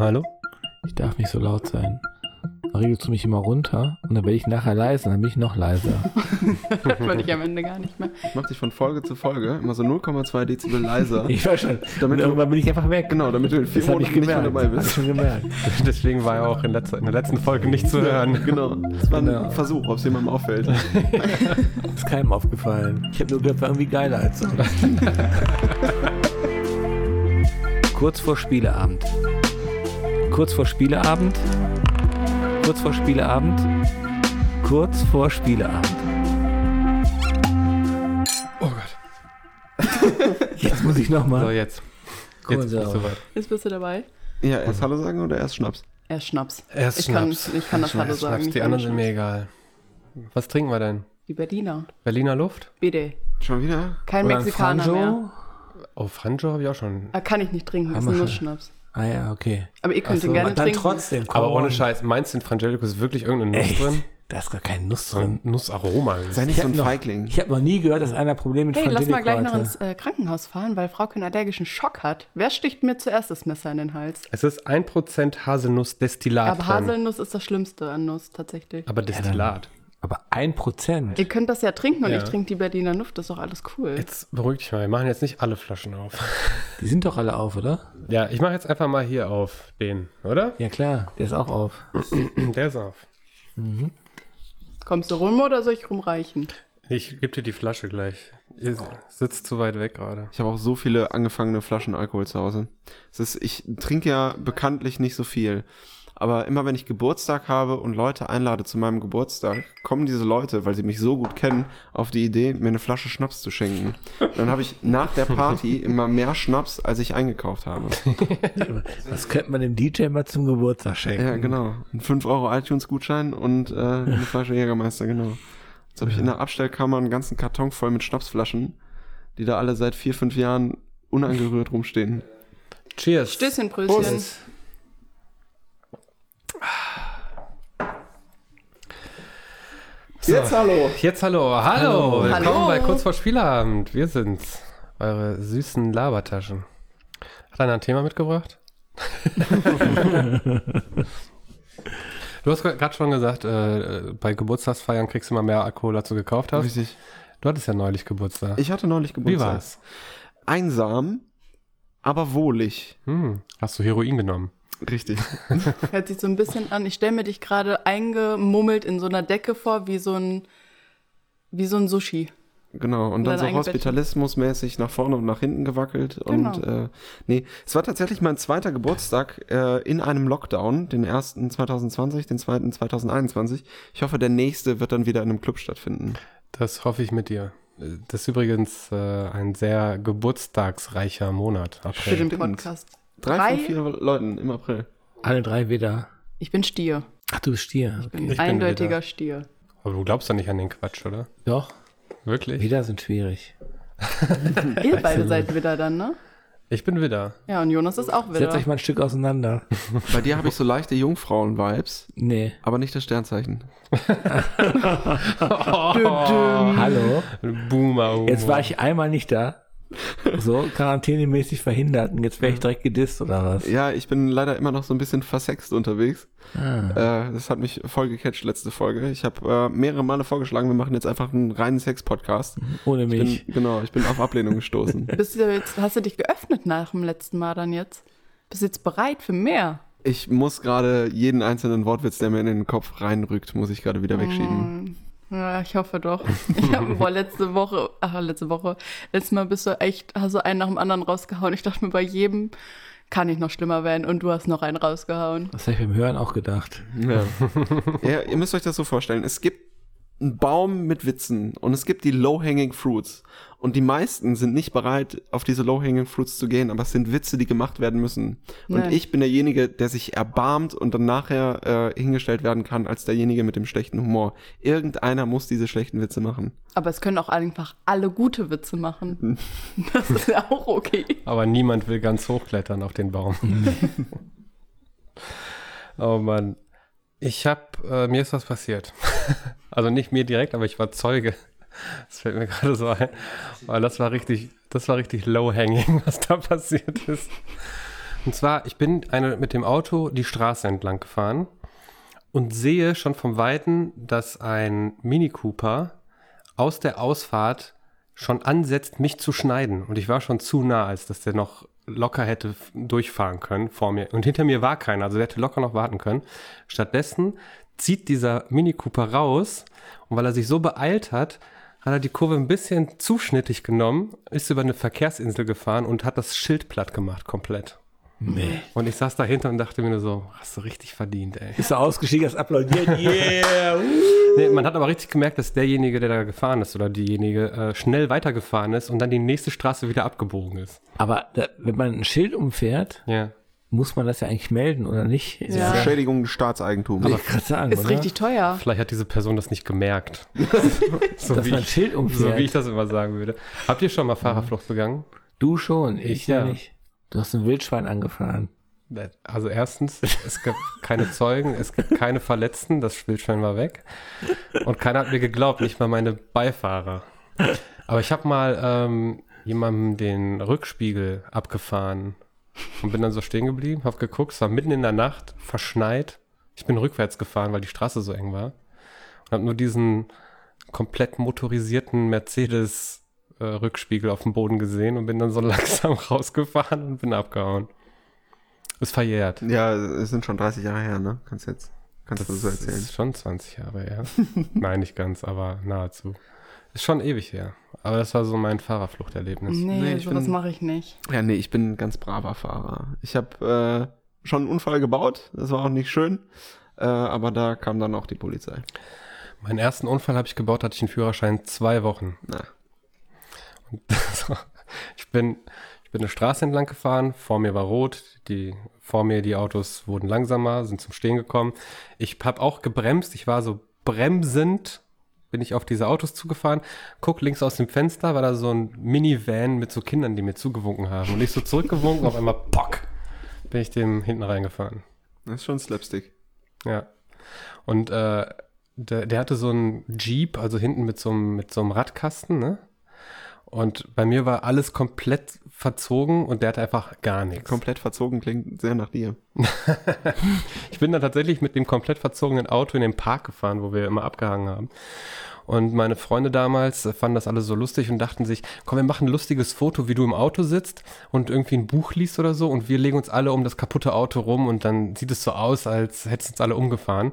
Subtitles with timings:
[0.00, 0.22] Hallo?
[0.86, 2.00] Ich darf nicht so laut sein.
[2.72, 5.28] Dann regelst du mich immer runter und dann werde ich nachher leise und dann bin
[5.28, 5.92] ich noch leiser.
[6.84, 8.08] Hört man dich am Ende gar nicht mehr.
[8.22, 11.24] Ich mach dich von Folge zu Folge immer so 0,2 Dezibel leiser.
[11.28, 11.78] Ich weiß schon.
[12.00, 13.10] Damit und du- irgendwann bin ich einfach weg.
[13.10, 14.46] Genau, damit du in vier Das ich Monaten nicht mehr gemerkt.
[14.56, 14.92] dabei ich bist.
[14.94, 15.46] schon gemerkt.
[15.86, 18.40] Deswegen war er auch in, letzter, in der letzten Folge nicht zu hören.
[18.46, 18.74] Genau.
[18.76, 19.50] Das war ein Genau.
[19.50, 20.66] Versuch, ob es jemandem auffällt.
[21.94, 23.06] Ist keinem aufgefallen.
[23.12, 24.56] Ich habe nur gehört, war irgendwie geiler als sonst.
[27.94, 29.04] Kurz vor Spieleabend.
[30.40, 31.38] Kurz vor Spieleabend.
[32.64, 33.60] Kurz vor Spieleabend.
[34.62, 35.86] Kurz vor Spieleabend.
[38.58, 39.86] Oh Gott.
[40.56, 41.52] Jetzt muss ich So, nochmal.
[41.52, 41.82] jetzt.
[42.42, 43.02] Guck Jetzt mal bist so.
[43.34, 44.04] Jetzt bist du dabei.
[44.40, 45.82] Ja, erst Hallo sagen oder erst Schnaps?
[46.08, 46.64] Er Schnaps.
[46.74, 47.52] Erst ich kann, Schnaps.
[47.52, 48.36] ich kann das Hallo sagen.
[48.44, 49.12] Schnaps, die anderen sind mir Schnaps.
[49.12, 49.48] egal.
[50.32, 51.04] Was trinken wir denn?
[51.28, 51.84] Die Berliner.
[52.02, 52.70] Berliner Luft?
[52.80, 53.12] Bitte.
[53.40, 53.98] Schon wieder?
[54.06, 54.98] Kein Oder Mexikaner Franjo.
[54.98, 55.32] mehr.
[55.96, 57.10] Oh, Franjo habe ich auch schon.
[57.12, 58.26] Ah, kann ich nicht trinken, das ist nur.
[58.26, 58.72] Schnaps.
[58.92, 59.68] Ah ja, okay.
[59.82, 60.80] Aber ihr könnt so, ihn gerne dann trinken.
[60.80, 61.24] trotzdem.
[61.28, 61.62] Aber Korn.
[61.64, 63.80] ohne Scheiß, meinst du in Frangelico ist wirklich irgendeine Nuss Echt?
[63.80, 64.02] drin?
[64.28, 65.40] Da ist gar keine Nuss drin.
[65.42, 66.18] Nussaroma.
[66.30, 67.26] Sei nicht Ich so hab ein noch- Feigling.
[67.26, 69.52] Ich habe noch nie gehört, dass einer Probleme mit Hey, lass mal Frangelico gleich noch
[69.52, 69.60] hatte.
[69.62, 72.28] ins äh, Krankenhaus fahren, weil Frau einen allergischen Schock hat.
[72.34, 74.22] Wer sticht mir zuerst das Messer in den Hals?
[74.30, 76.68] Es ist 1% Haselnussdestillat Aber drin.
[76.68, 78.88] Haselnuss ist das Schlimmste an Nuss tatsächlich.
[78.88, 79.68] Aber Destillat.
[80.02, 81.18] Aber ein Prozent.
[81.18, 82.18] Ihr könnt das ja trinken und Ja.
[82.18, 83.96] ich trinke die Berliner Luft, das ist doch alles cool.
[83.98, 86.14] Jetzt beruhig dich mal, wir machen jetzt nicht alle Flaschen auf.
[86.80, 87.92] Die sind doch alle auf, oder?
[88.08, 90.54] Ja, ich mache jetzt einfach mal hier auf den, oder?
[90.58, 91.84] Ja klar, der ist auch auf.
[92.54, 92.94] Der ist auf.
[94.86, 96.48] Kommst du rum oder soll ich rumreichen?
[96.88, 98.32] Ich gebe dir die Flasche gleich.
[98.58, 98.76] Ihr
[99.08, 100.28] sitzt zu weit weg gerade.
[100.32, 102.66] Ich habe auch so viele angefangene Flaschen Alkohol zu Hause.
[103.12, 105.62] Es ist, ich trinke ja bekanntlich nicht so viel.
[106.20, 110.66] Aber immer wenn ich Geburtstag habe und Leute einlade zu meinem Geburtstag, kommen diese Leute,
[110.66, 113.94] weil sie mich so gut kennen, auf die Idee, mir eine Flasche Schnaps zu schenken.
[114.36, 117.88] Dann habe ich nach der Party immer mehr Schnaps, als ich eingekauft habe.
[119.08, 121.26] Das könnte man dem DJ mal zum Geburtstag schenken.
[121.26, 121.74] Ja, genau.
[121.92, 125.38] Ein 5 Euro iTunes-Gutschein und äh, eine Flasche Jägermeister, genau.
[125.88, 128.74] Jetzt habe ich in der Abstellkammer einen ganzen Karton voll mit Schnapsflaschen,
[129.38, 130.76] die da alle seit vier, fünf Jahren
[131.08, 132.22] unangerührt rumstehen.
[132.96, 133.32] Cheers.
[133.32, 134.22] Stößchen, Brötchen.
[140.20, 140.32] So.
[140.32, 140.90] Jetzt hallo!
[141.00, 141.54] Jetzt hallo.
[141.54, 141.64] Hallo.
[141.64, 142.22] Hallo.
[142.24, 142.66] Willkommen Hallo.
[142.66, 143.94] bei Kurz vor Spielabend.
[143.94, 144.62] Wir sind's.
[144.98, 146.64] Eure süßen Labertaschen.
[147.52, 148.58] Hat einer ein Thema mitgebracht?
[152.44, 156.14] du hast gerade schon gesagt, äh, bei Geburtstagsfeiern kriegst du immer mehr Alkohol, als du
[156.14, 156.64] gekauft hast.
[156.66, 156.98] Richtig.
[157.40, 158.58] Du hattest ja neulich Geburtstag.
[158.58, 159.54] Ich hatte neulich Wie Geburtstag.
[159.54, 159.78] war's?
[160.44, 161.20] Einsam,
[162.02, 162.98] aber wohlig.
[163.04, 164.50] Hm, hast du Heroin genommen?
[164.88, 165.18] Richtig.
[165.90, 166.86] Hört sich so ein bisschen an.
[166.86, 170.42] Ich stelle mir dich gerade eingemummelt in so einer Decke vor, wie so ein,
[171.50, 172.28] wie so ein Sushi.
[172.72, 173.12] Genau.
[173.12, 173.58] Und dann dann so.
[173.58, 176.20] Hospitalismusmäßig nach vorne und nach hinten gewackelt.
[176.24, 176.54] Genau.
[176.54, 176.88] Und äh,
[177.26, 180.88] nee, es war tatsächlich mein zweiter Geburtstag äh, in einem Lockdown.
[180.88, 183.64] Den ersten 2020, den zweiten 2021.
[183.92, 186.14] Ich hoffe, der nächste wird dann wieder in einem Club stattfinden.
[186.52, 187.52] Das hoffe ich mit dir.
[188.08, 191.76] Das ist übrigens äh, ein sehr geburtstagsreicher Monat.
[191.82, 192.16] Für April.
[192.16, 192.38] den Stimmt.
[192.38, 192.99] Podcast.
[193.20, 193.56] Drei, Drei?
[193.56, 194.86] von vier Leuten im April.
[195.22, 196.08] Alle drei wieder.
[196.38, 197.02] Ich bin Stier.
[197.32, 197.98] Ach, du bist Stier.
[198.00, 198.16] Ich Okay.
[198.16, 199.02] bin Ich bin eindeutiger wieder.
[199.02, 199.42] Stier.
[199.84, 201.26] Aber du glaubst doch nicht an den Quatsch, oder?
[201.44, 201.70] Doch,
[202.24, 202.60] Wirklich?
[202.62, 203.54] wieder sind schwierig.
[204.82, 206.14] Ihr beide seid wieder dann, ne?
[206.72, 207.34] Ich bin wieder.
[207.48, 208.38] Ja, und Jonas ist auch wieder.
[208.38, 209.62] Setzt euch mal ein Stück auseinander.
[210.12, 212.52] Bei dir habe ich so leichte Jungfrauen-Vibes, Nee.
[212.62, 213.64] aber nicht das Sternzeichen.
[215.40, 217.22] Hallo?
[217.68, 218.26] Boomer.
[218.28, 219.62] Jetzt war ich einmal nicht da.
[220.38, 223.68] So, quarantänemäßig verhindert und jetzt wäre ich direkt gedisst oder was?
[223.68, 226.28] Ja, ich bin leider immer noch so ein bisschen versext unterwegs.
[226.54, 227.26] Ah.
[227.28, 229.10] Äh, das hat mich voll gecatcht letzte Folge.
[229.10, 232.58] Ich habe äh, mehrere Male vorgeschlagen, wir machen jetzt einfach einen reinen Sex-Podcast.
[232.84, 233.46] Ohne Ich mich.
[233.46, 235.06] bin, genau, ich bin auf Ablehnung gestoßen.
[235.16, 238.04] Bist du jetzt, hast du dich geöffnet nach dem letzten Mal dann jetzt?
[238.48, 239.80] Bist du jetzt bereit für mehr?
[240.02, 244.02] Ich muss gerade jeden einzelnen Wortwitz, der mir in den Kopf reinrückt, muss ich gerade
[244.02, 244.84] wieder wegschieben.
[244.84, 244.96] Mm,
[245.30, 246.24] Ja, ich hoffe doch.
[246.56, 248.76] Ich habe boah, letzte Woche, ach, letzte Woche,
[249.12, 251.54] letztes Mal bist du echt, hast du einen nach dem anderen rausgehauen.
[251.54, 252.50] Ich dachte mir, bei jedem
[253.10, 255.48] kann ich noch schlimmer werden und du hast noch einen rausgehauen.
[255.52, 256.82] Das habe ich beim Hören auch gedacht.
[256.98, 257.24] Ja.
[258.02, 259.24] ja, ihr müsst euch das so vorstellen.
[259.24, 259.69] Es gibt
[260.20, 263.22] einen Baum mit Witzen und es gibt die Low-Hanging Fruits.
[263.58, 267.12] Und die meisten sind nicht bereit, auf diese Low-Hanging Fruits zu gehen, aber es sind
[267.12, 268.38] Witze, die gemacht werden müssen.
[268.68, 273.04] Und ich bin derjenige, der sich erbarmt und dann nachher äh, hingestellt werden kann als
[273.04, 274.34] derjenige mit dem schlechten Humor.
[274.60, 276.52] Irgendeiner muss diese schlechten Witze machen.
[276.74, 279.38] Aber es können auch einfach alle gute Witze machen.
[279.92, 281.04] Das ist ja auch okay.
[281.24, 283.36] Aber niemand will ganz hochklettern auf den Baum.
[285.98, 286.56] oh Mann.
[287.18, 288.94] Ich hab, äh, mir ist was passiert.
[289.70, 291.34] also nicht mir direkt, aber ich war Zeuge.
[292.08, 293.08] Das fällt mir gerade so ein.
[293.66, 297.30] Weil das war richtig, das war richtig low-hanging, was da passiert ist.
[298.26, 301.46] Und zwar, ich bin eine, mit dem Auto die Straße entlang gefahren
[302.32, 305.92] und sehe schon vom Weiten, dass ein Mini Cooper
[306.56, 307.74] aus der Ausfahrt
[308.14, 309.84] schon ansetzt, mich zu schneiden.
[309.84, 313.92] Und ich war schon zu nah, als dass der noch locker hätte durchfahren können vor
[313.92, 314.08] mir.
[314.12, 316.22] Und hinter mir war keiner, also der hätte locker noch warten können.
[316.66, 317.38] Stattdessen
[317.80, 319.64] zieht dieser Mini Cooper raus
[320.08, 321.38] und weil er sich so beeilt hat,
[321.80, 326.18] hat er die Kurve ein bisschen zuschnittig genommen, ist über eine Verkehrsinsel gefahren und hat
[326.18, 327.78] das Schild platt gemacht, komplett.
[328.22, 328.60] Nee.
[328.74, 331.54] Und ich saß dahinter und dachte mir nur so, hast du richtig verdient, ey.
[331.56, 332.86] Bist du ausgestiegen, hast applaudiert?
[332.98, 333.76] Yeah!
[333.78, 333.80] uh.
[334.36, 337.74] Nee, man hat aber richtig gemerkt, dass derjenige, der da gefahren ist oder diejenige äh,
[337.74, 340.82] schnell weitergefahren ist und dann die nächste Straße wieder abgebogen ist.
[340.98, 343.32] Aber da, wenn man ein Schild umfährt, Ja.
[343.70, 345.40] Muss man das ja eigentlich melden, oder nicht?
[345.40, 345.48] Ja.
[345.48, 347.04] das Beschädigung des Staatseigentums.
[347.04, 347.90] Will ich sagen, Ist oder?
[347.90, 348.58] richtig teuer.
[348.60, 350.28] Vielleicht hat diese Person das nicht gemerkt.
[351.16, 352.36] so, Dass wie man ich, Schild so umfährt.
[352.36, 353.36] wie ich das immer sagen würde.
[353.68, 355.04] Habt ihr schon mal Fahrerflucht begangen?
[355.38, 356.44] du schon, ich, Ich ja ja.
[356.44, 356.74] nicht.
[357.10, 358.48] Du hast ein Wildschwein angefahren.
[359.22, 363.84] Also erstens, es gibt keine Zeugen, es gibt keine Verletzten, das Wildschwein war weg.
[364.64, 367.02] Und keiner hat mir geglaubt, nicht mal meine Beifahrer.
[367.86, 372.16] Aber ich habe mal ähm, jemandem den Rückspiegel abgefahren
[372.82, 376.18] und bin dann so stehen geblieben, habe geguckt, es war mitten in der Nacht, verschneit.
[376.56, 378.52] Ich bin rückwärts gefahren, weil die Straße so eng war.
[379.26, 380.06] Und habe nur diesen
[380.72, 383.02] komplett motorisierten Mercedes
[383.38, 387.68] äh, Rückspiegel auf dem Boden gesehen und bin dann so langsam rausgefahren und bin abgehauen.
[388.80, 389.42] Ist verjährt.
[389.42, 391.18] Ja, es sind schon 30 Jahre her, ne?
[391.28, 391.70] Kannst jetzt,
[392.06, 392.78] kannst du so Das erzählen.
[392.78, 394.04] ist schon 20 Jahre her.
[394.54, 396.14] Nein, nicht ganz, aber nahezu.
[396.74, 397.54] Ist schon ewig her.
[397.82, 399.56] Aber das war so mein Fahrerfluchterlebnis.
[399.56, 400.98] Nee, Nee, ich sowas bin- mache ich nicht.
[401.10, 402.88] Ja, nee, ich bin ein ganz braver Fahrer.
[403.02, 403.90] Ich habe
[404.22, 406.18] äh, schon einen Unfall gebaut, das war auch nicht schön,
[406.76, 408.62] äh, aber da kam dann auch die Polizei.
[409.40, 412.18] Meinen ersten Unfall habe ich gebaut, hatte ich einen Führerschein zwei Wochen.
[412.26, 412.42] Na,
[413.70, 413.80] Und
[414.12, 414.36] so,
[414.98, 415.36] ich bin,
[415.84, 419.88] ich bin eine Straße entlang gefahren, vor mir war rot, die, vor mir die Autos
[419.88, 421.54] wurden langsamer, sind zum Stehen gekommen.
[421.96, 424.82] Ich habe auch gebremst, ich war so bremsend,
[425.30, 426.60] bin ich auf diese Autos zugefahren,
[427.00, 430.34] guck links aus dem Fenster, war da so ein Minivan mit so Kindern, die mir
[430.34, 431.12] zugewunken haben.
[431.12, 432.80] Und ich so zurückgewunken, auf einmal, pock,
[433.48, 434.82] bin ich dem hinten reingefahren.
[435.24, 436.12] das ist schon Slapstick.
[436.64, 436.88] Ja.
[437.64, 438.26] Und äh,
[438.76, 442.38] der, der hatte so einen Jeep, also hinten mit so einem, mit so einem Radkasten,
[442.38, 442.58] ne?
[443.44, 447.44] Und bei mir war alles komplett verzogen und der hatte einfach gar nichts.
[447.44, 449.14] Komplett verzogen klingt sehr nach dir.
[450.70, 453.84] Ich bin dann tatsächlich mit dem komplett verzogenen Auto in den Park gefahren, wo wir
[453.84, 454.68] immer abgehangen haben.
[455.50, 458.84] Und meine Freunde damals äh, fanden das alle so lustig und dachten sich, komm, wir
[458.84, 462.34] machen ein lustiges Foto, wie du im Auto sitzt und irgendwie ein Buch liest oder
[462.34, 465.24] so und wir legen uns alle um das kaputte Auto rum und dann sieht es
[465.24, 467.10] so aus, als hätten uns alle umgefahren.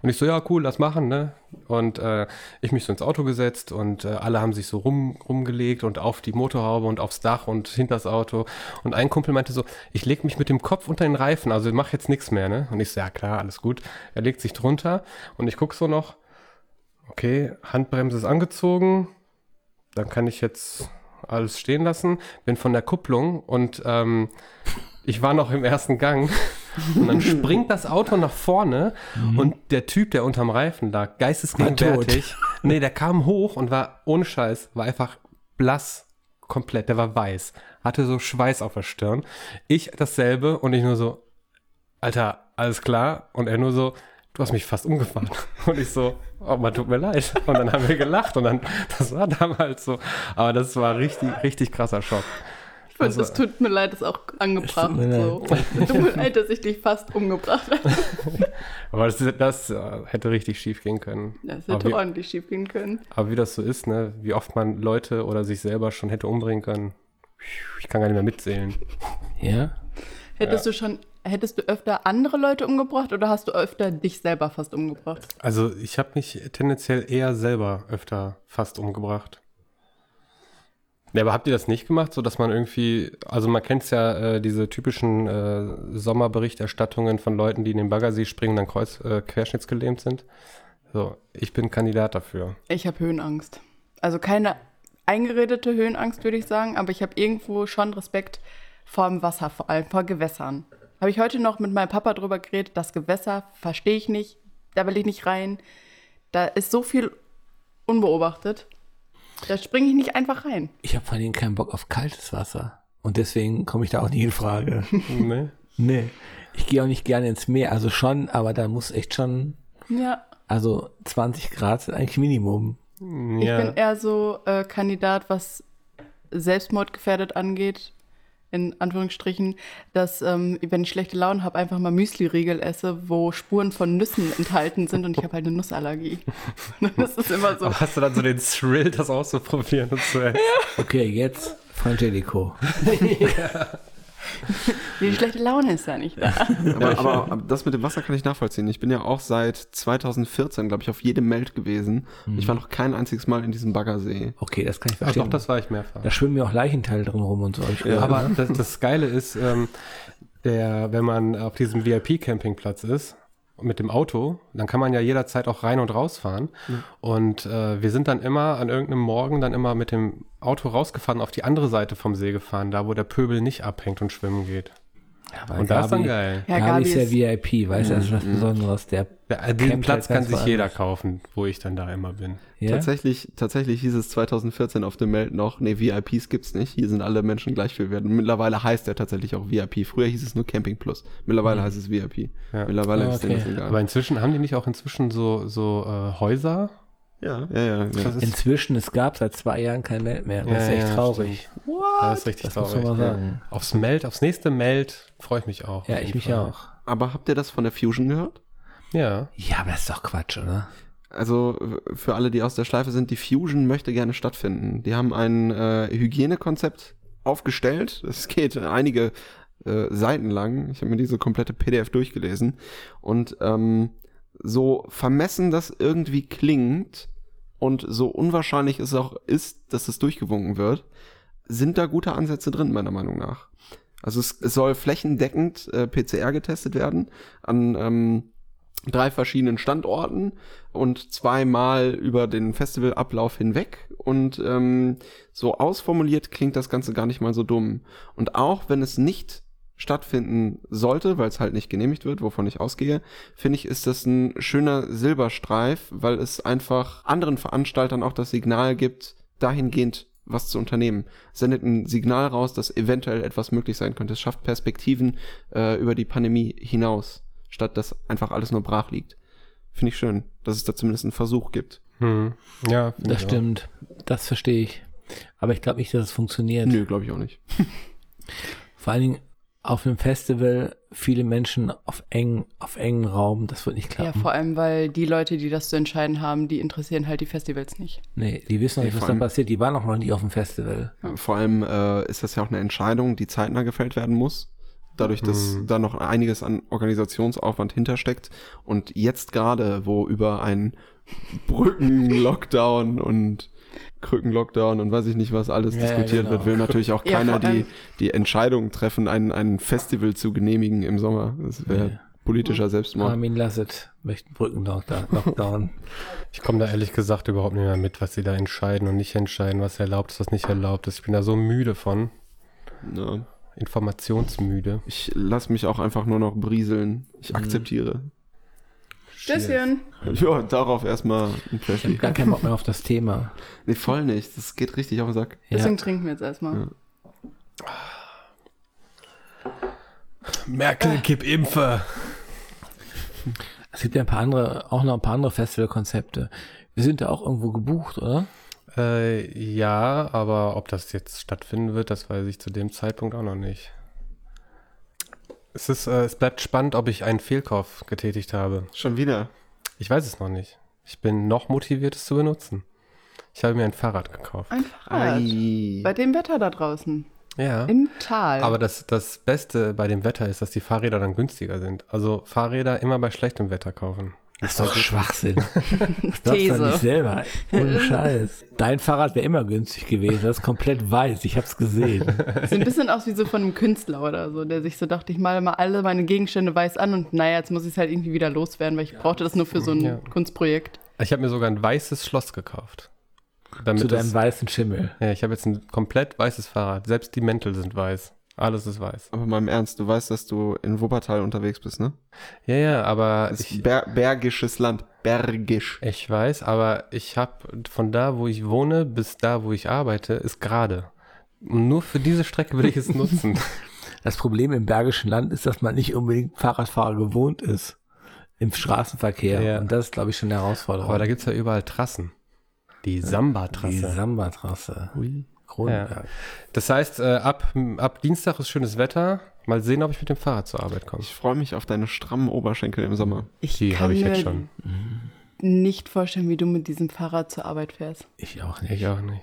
[0.00, 1.32] Und ich so, ja, cool, lass machen, ne?
[1.68, 2.26] Und äh,
[2.62, 5.98] ich mich so ins Auto gesetzt und äh, alle haben sich so rum, rumgelegt und
[5.98, 8.46] auf die Motorhaube und aufs Dach und hinter das Auto.
[8.82, 11.70] Und ein Kumpel meinte so, ich leg mich mit dem Kopf unter den Reifen, also
[11.70, 12.66] mach jetzt nichts mehr, ne?
[12.70, 13.82] Und ich so, ja klar, alles gut.
[14.14, 15.04] Er legt sich drunter
[15.36, 16.16] und ich guck so noch,
[17.08, 19.08] okay, Handbremse ist angezogen,
[19.94, 20.90] dann kann ich jetzt
[21.26, 24.28] alles stehen lassen, bin von der Kupplung und ähm,
[25.04, 26.30] ich war noch im ersten Gang.
[26.96, 28.94] Und dann springt das Auto nach vorne
[29.36, 32.34] und der Typ, der unterm Reifen lag, geistesgegenwärtig,
[32.64, 35.16] nee, der kam hoch und war ohne Scheiß, war einfach
[35.56, 36.08] blass
[36.40, 37.52] komplett, der war weiß,
[37.84, 39.24] hatte so Schweiß auf der Stirn.
[39.68, 41.22] Ich dasselbe und ich nur so,
[42.00, 43.30] Alter, alles klar?
[43.32, 43.94] Und er nur so,
[44.32, 45.30] du hast mich fast umgefahren.
[45.66, 47.32] Und ich so, oh, man tut mir leid.
[47.46, 48.60] Und dann haben wir gelacht und dann,
[48.98, 49.98] das war damals so.
[50.36, 52.24] Aber das war richtig, richtig krasser Schock.
[52.88, 54.90] Ich finde, Also- es tut mir leid, ist auch angebracht.
[54.90, 55.46] Es tut mir so.
[55.80, 57.80] Es tut mir leid, dass ich dich fast umgebracht habe.
[58.92, 61.34] Aber das, das äh, hätte richtig schief gehen können.
[61.42, 63.00] Das hätte wie, ordentlich schief gehen können.
[63.10, 66.28] aber wie das so ist, ne, wie oft man Leute oder sich selber schon hätte
[66.28, 66.92] umbringen können,
[67.80, 68.74] ich kann gar nicht mehr mitzählen.
[69.40, 69.72] Ja?
[70.36, 74.50] Hättest du schon, hättest du öfter andere Leute umgebracht oder hast du öfter dich selber
[74.50, 75.22] fast umgebracht?
[75.40, 79.40] Also ich habe mich tendenziell eher selber öfter fast umgebracht.
[81.14, 84.34] Ja, aber habt ihr das nicht gemacht, so dass man irgendwie, also man kennt ja
[84.34, 89.00] äh, diese typischen äh, Sommerberichterstattungen von Leuten, die in den Baggersee springen und dann kreuz,
[89.00, 90.24] äh, querschnittsgelähmt sind?
[90.92, 92.56] So, ich bin Kandidat dafür.
[92.68, 93.60] Ich habe Höhenangst.
[94.00, 94.56] Also keine
[95.06, 98.40] eingeredete Höhenangst, würde ich sagen, aber ich habe irgendwo schon Respekt
[98.84, 100.64] vor dem Wasser, vor allem vor Gewässern.
[101.04, 104.38] Habe ich heute noch mit meinem Papa drüber geredet, das Gewässer verstehe ich nicht,
[104.74, 105.58] da will ich nicht rein.
[106.32, 107.10] Da ist so viel
[107.84, 108.66] unbeobachtet.
[109.46, 110.70] Da springe ich nicht einfach rein.
[110.80, 112.82] Ich habe vor allem keinen Bock auf kaltes Wasser.
[113.02, 114.82] Und deswegen komme ich da auch nie in Frage.
[115.10, 115.52] ne?
[115.76, 116.08] nee.
[116.54, 117.72] Ich gehe auch nicht gerne ins Meer.
[117.72, 119.58] Also schon, aber da muss echt schon,
[119.90, 122.78] Ja, also 20 Grad sind eigentlich Minimum.
[122.98, 123.58] ich Ja.
[123.58, 125.62] bin eher so äh, Kandidat, was
[126.30, 127.92] Selbstmordgefährdet angeht.
[128.54, 129.56] In Anführungsstrichen,
[129.92, 134.32] dass ähm, wenn ich schlechte Laune habe, einfach mal Müsli-Riegel esse, wo Spuren von Nüssen
[134.38, 136.18] enthalten sind und ich habe halt eine Nussallergie.
[136.96, 137.66] das ist immer so.
[137.66, 140.38] Aber hast du dann so den Thrill, das auszuprobieren und zu essen?
[140.78, 142.54] Okay, jetzt Frangelico.
[145.00, 146.32] Die schlechte Laune ist ja nicht da.
[146.74, 148.66] Aber, aber, aber das mit dem Wasser kann ich nachvollziehen.
[148.68, 152.06] Ich bin ja auch seit 2014, glaube ich, auf jedem Meld gewesen.
[152.36, 154.34] Ich war noch kein einziges Mal in diesem Baggersee.
[154.38, 155.24] Okay, das kann ich Ach verstehen.
[155.24, 156.02] doch, das war ich mehrfach.
[156.02, 157.62] da schwimmen ja auch Leichenteile drin rum und so.
[157.88, 158.00] Ja.
[158.00, 159.68] Aber das, das Geile ist, ähm,
[160.44, 163.16] der, wenn man auf diesem VIP-Campingplatz ist,
[163.60, 166.48] mit dem Auto, dann kann man ja jederzeit auch rein und rausfahren.
[167.00, 171.20] Und äh, wir sind dann immer an irgendeinem Morgen dann immer mit dem Auto rausgefahren,
[171.20, 174.46] auf die andere Seite vom See gefahren, da wo der Pöbel nicht abhängt und schwimmen
[174.46, 174.72] geht.
[175.48, 176.44] Aber und das ist dann Gabi- geil.
[176.48, 178.86] Ja, Gabi Gabi ist ja ist- VIP, weißt du, das ist was Besonderes.
[178.86, 180.74] Der Ja, den Campt Platz halt kann sich jeder woanders.
[180.76, 182.34] kaufen, wo ich dann da immer bin.
[182.60, 182.70] ja?
[182.72, 186.74] Tatsächlich, tatsächlich hieß es 2014 auf dem Meld noch, nee, VIPs gibt's nicht.
[186.74, 188.04] Hier sind alle Menschen gleich viel wert.
[188.04, 189.84] Und mittlerweile heißt er tatsächlich auch VIP.
[189.86, 191.04] Früher hieß es nur Camping Plus.
[191.26, 192.30] Mittlerweile heißt es VIP.
[192.52, 192.66] Ja.
[192.66, 193.42] Mittlerweile Ah, ist denen okay.
[193.44, 193.68] das egal.
[193.68, 196.70] Aber inzwischen haben die nicht auch inzwischen so, so äh, Häuser?
[197.20, 197.76] Ja, ja, ja.
[197.84, 197.84] ja.
[197.84, 200.44] Ist, Inzwischen, es gab seit zwei Jahren kein Meld mehr.
[200.44, 201.48] Das ist Ja, echt ja, traurig.
[202.00, 202.84] das ist richtig Das muss traurig.
[202.86, 203.42] man mal sagen.
[203.50, 205.88] Aufs Meld, aufs nächste Meld freue ich mich auch.
[205.88, 206.34] Ja, ich mich Fall.
[206.34, 206.68] auch.
[206.84, 208.42] Aber habt ihr das von der Fusion gehört?
[208.92, 209.28] Ja.
[209.36, 210.68] Ja, aber das ist doch Quatsch, oder?
[211.10, 211.58] Also
[211.94, 214.82] für alle, die aus der Schleife sind, die Fusion möchte gerne stattfinden.
[214.82, 218.02] Die haben ein äh, Hygienekonzept aufgestellt.
[218.06, 219.12] Es geht einige
[219.64, 220.70] äh, Seiten lang.
[220.70, 222.58] Ich habe mir diese komplette PDF durchgelesen.
[223.00, 223.90] Und ähm,
[224.42, 227.08] so vermessen das irgendwie klingt
[227.58, 230.84] und so unwahrscheinlich es auch ist, dass es durchgewunken wird,
[231.46, 233.48] sind da gute Ansätze drin, meiner Meinung nach.
[234.02, 237.10] Also es, es soll flächendeckend äh, PCR getestet werden
[237.42, 238.24] an ähm,
[238.90, 240.32] drei verschiedenen Standorten
[240.72, 243.88] und zweimal über den Festivalablauf hinweg.
[243.96, 244.96] Und ähm,
[245.32, 247.80] so ausformuliert klingt das Ganze gar nicht mal so dumm.
[248.14, 249.43] Und auch wenn es nicht
[249.76, 253.02] stattfinden sollte, weil es halt nicht genehmigt wird, wovon ich ausgehe,
[253.34, 258.76] finde ich, ist das ein schöner Silberstreif, weil es einfach anderen Veranstaltern auch das Signal
[258.76, 261.04] gibt, dahingehend was zu unternehmen.
[261.32, 264.14] Es sendet ein Signal raus, dass eventuell etwas möglich sein könnte.
[264.14, 265.18] Es schafft Perspektiven
[265.54, 269.18] äh, über die Pandemie hinaus, statt dass einfach alles nur brach liegt.
[269.72, 271.82] Finde ich schön, dass es da zumindest einen Versuch gibt.
[271.98, 272.34] Hm.
[272.68, 273.28] Ja, Das ich auch.
[273.28, 273.68] stimmt.
[274.06, 274.82] Das verstehe ich.
[275.38, 276.68] Aber ich glaube nicht, dass es funktioniert.
[276.68, 277.40] Nö, glaube ich auch nicht.
[278.76, 279.18] Vor allen Dingen
[279.64, 284.20] auf einem Festival viele Menschen auf eng, auf engem Raum, das wird nicht Ja, klappen.
[284.20, 287.78] vor allem, weil die Leute, die das zu entscheiden haben, die interessieren halt die Festivals
[287.78, 288.02] nicht.
[288.14, 289.48] nee, die wissen noch nicht, was vor da allem- passiert.
[289.48, 290.92] Die waren auch noch nie auf dem Festival.
[291.16, 294.50] Vor allem äh, ist das ja auch eine Entscheidung, die zeitnah gefällt werden muss.
[294.96, 295.66] Dadurch, dass Mhm.
[295.66, 298.30] da noch einiges an Organisationsaufwand hintersteckt.
[298.64, 300.74] Und jetzt gerade, wo über einen
[301.48, 303.50] Brücken-Lockdown und
[304.00, 306.30] Krücken-Lockdown und weiß ich nicht, was alles Ja, ja, diskutiert genau.
[306.30, 307.64] wird, will natürlich auch Ja, keiner die,
[308.00, 311.34] die Entscheidung treffen, ein, ein Festival zu genehmigen im Sommer.
[311.42, 311.98] Das wäre Nee.
[312.24, 313.10] politischer Selbstmord.
[313.10, 315.06] Armin Lasset möchte einen Brückenlockdown.
[315.10, 315.70] Lockdown.
[316.32, 319.14] Ich komme da ehrlich gesagt überhaupt nicht mehr mit, was sie da entscheiden und nicht
[319.14, 320.98] entscheiden, was erlaubt ist, was nicht erlaubt ist.
[320.98, 322.10] Ich bin da so müde von.
[322.94, 323.26] Ja.
[323.56, 324.80] Informationsmüde.
[324.86, 327.06] Ich lasse mich auch einfach nur noch brieseln.
[327.20, 328.10] Ich Mhm.
[329.24, 329.80] Stößchen.
[330.12, 331.88] Ja, darauf erstmal ein Ich Flashy.
[331.88, 333.32] habe gar keinen Bock mehr auf das Thema.
[333.64, 334.36] Nee, voll nicht.
[334.36, 335.38] Das geht richtig auf den Sack.
[335.48, 335.56] Ja.
[335.56, 336.68] Deswegen trinken wir jetzt erstmal.
[340.46, 341.80] Merkel, gib Impfe.
[343.72, 346.28] Es gibt ja ein paar andere, auch noch ein paar andere Festivalkonzepte.
[346.74, 348.26] Wir sind da auch irgendwo gebucht, oder?
[348.76, 353.22] Äh, ja, aber ob das jetzt stattfinden wird, das weiß ich zu dem Zeitpunkt auch
[353.22, 353.72] noch nicht.
[355.54, 358.66] Es, ist, äh, es bleibt spannend, ob ich einen Fehlkauf getätigt habe.
[358.74, 359.28] Schon wieder.
[359.78, 360.58] Ich weiß es noch nicht.
[360.84, 362.64] Ich bin noch motiviert, es zu benutzen.
[363.32, 364.52] Ich habe mir ein Fahrrad gekauft.
[364.52, 365.20] Ein Fahrrad.
[365.20, 365.80] Ei.
[365.82, 367.06] Bei dem Wetter da draußen.
[367.36, 367.64] Ja.
[367.64, 368.42] Im Tal.
[368.42, 371.84] Aber das, das Beste bei dem Wetter ist, dass die Fahrräder dann günstiger sind.
[371.88, 374.14] Also Fahrräder immer bei schlechtem Wetter kaufen.
[374.44, 375.36] Das ist doch Schwachsinn.
[375.74, 376.58] Das glaubst du These.
[376.58, 377.24] doch nicht selber.
[377.52, 378.44] Ohne Scheiß.
[378.56, 380.20] Dein Fahrrad wäre immer günstig gewesen.
[380.22, 381.24] Das ist komplett weiß.
[381.24, 382.02] Ich hab's gesehen.
[382.44, 385.12] Sieht ein bisschen aus wie so von einem Künstler oder so, der sich so dachte,
[385.12, 387.90] ich male mal alle meine Gegenstände weiß an und naja, jetzt muss ich es halt
[387.90, 389.96] irgendwie wieder loswerden, weil ich brauchte das nur für so ein Ja.
[390.10, 390.78] Kunstprojekt.
[391.00, 392.90] Ich habe mir sogar ein weißes Schloss gekauft.
[393.64, 394.90] Damit Zu deinem es- weißen Schimmel.
[395.00, 396.86] ja, ich habe jetzt ein komplett weißes Fahrrad.
[396.86, 398.12] Selbst die Mäntel sind weiß.
[398.36, 399.10] Alles ist weiß.
[399.12, 401.92] Aber mal im Ernst, du weißt, dass du in Wuppertal unterwegs bist, ne?
[402.46, 404.84] Ja, ja, aber Das ist ich, ber bergisches Land.
[405.04, 405.78] Bergisch.
[405.82, 407.32] ich weiß, aber ich habe
[407.70, 410.90] von da, wo ich wohne, bis da, wo ich arbeite, ist gerade.
[411.40, 413.38] Und nur für diese Strecke will ich es nutzen.
[414.02, 417.78] Das Problem im Bergischen Land ist, dass man nicht unbedingt Fahrradfahrer gewohnt ist.
[418.38, 419.42] Im Straßenverkehr.
[419.42, 419.58] Ja.
[419.60, 420.88] Und das ist, glaube ich, schon eine Herausforderung.
[420.90, 422.12] aber da gibt's ja überall Trassen.
[422.84, 423.94] Die die Samba-Trasse.
[423.94, 424.90] Samba-Trasse.
[425.54, 426.06] Kronenberg.
[426.52, 429.20] Das heißt, äh, ab, ab Dienstag ist schönes Wetter.
[429.46, 431.02] Mal sehen, ob ich mit dem Fahrrad zur Arbeit komme.
[431.02, 433.26] Ich freue mich auf deine strammen Oberschenkel im Sommer.
[433.40, 434.48] Ich Die kann habe ich mir jetzt schon.
[435.40, 438.06] nicht vorstellen, wie du mit diesem Fahrrad zur Arbeit fährst.
[438.16, 438.72] Ich auch nicht.
[438.72, 439.20] Ich auch nicht.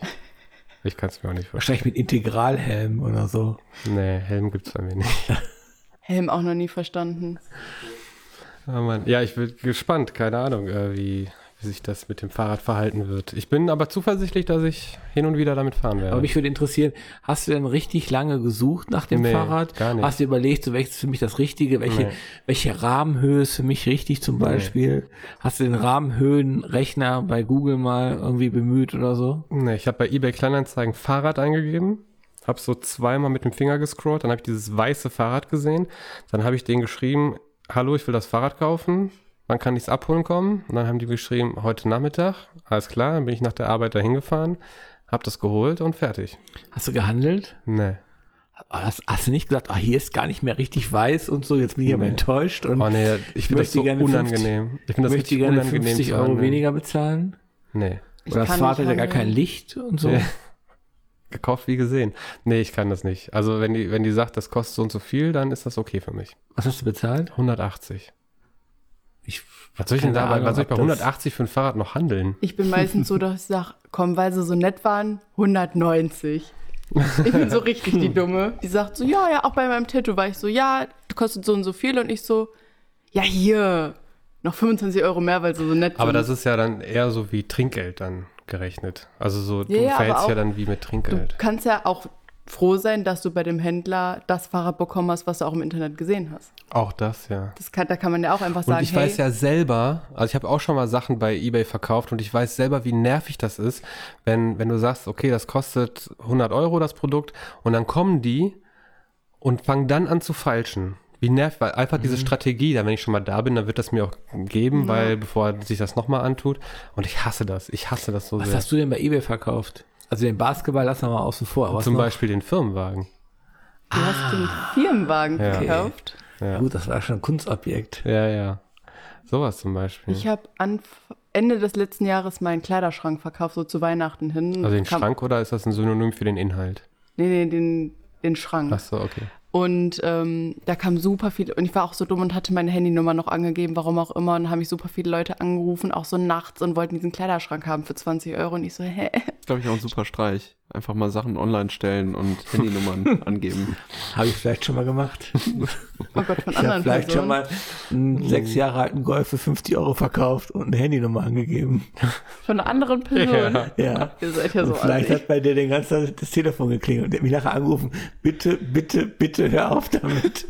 [0.84, 1.78] Ich kann es mir auch nicht vorstellen.
[1.80, 3.58] Wahrscheinlich mit Integralhelm oder so.
[3.86, 5.32] Nee, Helm gibt es bei mir nicht.
[6.02, 7.40] Helm auch noch nie verstanden.
[8.68, 9.04] Oh Mann.
[9.06, 10.14] Ja, ich bin gespannt.
[10.14, 11.30] Keine Ahnung, äh, wie,
[11.62, 13.34] wie sich das mit dem Fahrrad verhalten wird.
[13.34, 16.14] Ich bin aber zuversichtlich, dass ich hin und wieder damit fahren werde.
[16.14, 16.92] Aber mich würde interessieren,
[17.24, 19.76] hast du denn richtig lange gesucht nach dem Nee, Fahrrad?
[19.76, 20.04] gar nicht.
[20.04, 21.80] Hast du überlegt, so welches ist für mich das Richtige?
[21.80, 22.12] Welche, Nee.
[22.48, 25.08] welche Rahmenhöhe ist für mich richtig zum Beispiel?
[25.40, 29.44] Hast du den Rahmenhöhenrechner bei Google mal irgendwie bemüht oder so?
[29.50, 32.00] Nee, ich habe bei eBay Kleinanzeigen Fahrrad eingegeben,
[32.48, 35.88] habe so zweimal mit dem Finger gescrollt, dann habe ich dieses weiße Fahrrad gesehen,
[36.32, 37.36] dann habe ich denen geschrieben,
[37.72, 39.12] hallo, ich will das Fahrrad kaufen,
[39.52, 40.64] wann kann ich es abholen kommen?
[40.70, 43.94] Und dann haben die geschrieben, heute Nachmittag, alles klar, dann bin ich nach der Arbeit
[43.96, 44.58] dahin gefahren,
[45.08, 46.38] habe das geholt und fertig.
[46.72, 47.56] Hast du gehandelt?
[47.66, 47.98] Nee.
[48.70, 51.58] Hast, hast du nicht gesagt, ah, hier ist gar nicht mehr richtig weiß und so,
[51.58, 52.12] jetzt bin ich aber Nee.
[52.12, 54.80] enttäuscht und Oh nee, ich finde das so gerne 50 unangenehm.
[54.88, 57.36] ich finde das möchte richtig gerne unangenehm 50 zu Euro weniger bezahlen?
[57.74, 58.00] Nee.
[58.24, 59.28] Ich Oder das Fahrrad hat ja gar kein.
[59.30, 60.10] Licht und so?
[60.10, 60.22] Nee.
[61.32, 62.14] Gekauft wie gesehen.
[62.44, 63.34] Nee, ich kann das nicht.
[63.34, 65.78] Also wenn die, wenn die sagt, das kostet so und so viel, dann ist das
[65.78, 66.36] okay für mich.
[66.56, 67.32] Was hast du bezahlt?
[67.32, 68.14] 180.
[69.26, 69.42] Ich,
[69.78, 71.44] Was soll ich denn da, bei- Ahnung, was soll ich bei ob das- 180 für
[71.44, 72.36] ein Fahrrad noch handeln?
[72.42, 76.52] Ich bin meistens so, dass ich sage, komm, weil sie so nett waren, 190.
[77.26, 78.54] Ich bin so richtig die Dumme.
[78.62, 81.54] Die sagt so, ja, ja, auch bei meinem Tattoo war ich so, ja, kostet so
[81.54, 81.98] und so viel.
[82.00, 82.50] Und ich so,
[83.12, 83.94] ja, hier,
[84.44, 86.16] noch 25 Euro mehr, weil sie so nett Aber sind.
[86.16, 89.08] das ist ja dann eher so wie Trinkgeld dann gerechnet.
[89.20, 91.36] Also so, du Ja, ja, aber verhältst ja dann wie mit Du Trinkgeld.
[91.38, 92.08] kannst ja auch
[92.46, 95.62] froh sein, dass du bei dem Händler das Fahrrad bekommen hast, was du auch im
[95.62, 96.52] Internet gesehen hast.
[96.70, 97.54] Auch das, ja.
[97.58, 100.02] Das kann, da kann man ja auch einfach Und sagen, ich hey, weiß ja selber,
[100.14, 102.94] also ich habe auch schon mal Sachen bei eBay verkauft und ich weiß selber, wie
[102.94, 103.84] nervig das ist,
[104.26, 107.32] wenn, wenn du sagst, okay, das kostet 100 Euro das Produkt
[107.64, 108.56] und dann kommen die
[109.40, 110.96] und fangen dann an zu falschen.
[111.20, 112.04] Wie nervig, weil einfach Mhm.
[112.04, 114.88] diese Strategie, da wenn ich schon mal da bin, dann wird das mir auch geben,
[114.88, 116.60] weil bevor er sich das nochmal antut.
[116.96, 117.70] Und ich hasse das.
[117.70, 118.58] Ich hasse das so was sehr.
[118.58, 119.86] hast du denn bei eBay verkauft?
[120.12, 121.74] Also den Basketball lassen wir mal außen vor.
[121.74, 122.02] was Zum noch?
[122.02, 123.08] Beispiel den Firmenwagen.
[123.90, 125.60] du hast den Firmenwagen Ja.
[125.60, 126.16] gekauft.
[126.40, 126.60] Ja.
[126.60, 128.04] Gut, das war schon ein Kunstobjekt.
[128.06, 128.60] Ja, ja.
[129.26, 130.14] Sowas zum Beispiel.
[130.14, 130.42] Ich habe
[131.34, 134.66] Ende des letzten Jahres meinen Kleiderschrank verkauft, so zu Weihnachten hin.
[134.66, 136.88] also den Schrank oder ist das ein Synonym für den Inhalt?
[137.16, 137.94] Nee, nee, den,
[138.24, 138.72] den Schrank.
[138.76, 139.24] Ach so, okay.
[139.52, 142.72] Und ähm, da kamen super viele, und ich war auch so dumm und hatte meine
[142.72, 144.36] Handynummer noch angegeben, warum auch immer.
[144.36, 147.84] Und haben mich super viele Leute angerufen, auch so nachts und wollten diesen Kleiderschrank haben
[147.84, 148.56] für 20 Euro.
[148.56, 149.10] Und ich so, hä?
[149.46, 150.56] Glaube ich auch ein super Streich.
[150.74, 153.76] Einfach mal Sachen online stellen und Handynummern angeben.
[154.16, 155.32] Habe ich vielleicht schon mal gemacht.
[156.16, 157.22] Oh Gott, von Ich habe anderen vielleicht Personen.
[157.22, 157.48] schon mal
[157.92, 161.86] einen sechs Jahre alten Golf für 50 Euro verkauft und eine Handynummer angegeben.
[162.44, 163.54] Von einer anderen Person.
[163.54, 163.72] Ja.
[163.78, 164.12] Ja.
[164.20, 167.06] Ihr seid ja so und vielleicht hat bei dir den ganzen Tag das Telefon geklingelt
[167.06, 167.92] und der hat mich nachher angerufen.
[168.24, 170.48] Bitte, bitte, bitte hör auf damit.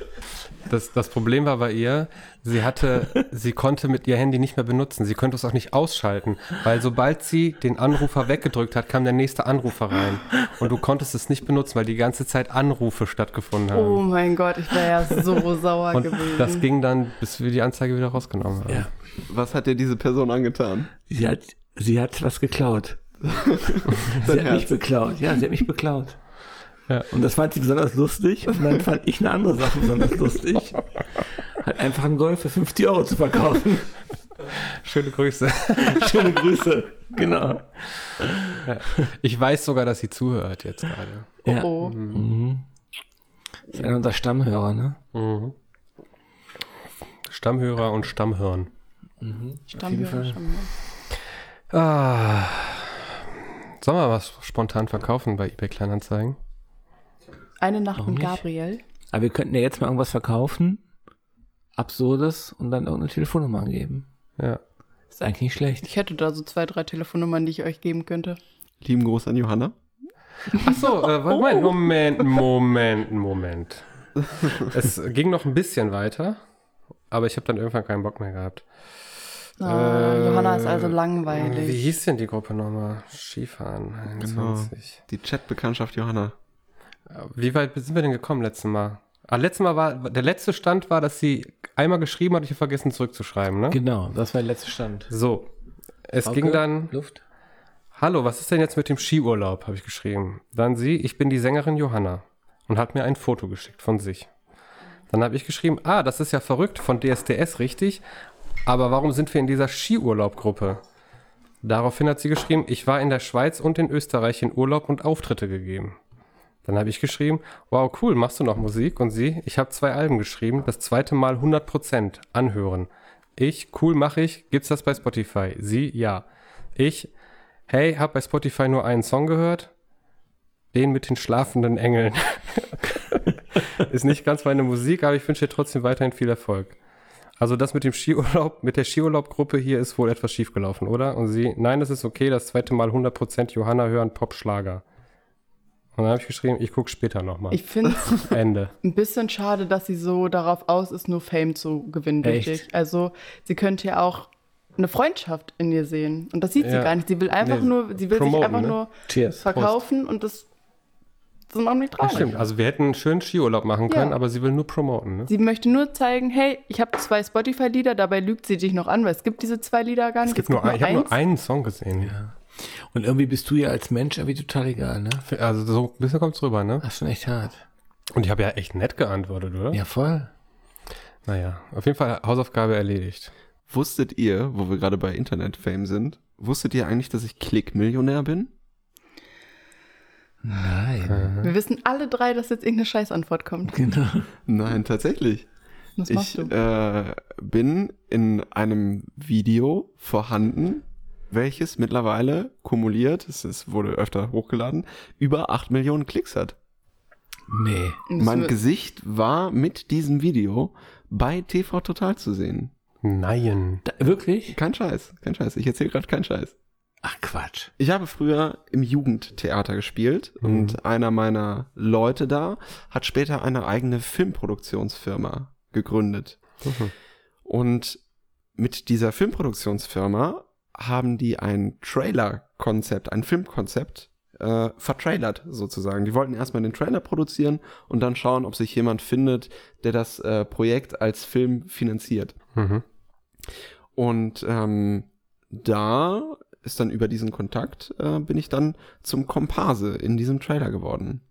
[0.70, 2.08] Das, das Problem war bei ihr,
[2.44, 5.06] sie hatte, sie konnte mit ihr Handy nicht mehr benutzen.
[5.06, 9.14] Sie konnte es auch nicht ausschalten, weil sobald sie den Anrufer weggedrückt hat, kam der
[9.14, 10.20] nächste Anrufer rein.
[10.60, 13.86] Und du konntest es nicht benutzen, weil die ganze Zeit Anrufe stattgefunden haben.
[13.86, 16.38] Oh mein Gott, ich wäre ja so sauer Und gewesen.
[16.38, 18.74] das ging dann, bis wir die Anzeige wieder rausgenommen haben.
[18.74, 18.88] Ja.
[19.30, 20.88] Was hat dir diese Person angetan?
[21.10, 21.40] Sie hat,
[21.76, 22.98] sie hat was geklaut.
[24.26, 24.54] Sie hat Herz.
[24.54, 25.20] mich beklaut.
[25.20, 26.18] Ja, sie hat mich beklaut.
[26.92, 27.04] Ja.
[27.12, 28.50] Und das fand sie besonders lustig.
[28.50, 30.74] Und dann fand ich eine andere Sache besonders lustig.
[31.66, 33.80] Hat einfach einen Golf für 50 Euro zu verkaufen.
[34.84, 35.50] Schöne Grüße.
[36.12, 36.84] Schöne Grüße.
[37.12, 37.62] Genau.
[39.22, 41.26] Ich weiß sogar, dass sie zuhört jetzt gerade.
[41.46, 41.64] Ja.
[41.64, 41.90] oh.
[41.90, 42.60] Mhm.
[43.68, 44.96] Das ist einer unserer Stammhörer, ne?
[45.14, 45.54] Mhm.
[47.30, 48.68] Stammhörer und Stammhirn.
[49.66, 50.26] Stammhörer, Fall.
[50.26, 50.60] Stammhörer.
[51.72, 52.50] Ah.
[53.82, 56.36] Sollen wir was spontan verkaufen bei eBay Kleinanzeigen?
[57.62, 58.30] Eine Nacht Warum mit nicht?
[58.36, 58.80] Gabriel.
[59.12, 60.80] Aber wir könnten ja jetzt mal irgendwas verkaufen.
[61.76, 64.08] Absurdes und dann irgendeine Telefonnummer angeben.
[64.42, 64.60] Ja.
[65.10, 65.86] Ist eigentlich nicht schlecht.
[65.88, 68.36] Ich hätte da so zwei, drei Telefonnummern, die ich euch geben könnte.
[68.82, 69.72] Lieben Gruß an Johanna.
[70.66, 73.84] Achso, äh, Moment, Moment, Moment, Moment.
[74.74, 76.38] Es ging noch ein bisschen weiter,
[77.10, 78.64] aber ich habe dann irgendwann keinen Bock mehr gehabt.
[79.60, 81.70] Ah, Äh, Johanna ist also Wie langweilig.
[81.84, 83.04] hieß denn die Gruppe nochmal?
[83.10, 85.04] Skifahren 21.
[85.12, 86.34] Die Chatbekanntschaft Johanna.
[87.36, 89.00] Wie weit sind wir denn gekommen letztes Mal?
[89.28, 91.46] Ah, letztes Mal war, der letzte Stand war, dass sie
[91.76, 93.70] einmal geschrieben hat, ich habe vergessen zurückzuschreiben, ne?
[93.70, 95.06] Genau, das war der letzte Stand.
[95.10, 95.48] So.
[96.04, 97.22] Es Hauke, ging dann, Luft.
[98.02, 100.42] hallo, was ist denn jetzt mit dem Skiurlaub, habe ich geschrieben.
[100.54, 102.24] Dann sie, ich bin die Sängerin Johanna
[102.68, 104.28] und hat mir ein Foto geschickt von sich.
[105.12, 108.02] Dann habe ich geschrieben, ah, das ist ja verrückt, von DSDS, richtig,
[108.66, 110.80] aber warum sind wir in dieser Skiurlaubgruppe?
[111.62, 115.06] Daraufhin hat sie geschrieben, ich war in der Schweiz und in Österreich in Urlaub und
[115.06, 115.96] Auftritte gegeben.
[116.66, 119.00] Dann habe ich geschrieben, wow, cool, machst du noch Musik?
[119.00, 122.88] Und sie, ich habe zwei Alben geschrieben, das zweite Mal 100% anhören.
[123.36, 125.56] Ich, cool, mache ich, gibt's das bei Spotify?
[125.58, 126.26] Sie, ja.
[126.76, 127.10] Ich,
[127.66, 129.72] hey, hab bei Spotify nur einen Song gehört,
[130.76, 132.14] den mit den schlafenden Engeln.
[133.92, 136.78] Ist nicht ganz meine Musik, aber ich wünsche dir trotzdem weiterhin viel Erfolg.
[137.40, 141.18] Also das mit dem Skiurlaub, mit der Skiurlaubgruppe hier ist wohl etwas schiefgelaufen, oder?
[141.18, 144.84] Und sie, nein, es ist okay, das zweite Mal 100% Johanna hören Pop-Schlager.
[145.98, 147.54] Und dann habe ich geschrieben, ich gucke später nochmal.
[147.54, 148.70] Ich finde es Ende.
[148.84, 152.74] ein bisschen schade, dass sie so darauf aus ist, nur Fame zu gewinnen durch dich.
[152.74, 153.12] Also
[153.44, 154.30] sie könnte ja auch
[154.78, 156.30] eine Freundschaft in dir sehen.
[156.34, 156.84] Und das sieht sie Ja.
[156.84, 157.10] gar nicht.
[157.10, 158.68] Sie will einfach Nee, nur, sie will sich einfach ne?
[158.68, 159.42] nur Cheers.
[159.42, 160.46] verkaufen und das
[161.52, 162.16] sind auch nicht Das traurig.
[162.16, 162.36] stimmt.
[162.38, 164.16] Also wir hätten einen schönen Skiurlaub machen können, Ja.
[164.16, 165.18] aber sie will nur promoten.
[165.18, 165.26] Ne?
[165.28, 169.04] Sie möchte nur zeigen, hey, ich habe zwei Spotify-Lieder, dabei lügt sie dich noch an,
[169.04, 170.30] weil es gibt diese zwei Lieder gar nicht.
[170.32, 172.10] Es gibt nur, ein, ich habe nur einen Song gesehen.
[172.94, 175.10] Und irgendwie bist du ja als Mensch irgendwie total egal, ne?
[175.40, 176.80] Also so ein bisschen kommt's rüber, ne?
[176.84, 177.54] Das ist schon echt hart.
[178.14, 179.74] Und ich habe ja echt nett geantwortet, oder?
[179.74, 180.30] Ja, voll.
[181.26, 183.32] Naja, auf jeden Fall Hausaufgabe erledigt.
[183.70, 188.50] Wusstet ihr, wo wir gerade bei Internet-Fame sind, wusstet ihr eigentlich, dass ich Klick-Millionär bin?
[190.44, 191.40] Nein.
[191.44, 193.74] Wir wissen alle drei, dass jetzt irgendeine Scheißantwort kommt.
[193.74, 194.08] Genau.
[194.46, 195.48] Nein, tatsächlich.
[195.98, 196.56] Was machst Ich du?
[196.56, 200.82] äh, bin in einem Video vorhanden,
[201.34, 204.86] welches mittlerweile kumuliert, es, es wurde öfter hochgeladen,
[205.18, 206.56] über 8 Millionen Klicks hat.
[207.64, 207.92] Nee.
[208.10, 210.74] Mein Gesicht war mit diesem Video
[211.10, 212.72] bei TV Total zu sehen.
[213.02, 213.82] Nein.
[213.84, 214.56] Da, wirklich?
[214.56, 215.58] Kein Scheiß, kein Scheiß.
[215.58, 216.56] Ich erzähle gerade keinen Scheiß.
[217.02, 217.72] Ach Quatsch.
[217.80, 220.50] Ich habe früher im Jugendtheater gespielt Mhm.
[220.60, 222.58] und einer meiner Leute da
[222.92, 226.40] hat später eine eigene Filmproduktionsfirma gegründet.
[226.64, 226.92] Mhm.
[227.44, 228.00] Und
[228.54, 230.46] mit dieser Filmproduktionsfirma
[230.78, 236.06] haben die ein Trailer-Konzept, ein Filmkonzept äh, vertrailert sozusagen.
[236.06, 239.50] Die wollten erstmal den Trailer produzieren und dann schauen, ob sich jemand findet,
[239.84, 242.36] der das äh, Projekt als Film finanziert.
[242.56, 242.84] Mhm.
[243.94, 245.04] Und ähm,
[245.50, 250.72] da ist dann über diesen Kontakt, äh, bin ich dann zum Komparse in diesem Trailer
[250.72, 251.22] geworden.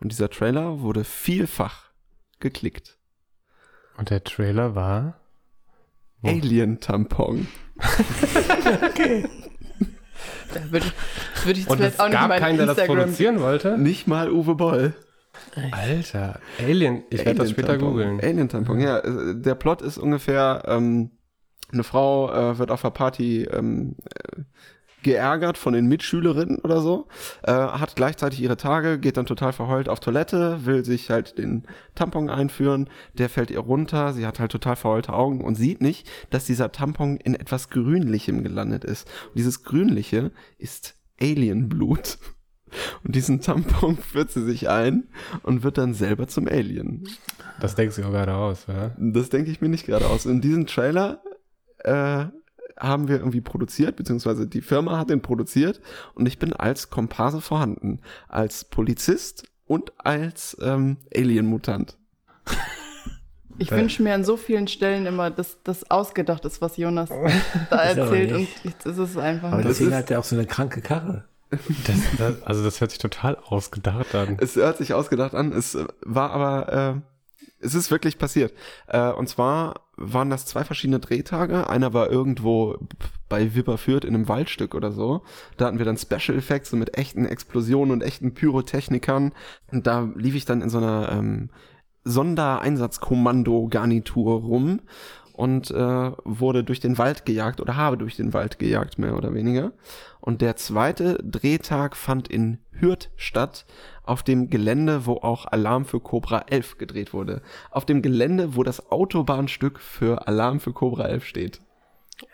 [0.00, 1.90] Und dieser Trailer wurde vielfach
[2.40, 2.98] geklickt.
[3.96, 5.20] Und der Trailer war?
[6.22, 6.28] Oh.
[6.28, 7.46] Alien-Tampon.
[10.54, 12.86] Da würde ich, würde ich jetzt Und es vielleicht auch nicht mal keinen, der das
[12.86, 13.76] produzieren wollte?
[13.78, 14.94] Nicht mal Uwe Boll.
[15.72, 17.04] Alter, Alien.
[17.10, 18.20] Ich werde das später googeln.
[18.20, 18.98] Alien-Tampon, ja.
[18.98, 21.10] äh, Der Plot ist ungefähr, ähm,
[21.70, 24.40] eine Frau äh, wird auf der Party ähm, äh,
[25.08, 27.06] geärgert von den Mitschülerinnen oder so,
[27.42, 31.64] äh, hat gleichzeitig ihre Tage, geht dann total verheult auf Toilette, will sich halt den
[31.94, 36.06] Tampon einführen, der fällt ihr runter, sie hat halt total verheulte Augen und sieht nicht,
[36.28, 39.08] dass dieser Tampon in etwas Grünlichem gelandet ist.
[39.28, 42.18] Und dieses Grünliche ist Alienblut.
[43.02, 45.08] Und diesen Tampon führt sie sich ein
[45.42, 47.08] und wird dann selber zum Alien.
[47.60, 48.94] Das denkst du auch gerade aus, ja?
[48.98, 50.26] Das denke ich mir nicht gerade aus.
[50.26, 51.22] In diesem Trailer
[51.78, 52.26] äh,
[52.80, 55.80] haben wir irgendwie produziert, beziehungsweise die Firma hat den produziert
[56.14, 61.96] und ich bin als Komparse vorhanden, als Polizist und als ähm, Alien-Mutant.
[63.60, 67.08] Ich wünsche mir an so vielen Stellen immer, dass das ausgedacht ist, was Jonas
[67.70, 68.30] da erzählt.
[68.32, 69.50] Und jetzt ist es einfach.
[69.50, 71.24] Aber das deswegen ist- hat er auch so eine kranke Karre.
[71.50, 74.36] Das, das, also das hört sich total ausgedacht an.
[74.38, 77.00] Es hört sich ausgedacht an, es war aber, äh,
[77.60, 78.52] es ist wirklich passiert.
[78.86, 81.68] Äh, und zwar waren das zwei verschiedene Drehtage.
[81.68, 82.78] Einer war irgendwo
[83.28, 85.22] bei Wipperfürth in einem Waldstück oder so.
[85.56, 89.32] Da hatten wir dann Special Effects mit echten Explosionen und echten Pyrotechnikern.
[89.72, 91.50] Und da lief ich dann in so einer ähm,
[92.04, 94.80] Sondereinsatzkommando-Garnitur rum
[95.32, 99.34] und äh, wurde durch den Wald gejagt oder habe durch den Wald gejagt, mehr oder
[99.34, 99.70] weniger.
[100.20, 103.64] Und der zweite Drehtag fand in Hürth statt,
[104.04, 107.42] auf dem Gelände, wo auch Alarm für Cobra 11 gedreht wurde.
[107.70, 111.60] Auf dem Gelände, wo das Autobahnstück für Alarm für Cobra 11 steht.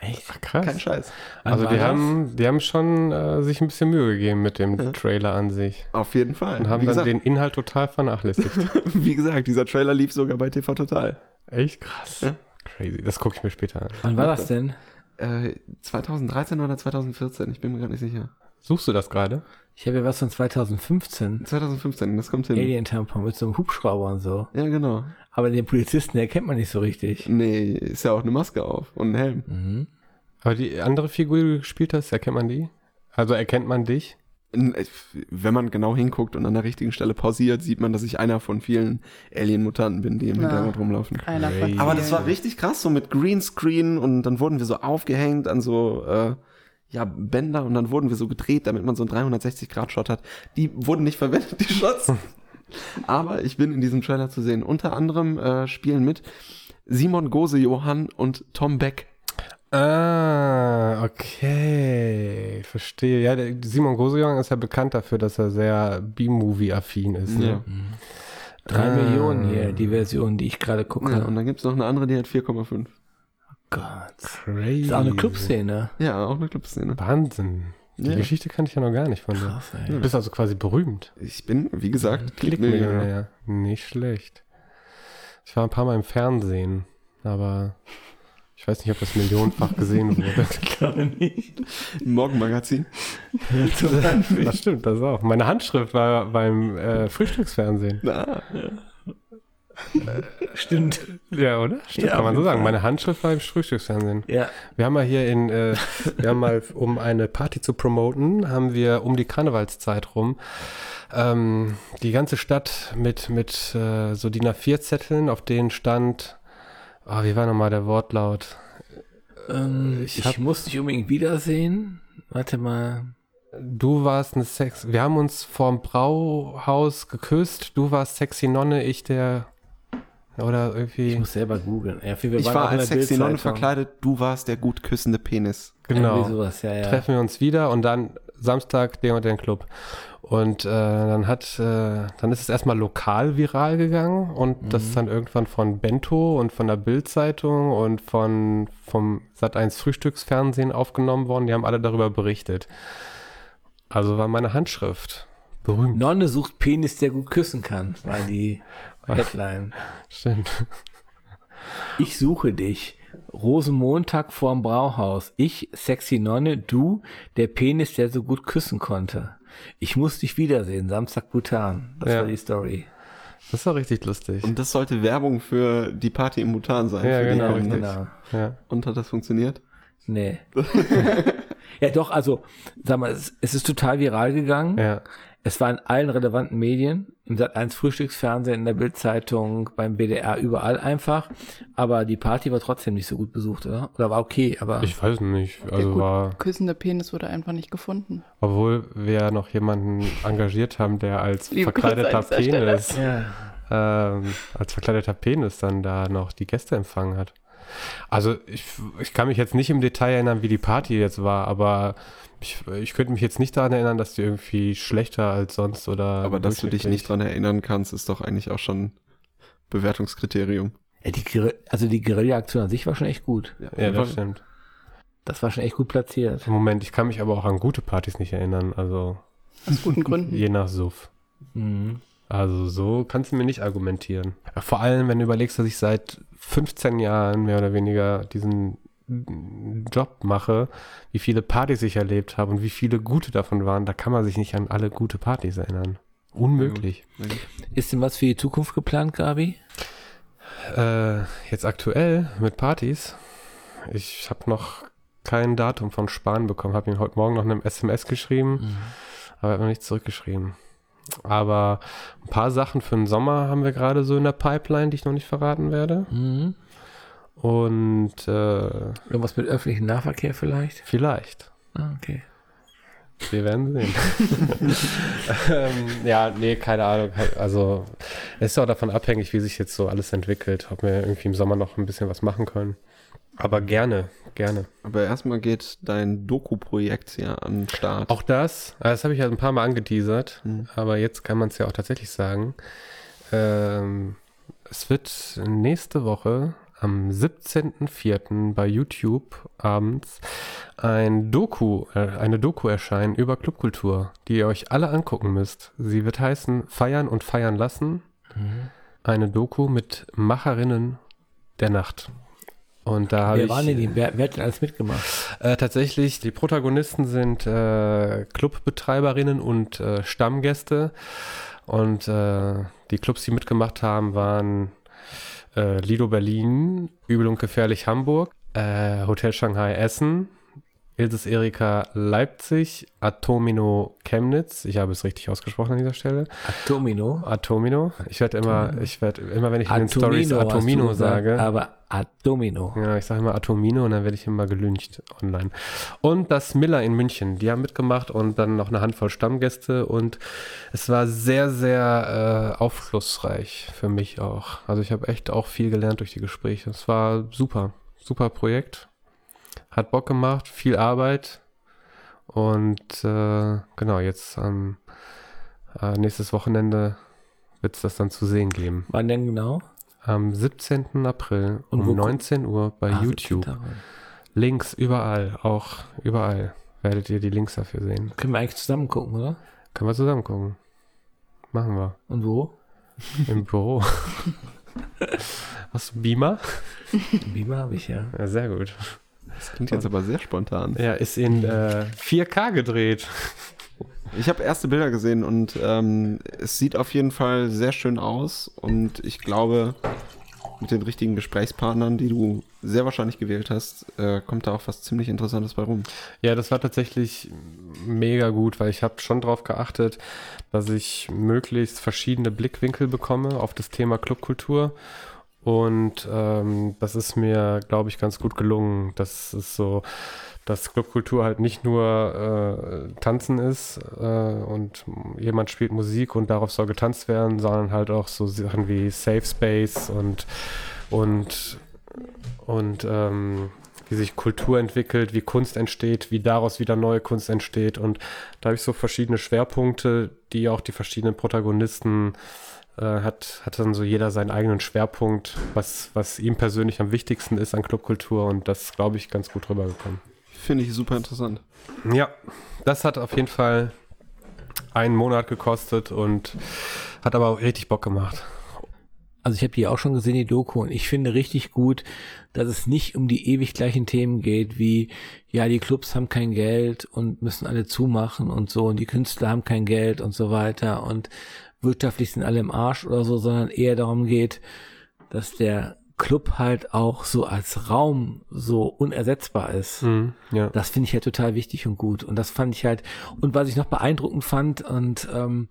[0.00, 0.24] Echt?
[0.30, 0.64] Ach, krass.
[0.64, 1.12] Kein Scheiß.
[1.42, 4.92] Also die haben, die haben schon äh, sich ein bisschen Mühe gegeben mit dem Ja.
[4.92, 5.84] Trailer an sich.
[5.92, 6.58] Auf jeden Fall.
[6.58, 8.50] Und haben wie, dann gesagt, den Inhalt total vernachlässigt.
[8.94, 11.20] wie gesagt, dieser Trailer lief sogar bei TV Total.
[11.48, 12.22] Echt krass.
[12.22, 12.34] Ja.
[12.64, 13.02] Crazy.
[13.02, 13.88] Das gucke ich mir später an.
[14.02, 14.72] Wann war das denn?
[15.18, 18.30] Äh, 2013 oder 2014, ich bin mir gar nicht sicher.
[18.66, 19.42] Suchst du das gerade?
[19.76, 21.44] Ich habe ja was von 2015.
[21.44, 22.56] 2015, das kommt hin.
[22.58, 24.48] Alien Tampon mit so einem Hubschrauber und so.
[24.54, 25.04] Ja, genau.
[25.32, 27.28] Aber den Polizisten erkennt man nicht so richtig.
[27.28, 29.42] Nee, ist ja auch eine Maske auf und ein Helm.
[29.46, 29.86] Mhm.
[30.42, 32.68] Aber die andere Figur, die du gespielt hast, erkennt man die?
[33.12, 34.16] Also erkennt man dich?
[34.52, 34.74] N-
[35.30, 38.38] Wenn man genau hinguckt und an der richtigen Stelle pausiert, sieht man, dass ich einer
[38.40, 39.00] von vielen
[39.34, 40.42] Alien-Mutanten bin, die im Ja.
[40.42, 41.20] Hintergrund rumlaufen.
[41.26, 41.78] Einer von.
[41.80, 45.60] Aber das war richtig krass, so mit Greenscreen und dann wurden wir so aufgehängt an
[45.60, 46.34] so, äh,
[46.94, 50.22] ja, Bänder und dann wurden wir so gedreht, damit man so einen 360-Grad-Shot hat.
[50.56, 52.12] Die wurden nicht verwendet, die Shots.
[53.06, 54.62] Aber ich bin in diesem Trailer zu sehen.
[54.62, 56.22] Unter anderem äh, spielen mit
[56.86, 59.06] Simon Gose Johann und Tom Beck.
[59.70, 62.62] Ah, okay.
[62.64, 63.20] Verstehe.
[63.22, 67.38] Ja, der Simon Gosejohn ist ja bekannt dafür, dass er sehr B-Movie-affin ist.
[67.38, 67.46] Ne?
[67.46, 67.64] Ja.
[68.66, 68.94] Drei Ah.
[68.94, 71.10] Millionen hier, die Version, die ich gerade gucke.
[71.12, 72.86] Ja, und dann gibt's noch eine andere, die hat 4,5.
[73.74, 74.14] Gott.
[74.44, 74.80] Crazy.
[74.82, 75.90] Ist auch eine Clubszene.
[75.98, 76.98] Ja, auch eine Clubszene.
[76.98, 77.74] Wahnsinn.
[77.96, 78.16] Die Ja.
[78.16, 79.46] Geschichte kannte ich ja noch gar nicht von dir.
[79.46, 79.92] Krass, ey.
[79.92, 81.12] Du bist also quasi berühmt.
[81.20, 82.88] Ich bin, wie gesagt, Klickmillionär.
[82.88, 83.28] Klickmillionär.
[83.46, 84.42] Nicht schlecht.
[85.44, 86.86] Ich war ein paar Mal im Fernsehen,
[87.22, 87.76] aber
[88.56, 90.46] ich weiß nicht, ob das millionenfach gesehen wurde.
[90.76, 91.62] Gerade nicht.
[92.04, 92.86] Morgenmagazin.
[94.44, 95.22] Das stimmt, das auch.
[95.22, 98.00] Meine Handschrift war beim äh, Frühstücksfernsehen.
[98.02, 98.42] Na,
[100.54, 101.00] Stimmt.
[101.30, 101.78] Ja, oder?
[101.88, 102.58] Stimmt, Ja, kann man so sagen.
[102.58, 102.64] Fall.
[102.64, 104.24] Meine Handschrift war im Frühstücksfernsehen.
[104.28, 104.48] Ja.
[104.76, 105.74] Wir haben mal hier in, äh,
[106.16, 110.38] wir haben mal, um eine Party zu promoten, haben wir um die Karnevalszeit rum
[111.12, 116.38] ähm, die ganze Stadt mit, mit äh, so DIN A4-Zetteln, auf denen stand,
[117.04, 118.56] ah, wie war nochmal der Wortlaut?
[119.48, 122.00] Ähm, Ich ich hab- muss dich unbedingt wiedersehen.
[122.30, 123.04] Warte mal.
[123.60, 129.04] Du warst eine Sex, wir haben uns vorm Brauhaus geküsst, du warst sexy Nonne, ich
[129.04, 129.46] der,
[130.38, 132.00] oder Ich irgendwie, muss selber googeln.
[132.04, 135.74] Ja, ich waren war als sexy Nonne verkleidet, du warst der gut küssende Penis.
[135.86, 136.16] genau.
[136.16, 136.88] Irgendwie sowas, ja, ja.
[136.88, 139.66] treffen wir uns wieder und dann Samstag den und den Club.
[140.22, 144.96] Und äh, dann hat, äh, dann ist es erstmal lokal viral gegangen und das ist
[144.96, 151.46] dann irgendwann von Bento und von der Bild-Zeitung und von vom Sat1 Frühstücksfernsehen aufgenommen worden.
[151.46, 152.68] Die haben alle darüber berichtet.
[153.90, 155.28] Also war meine Handschrift
[155.62, 155.98] berühmt.
[155.98, 158.62] Nonne sucht Penis, der gut küssen kann, war die
[159.06, 159.72] Headline.
[160.08, 160.66] Stimmt.
[161.98, 162.98] Ich suche dich.
[163.32, 165.32] Rosenmontag vorm Brauhaus.
[165.36, 167.02] Ich, sexy Nonne, du,
[167.36, 169.36] der Penis, der so gut küssen konnte.
[169.78, 171.96] Ich muss dich wiedersehen, Samstag Bhutan.
[172.00, 172.20] Das Ja.
[172.20, 172.86] war die Story.
[173.50, 174.42] Das war richtig lustig.
[174.42, 177.04] Und das sollte Werbung für die Party im Bhutan sein.
[177.04, 178.06] Ja, für die genau, genau.
[178.32, 178.56] ja.
[178.68, 179.60] Und hat das funktioniert?
[180.06, 180.38] Nee.
[181.80, 182.42] ja, doch, also,
[182.84, 184.78] sag mal, es, es ist total viral gegangen.
[184.78, 185.02] ja.
[185.46, 190.80] Es war in allen relevanten Medien, im Sat1 Frühstücksfernsehen, in der Bildzeitung, beim BDR, überall
[190.80, 191.28] einfach.
[191.76, 193.90] Aber die Party war trotzdem nicht so gut besucht, oder?
[193.96, 195.62] Oder war okay, aber Ich weiß nicht.
[195.66, 198.24] Der Also gut war, küssende Penis wurde einfach nicht gefunden.
[198.40, 202.22] obwohl wir ja noch jemanden engagiert haben, der als Liebe verkleideter.
[202.22, 203.24] Penis ja.
[203.70, 207.34] ähm, als verkleideter Penis dann da noch die Gäste empfangen hat.
[208.08, 208.64] Also ich,
[209.00, 211.94] ich kann mich jetzt nicht im Detail erinnern, wie die Party jetzt war, aber
[212.40, 216.04] ich, ich könnte mich jetzt nicht daran erinnern, dass die irgendwie schlechter als sonst oder.
[216.04, 218.92] Aber dass du dich nicht dran erinnern kannst, ist doch eigentlich auch schon
[219.70, 220.72] Bewertungskriterium.
[221.04, 221.24] ja die,
[221.68, 223.54] also die Guerilla-Aktion an sich war schon echt gut.
[223.76, 224.42] Ja, das stimmt.
[225.24, 226.46] Das war schon echt gut platziert.
[226.46, 229.16] Moment, ich kann mich aber auch an gute Partys nicht erinnern, also
[229.66, 230.34] Aus guten Gründen.
[230.34, 231.08] je nach Suff.
[231.54, 232.00] Mhm.
[232.28, 234.34] Also so kannst du mir nicht argumentieren.
[234.60, 238.78] Vor allem, wenn du überlegst, dass ich seit 15 Jahren mehr oder weniger diesen
[239.92, 240.68] Job mache,
[241.12, 244.24] wie viele Partys ich erlebt habe und wie viele gute davon waren, da kann man
[244.24, 245.98] sich nicht an alle gute Partys erinnern.
[246.32, 247.04] Unmöglich.
[247.74, 249.56] Ist denn was für die Zukunft geplant, Gabi?
[250.76, 253.14] Äh, jetzt aktuell mit Partys.
[253.92, 254.84] Ich habe noch
[255.22, 256.74] kein Datum von Spahn bekommen.
[256.74, 258.76] Habe ihm heute Morgen noch eine SMS geschrieben,
[259.40, 260.54] aber er hat noch nicht zurückgeschrieben.
[261.22, 261.80] Aber
[262.22, 265.04] ein paar Sachen für den Sommer haben wir gerade so in der Pipeline, die ich
[265.04, 266.06] noch nicht verraten werde.
[266.10, 266.54] Mhm.
[267.36, 268.30] Und äh,
[269.10, 270.82] Irgendwas mit öffentlichem Nahverkehr vielleicht?
[270.84, 271.50] vielleicht.
[271.74, 272.22] Ah, okay.
[273.30, 273.94] Wir werden sehen.
[275.50, 277.10] ähm, ja, nee, keine Ahnung.
[277.38, 277.84] Also
[278.40, 281.34] es ist auch davon abhängig, wie sich jetzt so alles entwickelt, ob wir irgendwie im
[281.34, 282.76] Sommer noch ein bisschen was machen können.
[283.36, 284.66] Aber gerne, gerne.
[284.82, 288.10] Aber erstmal geht dein Doku-Projekt ja an den Start.
[288.10, 290.68] Auch das, äh, das habe ich ja ein paar Mal angeteasert, Hm.
[290.76, 292.54] aber jetzt kann man es ja auch tatsächlich sagen.
[293.32, 294.16] Ähm,
[294.70, 298.54] es wird nächste Woche am 17.04.
[298.54, 300.20] bei YouTube abends
[300.76, 305.72] ein Doku, äh, eine Doku erscheinen über Clubkultur, die ihr euch alle angucken müsst.
[305.78, 308.02] Sie wird heißen Feiern und Feiern lassen.
[308.34, 308.70] Mhm.
[309.02, 310.98] Eine Doku mit Macherinnen
[311.60, 312.10] der Nacht.
[312.84, 313.48] Und da habe ich.
[313.48, 313.90] waren die?
[313.94, 315.02] Wer, wer hat denn alles mitgemacht?
[315.40, 320.92] Äh, tatsächlich, die Protagonisten sind äh, Clubbetreiberinnen und äh, Stammgäste.
[321.66, 322.54] Und äh,
[322.90, 324.70] die Clubs, die mitgemacht haben, waren
[325.56, 330.28] äh, Lido Berlin, Übel und Gefährlich Hamburg, äh, Hotel Shanghai Essen,
[330.96, 334.64] Ilses Erika Leipzig, Atomino Chemnitz.
[334.64, 336.28] Ich habe es richtig ausgesprochen an dieser Stelle.
[336.46, 337.20] Atomino.
[337.24, 337.92] Atomino.
[338.08, 341.40] Ich werde immer, ich werde immer, wenn ich in den Stories Atomino gesagt, sage.
[341.40, 342.74] Aber Atomino.
[342.76, 345.50] Ja, ich sage immer Atomino und dann werde ich immer gelüncht online.
[346.00, 350.20] Und das Miller in München, die haben mitgemacht und dann noch eine Handvoll Stammgäste und
[350.72, 354.58] es war sehr, sehr äh, aufschlussreich für mich auch.
[354.68, 356.70] Also ich habe echt auch viel gelernt durch die Gespräche.
[356.70, 358.88] Es war super, super Projekt.
[359.70, 361.40] Hat Bock gemacht, viel Arbeit
[362.26, 364.76] und äh, genau, jetzt am
[365.80, 366.96] äh, nächstes Wochenende
[367.60, 368.86] wird es das dann zu sehen geben.
[368.88, 369.60] Wann denn genau?
[370.02, 371.06] Am 17.
[371.06, 373.44] April Und um wo- 19 Uhr bei Ah, YouTube.
[373.44, 373.56] 17.
[374.34, 378.12] Links überall, auch überall werdet ihr die Links dafür sehen.
[378.16, 379.36] Können wir eigentlich zusammen gucken, oder?
[379.72, 380.56] Können wir zusammen gucken.
[381.52, 381.94] Machen wir.
[382.08, 382.58] Und wo?
[383.28, 383.82] Im Büro.
[385.72, 386.38] Hast du Beamer?
[387.32, 388.04] Beamer habe ich ja.
[388.18, 388.74] Ja, sehr gut.
[389.38, 390.76] Das klingt jetzt aber sehr spontan.
[390.78, 393.06] Ja, ist in äh, 4K gedreht.
[394.18, 398.48] Ich habe erste Bilder gesehen und ähm, es sieht auf jeden Fall sehr schön aus
[398.48, 399.74] und ich glaube,
[400.60, 404.82] mit den richtigen Gesprächspartnern, die du sehr wahrscheinlich gewählt hast, äh, kommt da auch was
[404.82, 405.82] ziemlich Interessantes bei rum.
[406.22, 407.30] Ja, das war tatsächlich
[407.86, 409.98] mega gut, weil ich habe schon darauf geachtet,
[410.52, 414.72] dass ich möglichst verschiedene Blickwinkel bekomme auf das Thema Clubkultur.
[415.44, 418.92] Und ähm, das ist mir, glaube ich, ganz gut gelungen.
[418.96, 419.82] Das ist so,
[420.46, 424.84] dass Clubkultur halt nicht nur äh, Tanzen ist äh, und
[425.18, 429.24] jemand spielt Musik und darauf soll getanzt werden, sondern halt auch so Sachen wie Safe
[429.24, 430.26] Space und
[430.90, 431.58] und
[432.46, 433.50] und ähm,
[433.88, 437.76] wie sich Kultur entwickelt, wie Kunst entsteht, wie daraus wieder neue Kunst entsteht.
[437.76, 437.98] Und
[438.40, 442.18] da habe ich so verschiedene Schwerpunkte, die auch die verschiedenen Protagonisten äh,
[442.76, 447.54] hat, hat dann so jeder seinen eigenen Schwerpunkt, was, was ihm persönlich am wichtigsten ist
[447.54, 448.26] an Clubkultur.
[448.26, 450.00] Und das glaube ich, ganz gut rübergekommen.
[450.32, 451.40] Finde ich super interessant.
[451.92, 452.10] Ja,
[452.64, 453.72] das hat auf jeden Fall
[454.72, 456.36] einen Monat gekostet und
[457.02, 458.24] hat aber auch richtig Bock gemacht.
[459.22, 461.82] Also ich habe die auch schon gesehen, die Doku, und ich finde richtig gut,
[462.34, 464.90] dass es nicht um die ewig gleichen Themen geht, wie,
[465.30, 469.30] ja, die Clubs haben kein Geld und müssen alle zumachen und so, und die Künstler
[469.30, 471.08] haben kein Geld und so weiter, und
[471.64, 474.40] wirtschaftlich sind alle im Arsch oder so, sondern eher darum geht,
[475.10, 479.82] dass der Club halt auch so als Raum so unersetzbar ist.
[479.82, 480.48] Mhm, ja.
[480.50, 482.02] Das finde ich halt total wichtig und gut.
[482.02, 482.82] Und das fand ich halt,
[483.20, 485.48] und was ich noch beeindruckend fand, und ähm,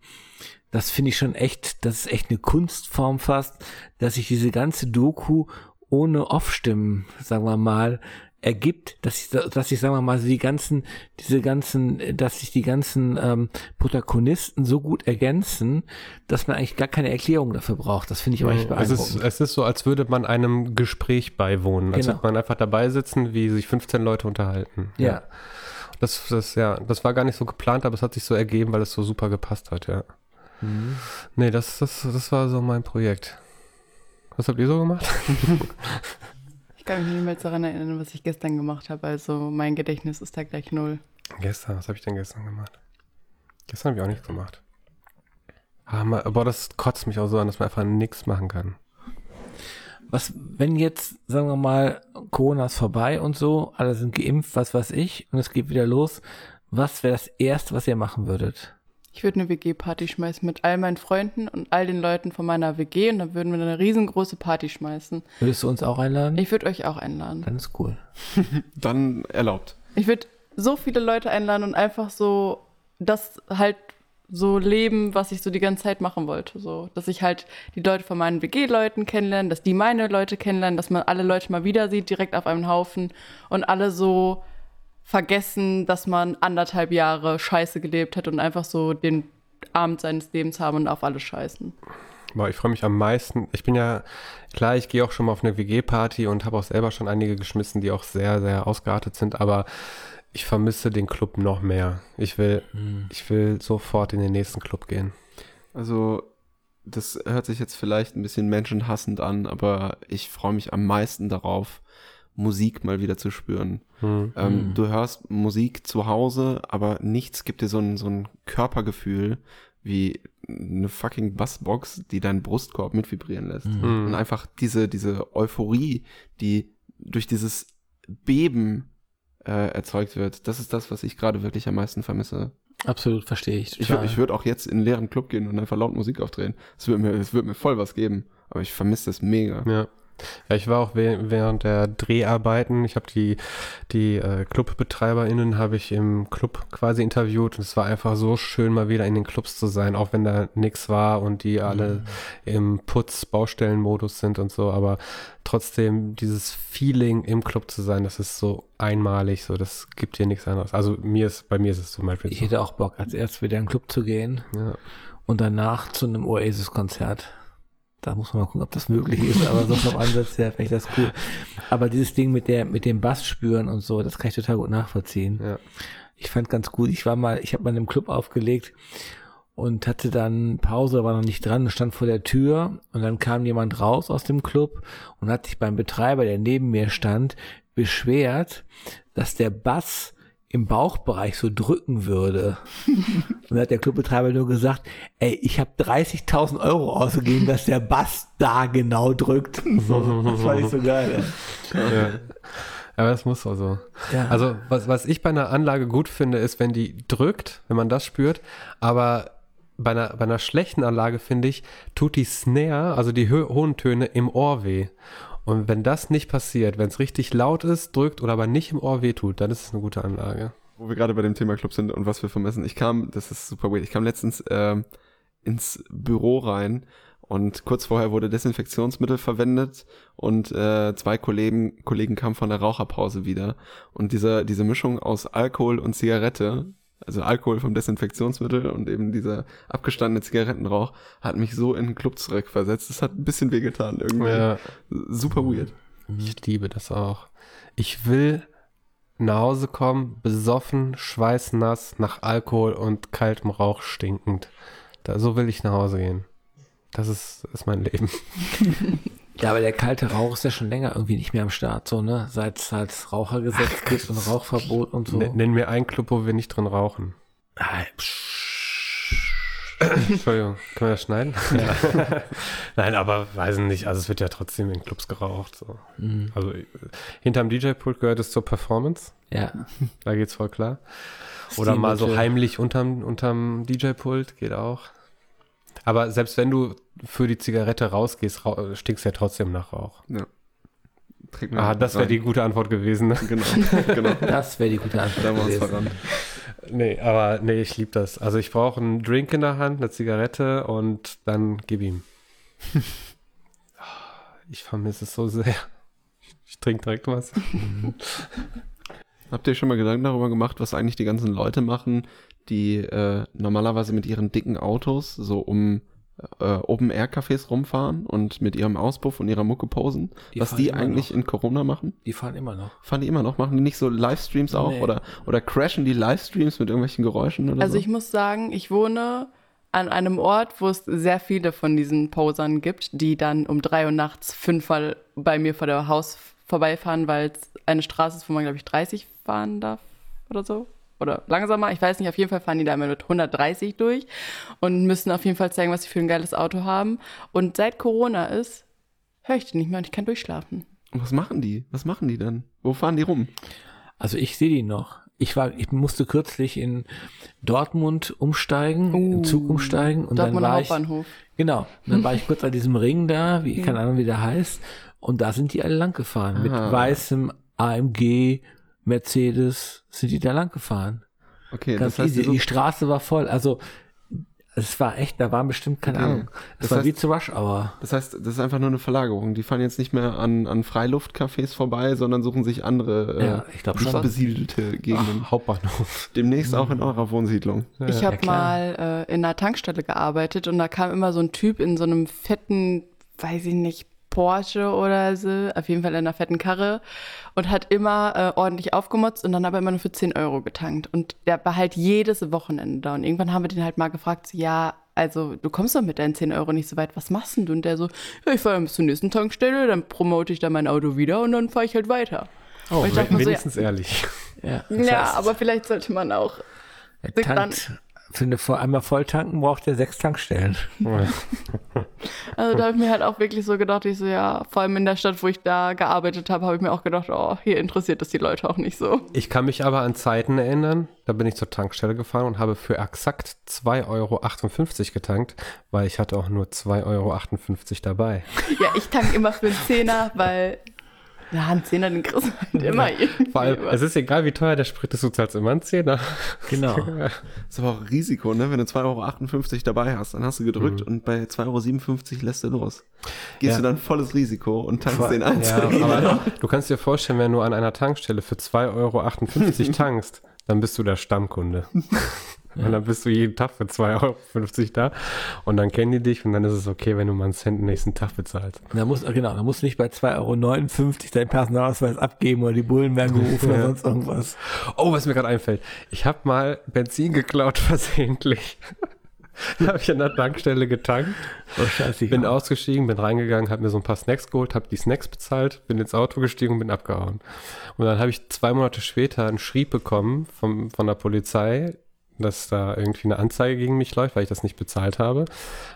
[0.72, 3.64] das finde ich schon echt, das ist echt eine Kunstform fast,
[4.00, 5.46] dass sich diese ganze Doku
[5.90, 8.02] ohne Off-Stimmen, sagen wir mal,
[8.44, 10.84] ergibt, dass ich, dass ich, sagen wir mal, die ganzen,
[11.20, 15.84] diese ganzen, dass sich die ganzen ähm, Protagonisten so gut ergänzen,
[16.28, 18.12] dass man eigentlich gar keine Erklärung dafür braucht.
[18.12, 19.16] Das finde ich auch echt es, beeindruckend.
[19.16, 21.94] ist, es ist so, als würde man einem Gespräch beiwohnen.
[21.94, 22.18] Als Genau.
[22.18, 24.92] würde man einfach dabei sitzen, wie sich 15 Leute unterhalten.
[24.98, 25.24] ja.
[26.00, 28.74] Das, das, ja, das war gar nicht so geplant, aber es hat sich so ergeben,
[28.74, 30.04] weil es so super gepasst hat, ja.
[30.60, 30.98] Mhm.
[31.38, 33.38] Nee, das, das, das war so mein Projekt.
[34.36, 35.06] Was habt ihr so gemacht?
[36.84, 39.08] Ich kann mich nicht mehr daran erinnern, was ich gestern gemacht habe.
[39.08, 41.00] Also mein Gedächtnis ist da gleich null.
[41.40, 42.78] Gestern, was habe ich denn gestern gemacht?
[43.68, 44.62] Gestern habe ich auch nichts gemacht.
[45.86, 48.76] Ah, ma- boah, das kotzt mich auch so an, dass man einfach nichts machen kann.
[50.10, 54.74] Was, wenn jetzt, sagen wir mal, Corona ist vorbei und so, alle sind geimpft, was
[54.74, 56.22] weiß ich, und es geht wieder los,
[56.70, 58.76] was wäre das Erste, was ihr machen würdet?
[59.14, 62.78] Ich würde eine WG-Party schmeißen mit all meinen Freunden und all den Leuten von meiner
[62.78, 65.22] WG und dann würden wir eine riesengroße Party schmeißen.
[65.40, 66.38] Würdest du uns auch einladen?
[66.38, 67.44] Ich würde euch auch einladen.
[67.44, 67.96] Dann ist cool.
[68.76, 69.76] Dann erlaubt.
[69.96, 72.66] Ich würde so viele Leute einladen und einfach so
[72.98, 73.78] das halt
[74.30, 76.58] so leben, was ich so die ganze Zeit machen wollte.
[76.58, 77.46] So, dass ich halt
[77.76, 81.52] die Leute von meinen WG-Leuten kennenlerne, dass die meine Leute kennenlernen, dass man alle Leute
[81.52, 83.14] mal wieder sieht, direkt auf einem Haufen
[83.50, 84.44] und alle so
[85.04, 89.26] vergessen, dass man anderthalb Jahre Scheiße gelebt hat und einfach so den
[89.74, 91.74] Abend seines Lebens haben und auf alles scheißen.
[92.36, 93.48] Boah, ich freue mich am meisten.
[93.52, 94.04] Ich bin ja,
[94.54, 97.36] klar, ich gehe auch schon mal auf eine WG-Party und habe auch selber schon einige
[97.36, 99.66] geschmissen, die auch sehr, sehr ausgeartet sind, aber
[100.32, 102.02] ich vermisse den Club noch mehr.
[102.18, 102.64] Ich will,
[103.12, 105.14] ich will sofort in den nächsten Club gehen.
[105.76, 106.24] Also,
[106.86, 111.30] das hört sich jetzt vielleicht ein bisschen menschenhassend an, aber ich freue mich am meisten
[111.30, 111.83] darauf,
[112.36, 113.82] Musik mal wieder zu spüren.
[114.00, 114.34] Hm.
[114.36, 114.74] Ähm, Mhm.
[114.74, 119.38] Du hörst Musik zu Hause, aber nichts gibt dir so ein, so ein Körpergefühl
[119.84, 123.68] wie eine fucking Bassbox, die deinen Brustkorb mitvibrieren lässt.
[123.68, 124.08] Mhm.
[124.08, 126.04] Und einfach diese, diese Euphorie,
[126.42, 127.68] die durch dieses
[128.08, 128.90] Beben
[129.46, 132.52] äh, erzeugt wird, das ist das, was ich gerade wirklich am meisten vermisse.
[132.86, 133.80] Absolut, verstehe ich.
[133.80, 134.04] Ich, total.
[134.04, 136.54] wür- ich würde auch jetzt in einen leeren Club gehen und einfach laut Musik aufdrehen.
[136.78, 138.26] Es würde mir, es würde mir voll was geben.
[138.50, 139.64] Aber ich vermisse das mega.
[139.68, 139.88] Ja.
[140.50, 143.38] Ja, ich war auch wäh- während der Dreharbeiten, ich habe die,
[143.92, 148.74] die äh, ClubbetreiberInnen habe ich im Club quasi interviewt und es war einfach so schön,
[148.74, 152.04] mal wieder in den Clubs zu sein, auch wenn da nichts war und die alle
[152.46, 154.98] im Putz-Baustellenmodus sind und so, aber
[155.44, 160.26] trotzdem dieses Feeling im Club zu sein, das ist so einmalig, so das gibt dir
[160.26, 160.74] nichts anderes.
[160.74, 162.46] Also mir ist, bei mir ist es zum Beispiel Ich so.
[162.46, 164.76] hätte auch Bock, als erst wieder in den Club zu gehen Ja.
[165.26, 167.28] und danach zu einem Oasis-Konzert.
[168.04, 170.64] Da muss man mal gucken, ob das möglich ist, aber so vom Ansatz her finde
[170.64, 171.12] ich das cool.
[171.70, 174.58] Aber dieses Ding mit der, mit dem Bass spüren und so, das kann ich total
[174.58, 175.40] gut nachvollziehen.
[175.42, 175.58] Ja.
[176.18, 178.74] Ich fand ganz gut, ich war mal, ich habe mal in einem Club aufgelegt
[179.56, 183.46] und hatte dann Pause, war noch nicht dran, stand vor der Tür und dann kam
[183.46, 184.82] jemand raus aus dem Club
[185.22, 187.38] und hat sich beim Betreiber, der neben mir stand,
[187.74, 188.66] beschwert,
[189.14, 190.14] dass der Bass
[190.54, 192.58] im Bauchbereich so drücken würde.
[192.88, 194.84] Und dann hat der Clubbetreiber nur gesagt,
[195.20, 199.62] ey, ich habe 30.000 Euro ausgegeben, dass der Bass da genau drückt.
[199.88, 201.24] So, das fand ich so geil.
[201.74, 202.20] Ja.
[202.96, 203.80] Aber das muss auch so.
[204.14, 204.28] Ja.
[204.30, 207.90] Also, was, was ich bei einer Anlage gut finde, ist, wenn die drückt, wenn man
[207.90, 208.40] das spürt,
[208.80, 209.32] aber
[209.78, 211.64] bei einer, bei einer schlechten Anlage, finde ich,
[211.96, 214.88] tut die Snare, also die hö- hohen Töne, im Ohr weh.
[215.46, 218.80] Und wenn das nicht passiert, wenn es richtig laut ist, drückt oder aber nicht im
[218.80, 220.54] Ohr weh tut, dann ist es eine gute Anlage.
[220.78, 222.66] Wo wir gerade bei dem Thema Club sind und was wir vermessen.
[222.66, 224.86] Ich kam, das ist super weird, ich kam letztens ähm,
[225.44, 226.86] ins Büro rein
[227.22, 229.86] und kurz vorher wurde Desinfektionsmittel verwendet
[230.16, 233.56] und äh, zwei Kollegen, Kollegen kamen von der Raucherpause wieder.
[233.94, 236.74] Und diese, diese Mischung aus Alkohol und Zigarette,
[237.06, 242.20] also Alkohol vom Desinfektionsmittel und eben dieser abgestandene Zigarettenrauch, hat mich so in den Club
[242.20, 242.90] zurückversetzt.
[242.90, 244.30] Das hat ein bisschen wehgetan irgendwie.
[244.30, 244.58] Ja,
[244.90, 245.74] Super weird.
[246.18, 247.28] ich liebe das auch.
[247.76, 248.44] Ich will
[249.18, 254.50] nach Hause kommen, besoffen, schweißnass, nach Alkohol und kaltem Rauch stinkend.
[255.04, 256.26] Da, so will ich nach Hause gehen.
[256.92, 258.10] Das ist, ist mein Leben.
[259.44, 262.02] Ja, aber der kalte Rauch ist ja schon länger irgendwie nicht mehr am Start, so,
[262.02, 262.28] ne?
[262.32, 265.18] Seit es halt Rauchergesetz gibt und Rauchverbot und so.
[265.18, 267.14] Nenn mir einen Club, wo wir nicht drin rauchen.
[267.58, 267.84] Ah,
[270.10, 271.34] Entschuldigung, können wir das schneiden?
[272.78, 273.86] Nein, aber weiß nicht.
[273.86, 275.58] Also es wird ja trotzdem in Clubs geraucht.
[275.58, 275.78] So.
[275.98, 276.32] Mhm.
[276.36, 276.66] Also äh,
[277.20, 279.12] hinterm DJ-Pult gehört es zur Performance.
[279.30, 279.52] Ja.
[280.06, 280.80] Da geht's voll klar.
[281.58, 284.84] Oder mal so heimlich unterm, unterm DJ-Pult geht auch.
[285.84, 290.04] Aber selbst wenn du für die Zigarette rausgehst, rau stinkst ja trotzdem nach Rauch.
[291.32, 293.08] Trägt man Ah, das wäre die gute Antwort gewesen.
[293.08, 293.16] Ne?
[293.28, 293.46] Genau,
[293.88, 294.14] genau.
[294.22, 295.26] Das wäre die gute Antwort.
[295.26, 295.60] Da gewesen.
[295.60, 295.92] verrannt.
[296.70, 298.18] Nee, aber nee, ich liebe das.
[298.18, 302.04] Also ich brauche einen Drink in der Hand, eine Zigarette und dann gib ihm.
[304.50, 305.56] Ich vermisse es so sehr.
[306.46, 307.32] Ich trinke direkt was.
[309.32, 312.08] Habt ihr schon mal Gedanken darüber gemacht, was eigentlich die ganzen Leute machen,
[312.50, 315.82] die äh, normalerweise mit ihren dicken Autos so um
[316.40, 320.12] äh, Open-Air-Cafés rumfahren und mit ihrem Auspuff und ihrer Mucke posen?
[320.34, 321.18] Die was die eigentlich noch.
[321.18, 321.94] in Corona machen?
[322.06, 322.72] Die fahren immer noch.
[322.82, 323.38] Fahren die immer noch?
[323.38, 324.72] Machen die nicht so Livestreams auch?
[324.72, 324.82] Nee.
[324.82, 327.80] Oder, oder crashen die Livestreams mit irgendwelchen Geräuschen oder Also so?
[327.80, 329.28] ich muss sagen, ich wohne
[329.72, 333.86] an einem Ort, wo es sehr viele von diesen Posern gibt, die dann um drei
[333.86, 338.34] Uhr nachts fünfmal bei mir vor der Haus vorbeifahren, weil es eine Straße ist, wo
[338.34, 339.80] man, glaube ich, 30 fahren darf
[340.30, 340.68] oder so.
[341.00, 344.08] Oder langsamer, ich weiß nicht, auf jeden Fall fahren die da immer mit 130 durch
[344.62, 347.00] und müssen auf jeden Fall zeigen, was sie für ein geiles Auto haben.
[347.32, 348.66] Und seit Corona ist,
[349.24, 350.66] höre ich die nicht mehr und ich kann durchschlafen.
[350.92, 351.66] Und was machen die?
[351.72, 352.44] Was machen die dann?
[352.62, 353.28] Wo fahren die rum?
[353.98, 355.00] Also ich sehe die noch.
[355.18, 356.86] Ich war, ich musste kürzlich in
[357.42, 361.06] Dortmund umsteigen, Uh, im Zug umsteigen und Dortmunder dann war ich, Hauptbahnhof.
[361.38, 364.22] genau, und dann war ich kurz an diesem Ring da, wie, keine Ahnung, wie der
[364.22, 364.62] heißt,
[365.00, 366.42] und da sind die alle lang gefahren.
[366.44, 366.72] Mit Ah.
[366.72, 368.42] weißem AMG,
[368.86, 371.04] Mercedes sind die da lang gefahren.
[371.52, 372.24] Okay, Ganz das heißt, easy.
[372.24, 373.28] die Die Straße war voll.
[373.28, 373.60] Also
[374.56, 376.06] es war echt, da waren bestimmt, keine Okay.
[376.06, 376.30] Ahnung.
[376.60, 377.74] Es Das war heißt- wie zu Rush Hour.
[377.82, 379.34] Das heißt, das ist einfach nur eine Verlagerung.
[379.34, 383.46] Die fahren jetzt nicht mehr an, an Freiluftcafés vorbei, sondern suchen sich andere äh, Ja,
[383.56, 384.02] ich glaub nicht schon.
[384.04, 385.32] besiedelte Gegenden.
[385.32, 386.12] Hauptbahnhof.
[386.16, 387.66] Demnächst auch in eurer Wohnsiedlung.
[387.88, 388.38] Ich Ja, habe klar.
[388.38, 391.84] mal äh, in einer Tankstelle gearbeitet und da kam immer so ein Typ in so
[391.86, 392.84] einem fetten,
[393.18, 396.82] weiß ich nicht, Porsche oder so, auf jeden Fall in einer fetten Karre
[397.34, 400.88] und hat immer äh, ordentlich aufgemotzt und dann aber immer nur für 10 Euro getankt.
[400.94, 402.94] Und der war halt jedes Wochenende da.
[402.94, 405.98] Und irgendwann haben wir den halt mal gefragt, so, ja, also du kommst doch mit
[405.98, 407.54] deinen 10 Euro nicht so weit, was machst denn du?
[407.54, 407.90] Und der so,
[408.28, 411.32] ja, ich fahre bis zur nächsten Tankstelle, dann promote ich da mein Auto wieder und
[411.32, 412.30] dann fahre ich halt weiter.
[412.70, 414.06] Oh, Und ich dachte mir so, ja, wenigstens ehrlich.
[414.44, 416.40] Ja, ja heißt, aber vielleicht sollte man auch
[417.02, 417.72] er tankt
[418.14, 420.56] Für eine Voll- einmal volltanken braucht ihr sechs Tankstellen.
[422.36, 424.76] Also da habe ich mir halt auch wirklich so gedacht, ich so, ja, vor allem
[424.78, 427.58] in der Stadt, wo ich da gearbeitet habe, habe ich mir auch gedacht, oh, hier
[427.58, 429.02] interessiert es die Leute auch nicht so.
[429.14, 432.56] Ich kann mich aber an Zeiten erinnern, da bin ich zur Tankstelle gefahren und habe
[432.56, 434.20] für exakt 2,58 Euro
[434.94, 435.36] getankt,
[435.72, 437.18] weil ich hatte auch nur 2,58 Euro
[437.82, 438.24] dabei.
[438.60, 440.58] Ja, ich tank immer für einen Zehner, weil,
[441.34, 443.32] ja, einen Zehner, den kriegst du halt immer irgendwie.
[443.32, 446.00] Vor allem, es ist egal, wie teuer der Sprit ist, du zahlst immer einen Zehner.
[446.50, 446.76] Genau.
[446.98, 447.12] Das
[447.50, 448.50] ist aber auch ein Risiko, ne?
[448.52, 448.84] Wenn du 2,58
[449.54, 452.84] Euro dabei hast, dann hast du gedrückt und bei 2,57 Euro lässt du los.
[453.40, 453.58] Gehst Ja.
[453.58, 455.84] du dann volles Risiko und tankst den Ja, einzelnen.
[455.84, 460.60] aber du kannst dir vorstellen, wenn du an einer Tankstelle für 2,58 Euro tankst, dann
[460.60, 461.66] bist du der Stammkunde.
[462.56, 464.16] Und dann bist du jeden Tag für 2,50 Euro
[464.74, 464.92] da
[465.46, 467.60] und dann kennen die dich und dann ist es okay, wenn du mal einen Cent
[467.60, 468.62] den nächsten Tag bezahlst.
[468.74, 472.64] Da muss, genau, da musst du nicht bei 2,59 Euro deinen Personalausweis abgeben oder die
[472.64, 474.38] Bullen werden gerufen oder sonst irgendwas.
[474.78, 475.62] Oh, was mir gerade einfällt.
[475.90, 478.58] Ich habe mal Benzin geklaut versehentlich.
[479.66, 481.10] habe ich an der Tankstelle getankt,
[481.58, 482.08] Oh, scheiße.
[482.08, 485.62] bin ausgestiegen, bin reingegangen, habe mir so ein paar Snacks geholt, habe die Snacks bezahlt,
[485.68, 487.20] bin ins Auto gestiegen und bin abgehauen.
[487.78, 491.76] Und dann habe ich zwei Monate später einen Schrieb bekommen vom, von der Polizei,
[492.24, 495.26] dass da irgendwie eine Anzeige gegen mich läuft, weil ich das nicht bezahlt habe.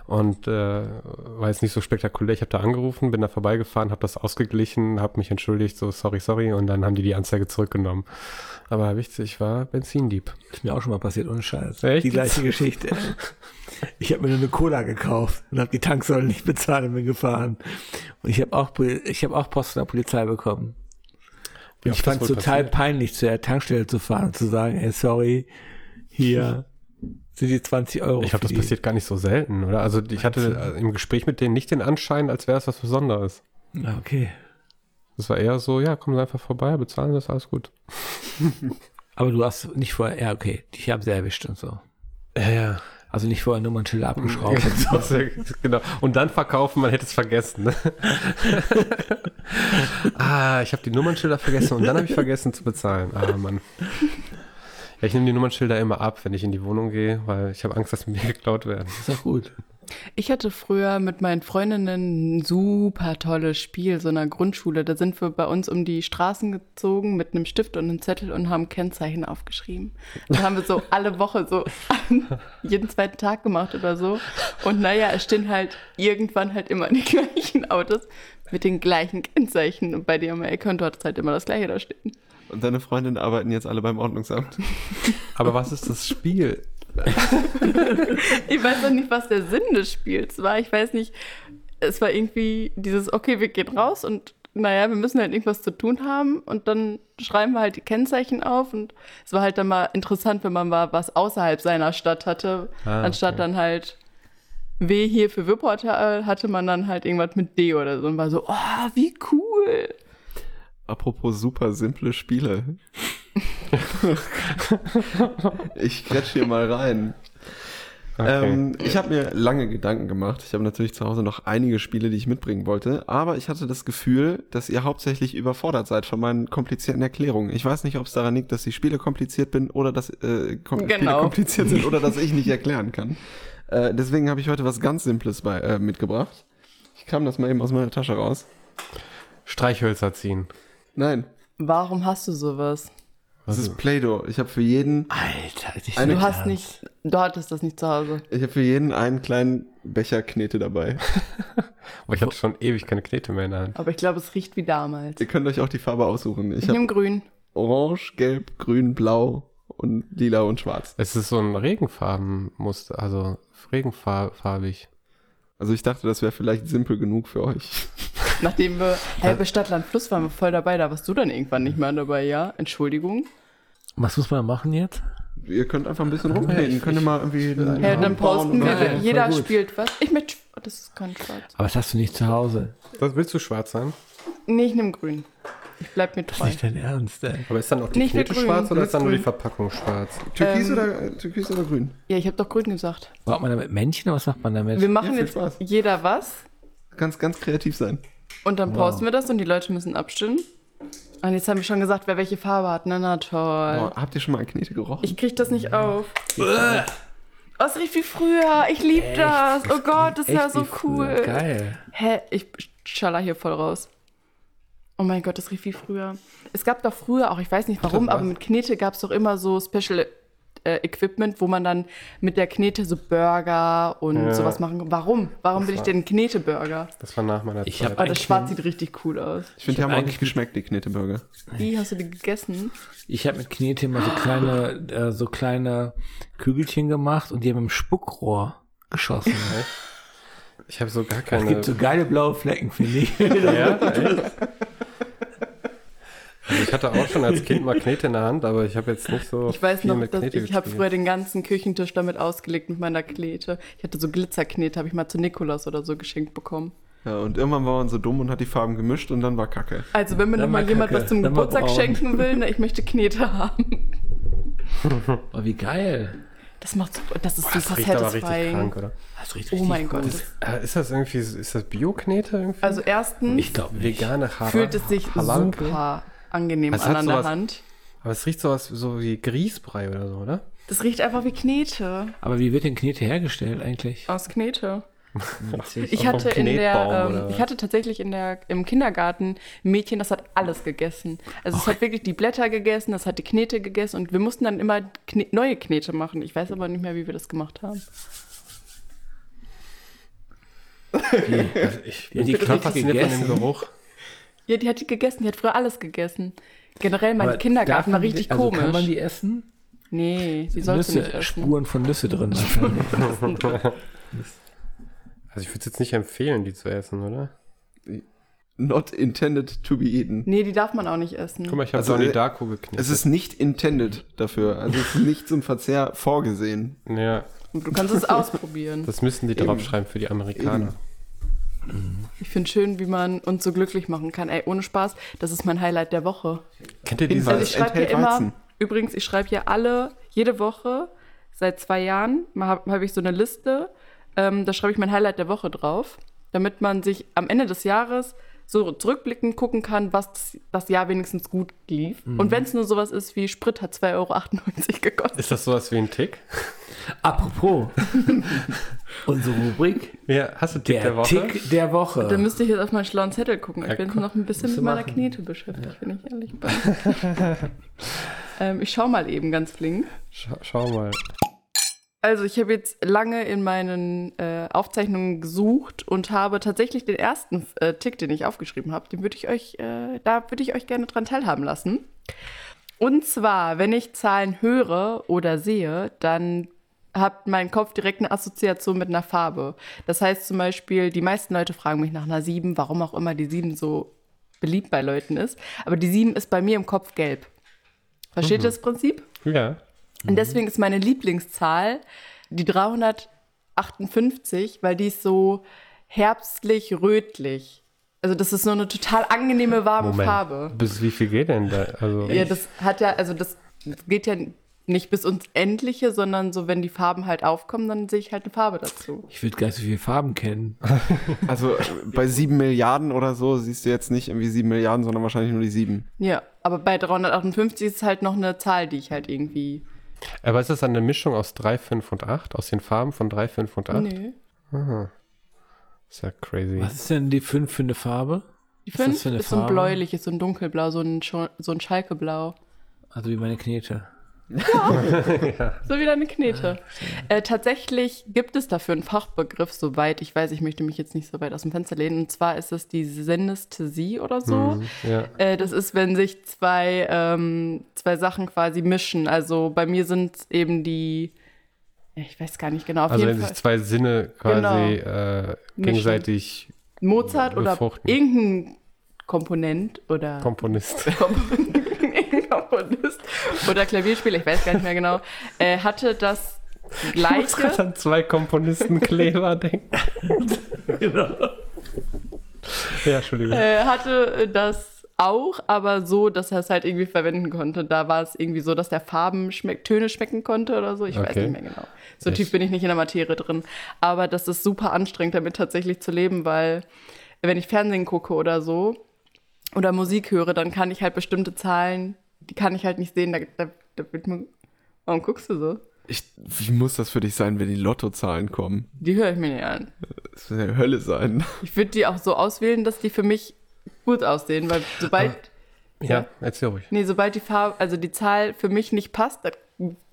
[0.06, 2.34] Und äh, war jetzt nicht so spektakulär.
[2.34, 6.20] Ich habe da angerufen, bin da vorbeigefahren, habe das ausgeglichen, habe mich entschuldigt, so sorry,
[6.20, 6.54] sorry.
[6.54, 8.06] Und dann haben die die Anzeige zurückgenommen.
[8.70, 10.34] Aber wichtig, ich war Benzindieb.
[10.52, 11.84] ist mir auch schon mal passiert, ohne Scheiß.
[11.84, 12.04] Echt?
[12.04, 12.90] Die gleiche Geschichte.
[14.00, 17.06] Ich habe mir nur eine Cola gekauft und habe die Tanksäule nicht bezahlt und bin
[17.06, 17.58] gefahren.
[18.24, 20.74] Und ich habe auch, ich habe auch Post von der Polizei bekommen.
[21.84, 22.72] Ich fand es total passiert?
[22.72, 25.48] peinlich, zu der Tankstelle zu fahren und zu sagen, ey, sorry,
[26.18, 26.66] hier
[27.34, 28.24] sind die 20 Euro.
[28.24, 29.82] Ich glaube, das die- passiert gar nicht so selten, oder?
[29.82, 32.78] Also ich hatte äh, im Gespräch mit denen nicht den Anschein, als wäre es was
[32.78, 33.44] Besonderes.
[33.84, 34.30] Ah, Okay.
[35.18, 37.72] Das war eher so, ja, kommen Sie einfach vorbei, bezahlen das, alles gut.
[39.16, 41.80] Aber du hast nicht vorher, ja, okay, dich haben sie erwischt und so.
[42.38, 42.82] Ja, ja.
[43.10, 44.62] Also nicht vorher Nummernschilder abgeschraubt.
[45.10, 45.22] Ja-
[45.64, 45.82] genau.
[46.02, 47.64] Und dann verkaufen, man hätte es vergessen.
[47.64, 47.74] Ne?
[50.20, 53.10] ah, ich habe die Nummernschilder vergessen und dann habe ich vergessen zu bezahlen.
[53.16, 53.60] Ah, Mann.
[55.02, 57.64] Ja, ich nehme die Nummernschilder immer ab, wenn ich in die Wohnung gehe, weil ich
[57.64, 58.88] habe Angst, dass mir geklaut werden.
[58.88, 59.52] ist doch gut.
[60.16, 64.84] Ich hatte früher mit meinen Freundinnen ein super tolles Spiel, so einer Grundschule.
[64.84, 68.32] Da sind wir bei uns um die Straßen gezogen mit einem Stift und einem Zettel
[68.32, 69.94] und haben Kennzeichen aufgeschrieben.
[70.28, 71.64] Das haben wir so alle Woche so
[72.64, 74.20] jeden zweiten Tag gemacht oder so.
[74.66, 78.08] Und naja, es stehen halt irgendwann halt immer die gleichen Autos
[78.52, 81.46] mit den gleichen Kennzeichen und bei dir die Ecke und du hattest halt immer das
[81.46, 82.12] gleiche da stehen.
[82.50, 84.58] Und deine Freundinnen arbeiten jetzt alle beim Ordnungsamt.
[85.36, 86.62] Aber was ist das Spiel?
[88.48, 90.58] Ich weiß noch nicht, was der Sinn des Spiels war.
[90.60, 91.14] Ich weiß nicht,
[91.80, 95.70] es war irgendwie dieses, okay, wir gehen raus und naja, wir müssen halt irgendwas zu
[95.70, 99.68] tun haben und dann schreiben wir halt die Kennzeichen auf und es war halt dann
[99.68, 103.44] mal interessant, wenn man mal was außerhalb seiner Stadt hatte, Ah, anstatt okay.
[103.44, 104.00] dann halt
[104.80, 108.32] W hier für Wuppertal hatte man dann halt irgendwas mit D oder so und war
[108.32, 109.90] so, oh, wie cool.
[110.88, 112.64] Apropos super simple Spiele.
[115.76, 117.14] ich quetsch hier mal rein.
[118.20, 118.52] Okay.
[118.52, 120.42] Ähm, ich habe mir lange Gedanken gemacht.
[120.44, 123.68] Ich habe natürlich zu Hause noch einige Spiele, die ich mitbringen wollte, aber ich hatte
[123.68, 127.52] das Gefühl, dass ihr hauptsächlich überfordert seid von meinen komplizierten Erklärungen.
[127.52, 130.58] Ich weiß nicht, ob es daran liegt, dass die Spiele kompliziert bin oder dass äh,
[130.64, 131.20] kom Spiele Genau.
[131.22, 133.18] kompliziert sind oder dass ich nicht erklären kann.
[133.68, 136.46] Äh, deswegen habe ich heute was ganz Simples bei, äh, mitgebracht.
[136.96, 138.48] Ich kam das mal eben aus meiner Tasche raus.
[139.46, 140.48] Streichhölzer ziehen.
[140.98, 141.26] Nein,
[141.60, 142.92] Warum hast du sowas?
[143.46, 144.26] das ist Play-Doh.
[144.28, 147.88] Ich habe für jeden, Alter, ich Eine- Du hast nicht, du hattest das nicht zu
[147.88, 148.22] Hause.
[148.32, 150.98] ich habe für jeden einen kleinen Becher Knete dabei.
[152.08, 153.80] Aber ich hatte schon ewig keine Knete mehr in der Hand.
[153.80, 155.22] Aber ich glaube, es riecht wie damals.
[155.22, 156.52] Ihr könnt euch auch die Farbe aussuchen.
[156.52, 157.22] Ich Ich habe nehme grün.
[157.54, 160.96] Orange, Gelb, Grün, Blau und Lila und Schwarz.
[160.98, 163.38] Es ist so ein Regenfarbenmuster, also
[163.72, 164.90] regenfarbig.
[165.60, 167.88] Also ich dachte, das wäre vielleicht simpel genug für euch.
[168.42, 171.78] Nachdem wir halbe Stadtland Fluss waren wir voll dabei, da warst du dann irgendwann nicht
[171.78, 172.54] mehr dabei, ja?
[172.58, 173.26] Entschuldigung.
[173.96, 175.02] Was muss man machen jetzt?
[175.46, 176.82] Ihr könnt einfach ein bisschen rumreden.
[176.82, 179.90] Könnt ihr mal irgendwie Ja, dann posten wir, Geil, jeder spielt was.
[180.00, 181.42] Ich möchte, sch- das ist kein Schwarz.
[181.56, 182.74] Aber das hast du nicht zu Hause.
[183.00, 183.94] Was willst du schwarz sein?
[184.46, 185.24] Nee, ich nehme grün.
[185.80, 186.48] Ich bleib mir Das ist treu.
[186.48, 187.46] nicht dein Ernst, ey.
[187.50, 188.26] Aber ist dann auch die Nicht grün.
[188.36, 189.24] schwarz oder ist dann nur die grün.
[189.24, 190.16] Verpackung schwarz?
[190.34, 191.92] Türkis, Ähm, oder, äh, Türkis oder Grün?
[192.08, 193.12] Ja, ich habe doch grün gesagt.
[193.26, 194.82] Braucht man damit Männchen oder was macht man damit?
[194.82, 195.56] Wir machen viel jetzt Spaß.
[195.60, 196.32] jeder was
[196.98, 198.00] Ganz, ganz kreativ sein.
[198.44, 200.40] Und dann posten wir das und die Leute müssen abstimmen.
[201.22, 202.86] Und jetzt haben wir schon gesagt, wer welche Farbe hat.
[202.86, 203.78] Na, na, toll.
[203.78, 205.04] Boah, habt ihr schon mal an Knete gerochen?
[205.04, 206.06] Ich krieg das nicht auf.
[207.60, 208.68] Oh, es riecht wie früher.
[208.72, 209.64] Ich lieb das.
[209.72, 211.16] Oh Gott, das ist ja so früher.
[211.18, 211.24] cool.
[211.26, 211.78] Geil.
[211.92, 212.22] Hä?
[212.30, 212.48] Ich
[212.84, 213.90] schaller hier voll raus.
[215.00, 216.16] Oh mein Gott, das riecht wie früher.
[216.54, 219.12] Es gab doch früher auch, ich weiß nicht warum, aber mit Knete gab es doch
[219.12, 220.08] immer so Special
[220.68, 221.86] äh, Equipment, wo man dann
[222.22, 224.34] mit der Knete so Burger und Ja.
[224.34, 224.92] sowas machen kann.
[224.92, 225.30] Warum?
[225.42, 226.90] Warum will ich denn Kneteburger?
[227.00, 227.92] Das war nach meiner Ich Zeit.
[227.92, 229.46] Aber das Schwarz sieht richtig cool aus.
[229.58, 231.22] Ich finde, die haben hab auch nicht eigentlich- geschmeckt, die Kneteburger.
[231.58, 232.72] Wie hast du die gegessen?
[233.08, 235.94] Ich habe mit Knete immer so kleine, äh, so kleine
[236.38, 239.34] Kügelchen gemacht und die haben im Spuckrohr geschossen.
[240.68, 241.46] Ich habe so gar Es keine.
[241.46, 243.18] gibt so geile blaue Flecken, finde ich.
[243.20, 243.80] ja?
[246.48, 248.92] Also ich hatte auch schon als Kind mal Knete in der Hand, aber ich habe
[248.92, 251.44] jetzt nicht so Ich weiß viel noch, mit dass Knete ich habe früher den ganzen
[251.44, 253.60] Küchentisch damit ausgelegt mit meiner Knete.
[253.78, 256.72] Ich hatte so Glitzerknete, habe ich mal zu Nikolaus oder so geschenkt bekommen.
[257.06, 259.48] Ja, und irgendwann war man so dumm und hat die Farben gemischt und dann war
[259.48, 259.84] Kacke.
[259.94, 262.50] Also wenn mir Dann noch mal mal jemand was zum dann Geburtstag schenken will, ne,
[262.50, 263.92] ich möchte Knete haben.
[265.34, 266.14] Oh, wie geil.
[266.60, 268.92] Das macht super, das ist Boah, das super riecht aber richtig krank, oder?
[269.20, 270.02] Das riecht Oh richtig mein gut.
[270.02, 270.24] Gott.
[270.42, 272.62] Äh, ist das irgendwie, ist das Bio-Knete irgendwie?
[272.62, 274.02] Also erstens Ich glaube nicht.
[274.02, 276.04] Vegane Halal, fühlt es sich Halal super
[276.38, 277.62] angenehm Es an an der sowas- Hand.
[278.02, 280.42] Aber es riecht sowas so wie Grießbrei oder so, oder?
[280.68, 284.08] Das riecht einfach wie Knete Aber wie wird denn Knete hergestellt eigentlich?
[284.10, 284.84] aus Knete.
[285.90, 289.36] Ich hatte in der, ähm, ich hatte tatsächlich in der im Kindergarten
[289.66, 291.18] ein Mädchen, das hat alles gegessen.
[291.44, 294.44] Also es hat wirklich die Blätter gegessen, das hat die Knete gegessen und wir mussten
[294.44, 296.22] dann immer Kne neue Knete machen.
[296.22, 297.82] Ich weiß aber nicht mehr, wie wir das gemacht haben.
[300.92, 303.28] Also ich Die hat die Knete fasziniert von dem gegessen?
[303.28, 303.66] Geruch.
[304.48, 306.34] Ja, die hat die gegessen, die hat früher alles gegessen.
[306.80, 308.60] Generell mein Aber Kindergarten war man die- richtig also komisch.
[308.60, 309.44] Kann man die essen?
[309.90, 311.24] nee, sie sollte Nüsse, nicht essen.
[311.24, 312.34] Spuren von Nüsse drin.
[315.30, 317.30] Also ich würde es jetzt nicht empfehlen, die zu essen, oder?
[318.60, 320.24] Not intended to be eaten.
[320.26, 321.46] Nee, die darf man auch nicht essen.
[321.46, 322.80] Guck mal, ich habe Also, Donnie äh, Darko geknetet.
[322.80, 324.58] Es ist nicht intended dafür.
[324.58, 326.78] Also es ist nicht zum Verzehr vorgesehen.
[326.90, 327.24] ja,
[327.54, 328.84] Du kannst es ausprobieren.
[328.86, 329.46] das müssen die Eben.
[329.46, 330.74] draufschreiben für die Amerikaner.
[332.20, 334.30] Ich finde schön, wie man uns so glücklich machen kann.
[334.30, 336.44] Ey, ohne Spaß, das ist mein Highlight der Woche.
[336.86, 337.24] Kennt ihr Hinweis.
[337.24, 337.32] diese?
[337.32, 338.34] Also ich schreibe hier immer, Weizen.
[338.60, 340.90] übrigens, ich schreibe hier alle, jede Woche,
[341.34, 343.70] seit zwei Jahren, habe hab ich so eine Liste,
[344.16, 345.98] ähm, da schreibe ich mein Highlight der Woche drauf,
[346.32, 348.16] damit man sich am Ende des Jahres
[348.50, 351.98] so zurückblickend gucken kann, was das, das Jahr wenigstens gut lief.
[352.06, 354.08] Und wenn es nur sowas ist wie Sprit hat 2,98 Euro
[354.82, 355.20] gekostet.
[355.20, 356.20] Ist das sowas wie ein Tick?
[357.02, 357.68] Apropos,
[359.06, 361.08] unsere Rubrik, Ja, hast du Tick der, der, Woche?
[361.28, 362.08] Tick der Woche.
[362.08, 363.64] Da müsste ich jetzt auf meinen schlauen Zettel gucken.
[363.64, 364.02] Ich Ja, bin komm.
[364.02, 364.94] noch ein bisschen mit meiner machen.
[364.94, 366.50] Knete beschäftigt, wenn ich ehrlich bin.
[368.40, 369.86] ähm, ich schau mal eben ganz flink.
[370.10, 370.92] Schau, schau mal.
[372.02, 377.48] Also ich habe jetzt lange in meinen äh, Aufzeichnungen gesucht und habe tatsächlich den ersten
[377.56, 380.68] äh, Tick, den ich aufgeschrieben habe, den würde ich euch, äh, da würde ich euch
[380.68, 381.86] gerne dran teilhaben lassen.
[382.78, 386.48] Und zwar, wenn ich Zahlen höre oder sehe, dann
[386.94, 389.56] hat mein Kopf direkt eine Assoziation mit einer Farbe.
[389.88, 393.16] Das heißt zum Beispiel, die meisten Leute fragen mich nach einer 7, warum auch immer
[393.16, 393.96] die 7 so
[394.40, 395.38] beliebt bei Leuten ist.
[395.66, 397.26] Aber die 7 ist bei mir im Kopf gelb.
[398.14, 399.04] Versteht ihr das Prinzip?
[399.26, 399.58] Ja.
[400.06, 401.80] Und deswegen ist meine Lieblingszahl
[402.30, 405.44] die 358, weil die ist so
[405.88, 407.64] herbstlich-rötlich.
[408.02, 410.08] Also das ist so eine total angenehme, warme Moment.
[410.08, 410.52] Farbe.
[410.56, 411.64] Bis wie viel geht denn da?
[411.80, 413.38] Also, Ja, das hat ja, also das
[413.88, 414.16] geht ja
[414.68, 418.26] nicht bis ins Endliche, sondern so, wenn die Farben halt aufkommen, dann sehe ich halt
[418.26, 419.06] eine Farbe dazu.
[419.10, 420.58] Ich würde gar nicht so viele Farben kennen.
[421.28, 425.04] Also äh, bei sieben Milliarden oder so siehst du jetzt nicht irgendwie sieben Milliarden, sondern
[425.04, 425.86] wahrscheinlich nur die sieben.
[425.98, 429.66] Ja, aber bei 358 ist es halt noch eine Zahl, die ich halt irgendwie.
[430.24, 432.36] Aber ist das eine Mischung aus 3, 5 und 8?
[432.36, 433.82] Aus den Farben von 3, 5 und 8?
[433.82, 434.12] Nö.
[434.52, 434.92] Aha.
[435.90, 436.60] Ist ja crazy.
[436.62, 438.24] Was ist denn die 5 für eine Farbe?
[438.66, 440.82] Die Was ist das 5 für eine ist so ein bläuliches, so ein dunkelblau, so
[440.82, 442.36] ein, Scho- so ein Schalkeblau.
[442.90, 443.88] Also wie meine Knete.
[445.68, 446.60] So wie deine Knete.
[447.10, 451.10] Äh, tatsächlich gibt es dafür einen Fachbegriff, soweit ich weiß, ich möchte mich jetzt nicht
[451.10, 452.00] so weit aus dem Fenster lehnen.
[452.02, 454.36] Und zwar ist es die Synesthesie oder so.
[454.36, 455.06] Mhm, ja.
[455.18, 459.08] Äh, das ist, wenn sich zwei, ähm, zwei Sachen quasi mischen.
[459.08, 461.12] Also bei mir sind es eben die,
[461.96, 465.36] ich weiß gar nicht genau, auf Also wenn jeden sich Fall zwei Sinne quasi äh,
[465.58, 466.50] gegenseitig
[466.82, 467.90] Mozart oder befruchten.
[467.90, 468.58] irgendein
[469.06, 470.86] Komponent oder Komponist.
[470.88, 471.64] irgendein
[472.50, 473.02] Komponist
[473.50, 475.00] oder Klavierspieler, ich weiß gar nicht mehr genau,
[475.40, 476.40] äh, hatte das
[476.80, 477.36] Ich muss gleiche.
[477.36, 479.70] gerade an zwei Komponisten Kleber denken.
[480.80, 481.08] Genau.
[482.86, 483.34] Ja, Entschuldigung.
[483.38, 487.64] äh, hatte das auch, aber so, dass er es halt irgendwie verwenden konnte.
[487.64, 490.86] Da war es irgendwie so, dass der Farben schmeck Töne schmecken konnte oder so.
[490.86, 491.22] Ich weiß Okay.
[491.24, 491.68] nicht mehr genau.
[492.00, 492.18] So Echt?
[492.18, 493.44] tief bin ich nicht in der Materie drin.
[493.80, 496.64] Aber das ist super anstrengend, damit tatsächlich zu leben, weil
[497.22, 498.76] wenn ich Fernsehen gucke oder so
[499.56, 501.96] oder Musik höre, dann kann ich halt bestimmte Zahlen,
[502.30, 503.14] die kann ich halt nicht sehen.
[503.14, 504.26] Da, da, da wird mir,
[504.86, 505.60] warum guckst du so?
[505.88, 508.70] Ich, wie muss das für dich sein, wenn die Lottozahlen kommen?
[508.80, 509.72] Die höre ich mir nicht an.
[510.12, 511.24] Das wird ja Hölle sein.
[511.44, 513.36] Ich würde die auch so auswählen, dass die für mich
[513.86, 515.32] gut aussehen, weil sobald
[515.82, 516.66] ja, erzähl ruhig.
[516.72, 519.34] Nee, sobald die Farbe, also die Zahl für mich nicht passt, dann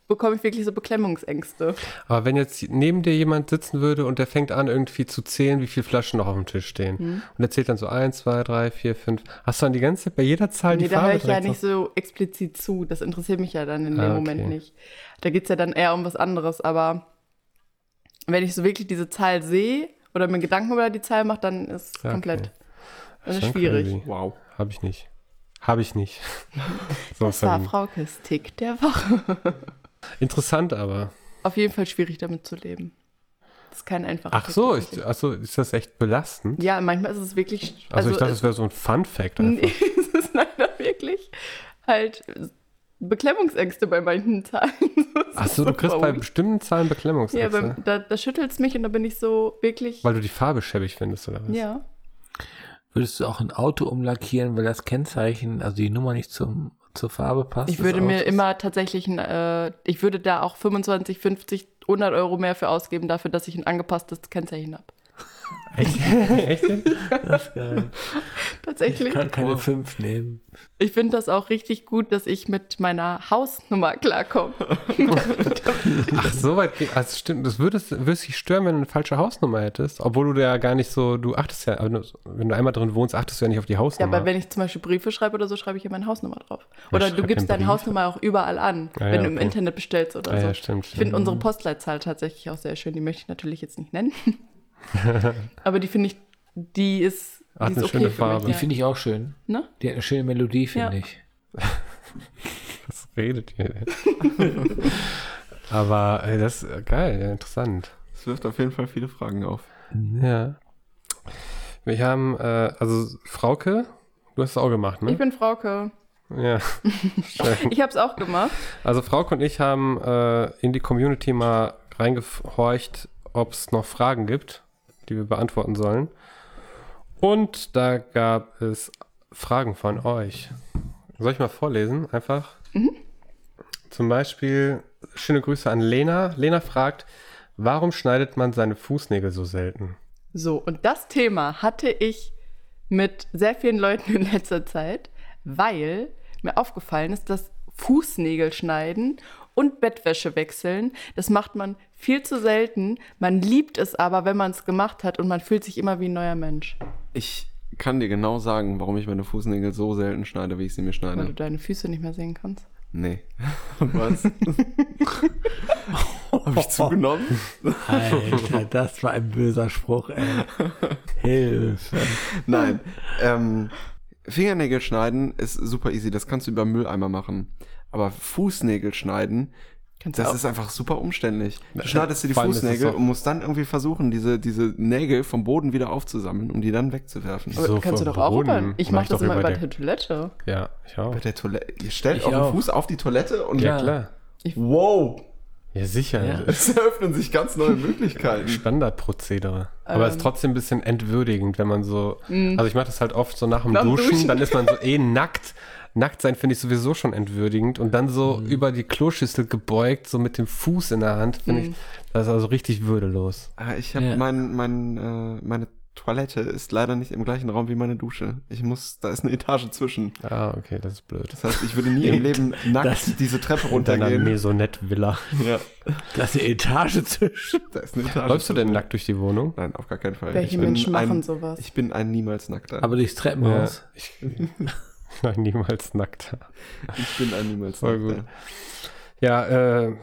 [0.07, 1.75] bekomme ich wirklich so Beklemmungsängste.
[2.09, 5.61] Aber wenn jetzt neben dir jemand sitzen würde und der fängt an, irgendwie zu zählen,
[5.61, 6.97] wie viele Flaschen noch auf dem Tisch stehen.
[6.99, 7.23] Mhm.
[7.39, 9.23] Und er zählt dann so eins, zwei, drei, vier, fünf.
[9.45, 11.25] Hast du dann die ganze Zeit bei jeder Zahl Nee, die da Farbe höre ich
[11.25, 11.91] ja nicht so?
[11.95, 12.85] explizit zu.
[12.85, 14.15] Das interessiert mich ja dann in dem Ah, okay.
[14.15, 14.75] Moment nicht.
[15.23, 16.61] Da geht es ja dann eher um was anderes.
[16.61, 17.07] Aber
[18.27, 21.67] wenn ich so wirklich diese Zahl sehe oder mir Gedanken über die Zahl mache, dann
[21.69, 22.51] ist Ja, komplett okay.
[23.27, 23.87] dann ist schwierig.
[23.87, 24.03] crazy.
[24.07, 24.35] Wow.
[24.59, 25.09] Habe ich nicht.
[25.61, 26.21] Habe ich nicht.
[27.19, 27.59] so Das war.
[27.61, 29.55] Fraukes Tick der Woche.
[30.21, 31.13] Interessant aber.
[31.43, 32.93] Auf jeden Fall schwierig damit zu leben.
[33.71, 36.63] Das ist kein einfacher Ach so, ich, ach so, ist das echt belastend?
[36.63, 37.87] Ja, manchmal ist es wirklich.
[37.91, 39.63] Also, ich dachte, es- das wäre so ein Fun-Fact einfach.
[39.63, 41.31] Nee, es ist leider wirklich
[41.87, 42.23] halt
[43.01, 44.73] Beklemmungsängste bei manchen Zahlen.
[45.15, 47.51] Das Ach ist so, du kriegst bei bestimmten Zahlen Ja, Beklemmungsängste.
[47.61, 50.03] beim, da, da schüttelt es mich und da bin ich so wirklich.
[50.05, 51.57] weil du die Farbe schäbig findest, oder was?
[51.57, 51.85] Ja.
[52.93, 57.11] Würdest du auch ein Auto umlackieren, weil das Kennzeichen, also die Nummer nicht zum, zur
[57.11, 57.69] Farbe passt?
[57.71, 62.39] Ich würde mir immer tatsächlich, ein, äh, ich würde da auch 25, 50, 100 Euro
[62.39, 64.85] mehr für ausgeben, dafür, dass ich ein angepasstes Kennzeichen habe.
[65.77, 65.99] Echt?
[66.47, 66.65] Echt?
[67.25, 67.91] Das ist geil.
[68.63, 69.09] Tatsächlich.
[69.09, 70.41] Ich kann keine fünf nehmen.
[70.79, 74.55] Ich finde das auch richtig gut, dass ich mit meiner Hausnummer klarkomme.
[76.17, 76.97] Ach, so weit geht.
[76.97, 80.01] Also stimmt, das würdest, würdest dich stören, wenn du eine falsche Hausnummer hättest.
[80.01, 82.95] Obwohl du da ja gar nicht so, du achtest ja, also wenn du einmal drin
[82.95, 84.17] wohnst, achtest du ja nicht auf die Ja, Hausnummer.
[84.17, 86.69] aber wenn ich zum Beispiel Briefe schreibe oder so, schreibe ich ja meine Hausnummer drauf.
[86.93, 87.67] Oder du gibst deine.
[87.67, 89.45] Hausnummer auch überall an, Ah, wenn ja, du im okay.
[89.45, 90.47] Internet bestellst oder Ah, so.
[90.49, 90.87] ja, stimmt.
[90.87, 92.93] Ich finde unsere Postleitzahl tatsächlich auch sehr schön.
[92.93, 94.13] Die möchte ich natürlich jetzt nicht nennen.
[95.65, 96.17] aber die finde ich,
[96.55, 98.35] die ist, Hat die ist eine okay schöne Farbe.
[98.37, 98.45] mich.
[98.47, 98.59] Die Ja.
[98.59, 99.35] finde ich auch schön.
[99.47, 99.69] Ne?
[99.83, 101.03] Die hat eine schöne Melodie, finde Ja.
[101.05, 101.21] ich.
[102.87, 104.83] Was redet ihr denn?
[105.71, 107.91] aber ey, das ist geil, ja, interessant.
[108.13, 109.63] Das wirft auf jeden Fall viele Fragen auf.
[110.21, 110.57] Ja.
[111.85, 113.85] Wir haben, äh, also Frauke,
[114.37, 115.15] du hast es auch gemacht, Ich ne?
[115.17, 115.91] bin Frauke.
[116.35, 116.59] Ja.
[117.71, 118.51] Ich habe es auch gemacht.
[118.83, 124.27] Also Frauke und ich haben äh, in die Community mal reingehorcht, ob es noch Fragen
[124.27, 124.64] gibt,
[125.09, 126.09] die wir beantworten sollen.
[127.21, 128.93] Und da gab es
[129.33, 130.51] Fragen von euch.
[131.19, 132.09] Soll ich mal vorlesen?
[132.13, 132.57] Einfach.
[133.91, 134.83] Zum Beispiel,
[135.15, 136.35] schöne Grüße an Lena.
[136.37, 137.07] Lena fragt,
[137.57, 139.97] warum schneidet man seine Fußnägel so selten?
[140.33, 142.33] So, und das Thema hatte ich
[142.89, 145.11] mit sehr vielen Leuten in letzter Zeit,
[145.45, 146.09] weil
[146.43, 149.19] mir aufgefallen ist, dass Fußnägel schneiden
[149.55, 152.99] und Bettwäsche wechseln, das macht man viel zu selten.
[153.19, 156.09] Man liebt es aber, wenn man es gemacht hat und man fühlt sich immer wie
[156.09, 156.77] ein neuer Mensch,
[157.13, 157.49] Ich
[157.79, 160.89] kann dir genau sagen, warum ich meine Fußnägel so selten schneide, wie ich sie mir
[160.89, 161.25] weil schneide.
[161.25, 162.67] du deine Füße nicht mehr sehen kannst.
[162.93, 163.23] Nee.
[163.81, 164.25] Was?
[166.33, 167.25] Habe ich zugenommen?
[167.89, 170.25] Alter, das war ein böser Spruch, ey.
[171.21, 171.97] Hilfe.
[172.47, 172.81] Nein.
[173.21, 173.71] Ähm,
[174.29, 176.11] Fingernägel schneiden ist super easy.
[176.11, 177.49] Das kannst du über Mülleimer machen.
[177.95, 179.55] Aber Fußnägel schneiden,
[180.01, 181.59] Kannst das ist einfach super umständlich.
[181.73, 185.45] Du schneidest dir die ist Fußnägel und musst dann irgendwie versuchen, diese, diese Nägel vom
[185.45, 187.57] Boden wieder aufzusammeln, um die dann wegzuwerfen.
[187.57, 188.63] Aber so kannst du doch auch über.
[188.77, 190.31] Ich Mach mache ich das immer über der- die Toilette.
[190.45, 191.13] Ja, ich auch.
[191.15, 191.73] Bei der Toilette.
[191.83, 192.53] Ihr stellt Ich euren auch.
[192.53, 193.83] Fuß auf die Toilette und Ja, Ja.
[193.83, 194.09] klar.
[194.57, 195.23] wow,
[195.73, 196.23] Ja, sicher.
[196.23, 196.41] Ja.
[196.47, 198.47] es eröffnen sich ganz neue Möglichkeiten.
[198.95, 199.69] Standardprozedere.
[199.87, 200.23] Aber es ist Ähm.
[200.23, 202.19] trotzdem ein bisschen entwürdigend, wenn man so.
[202.29, 204.29] Also ich mache das halt oft so nach dem Nach dem Duschen, Duschen.
[204.29, 205.55] dann ist man so eh nackt.
[205.95, 207.79] Nackt sein finde ich sowieso schon entwürdigend.
[207.79, 211.61] Und dann so über die Kloschüssel gebeugt, so mit dem Fuß in der Hand, finde
[211.63, 211.75] ich,
[212.13, 213.51] das ist also richtig würdelos.
[213.57, 214.17] Ah, Ich habe Ja.
[214.17, 218.39] mein, mein, äh, meine Toilette ist leider nicht im gleichen Raum wie meine Dusche.
[218.49, 220.13] Ich muss, da ist eine Etage zwischen.
[220.25, 221.29] Ah, okay, das ist blöd.
[221.31, 224.25] Das heißt, ich würde nie im Leben nackt Das- diese Treppe runtergehen.
[224.25, 225.17] Maisonette-Villa.
[225.47, 225.61] Ja,
[226.17, 227.61] Das ist eine Etage zwischen.
[227.73, 228.29] da ist eine Etage.
[228.29, 228.73] Läufst du denn zwischen.
[228.75, 229.55] nackt durch die Wohnung?
[229.57, 230.35] Nein, auf gar keinen Fall.
[230.35, 231.61] Welche ich bin Menschen machen ein, sowas?
[231.61, 232.83] Ich bin ein niemals nackter.
[232.83, 233.85] Aber durchs Treppenhaus.
[233.95, 234.13] ich,
[235.23, 236.37] nein, niemals nackt.
[236.97, 238.23] ich bin ein niemals Voll nackter.
[238.23, 238.31] gut.
[239.21, 239.47] Ja,
[239.85, 239.97] äh,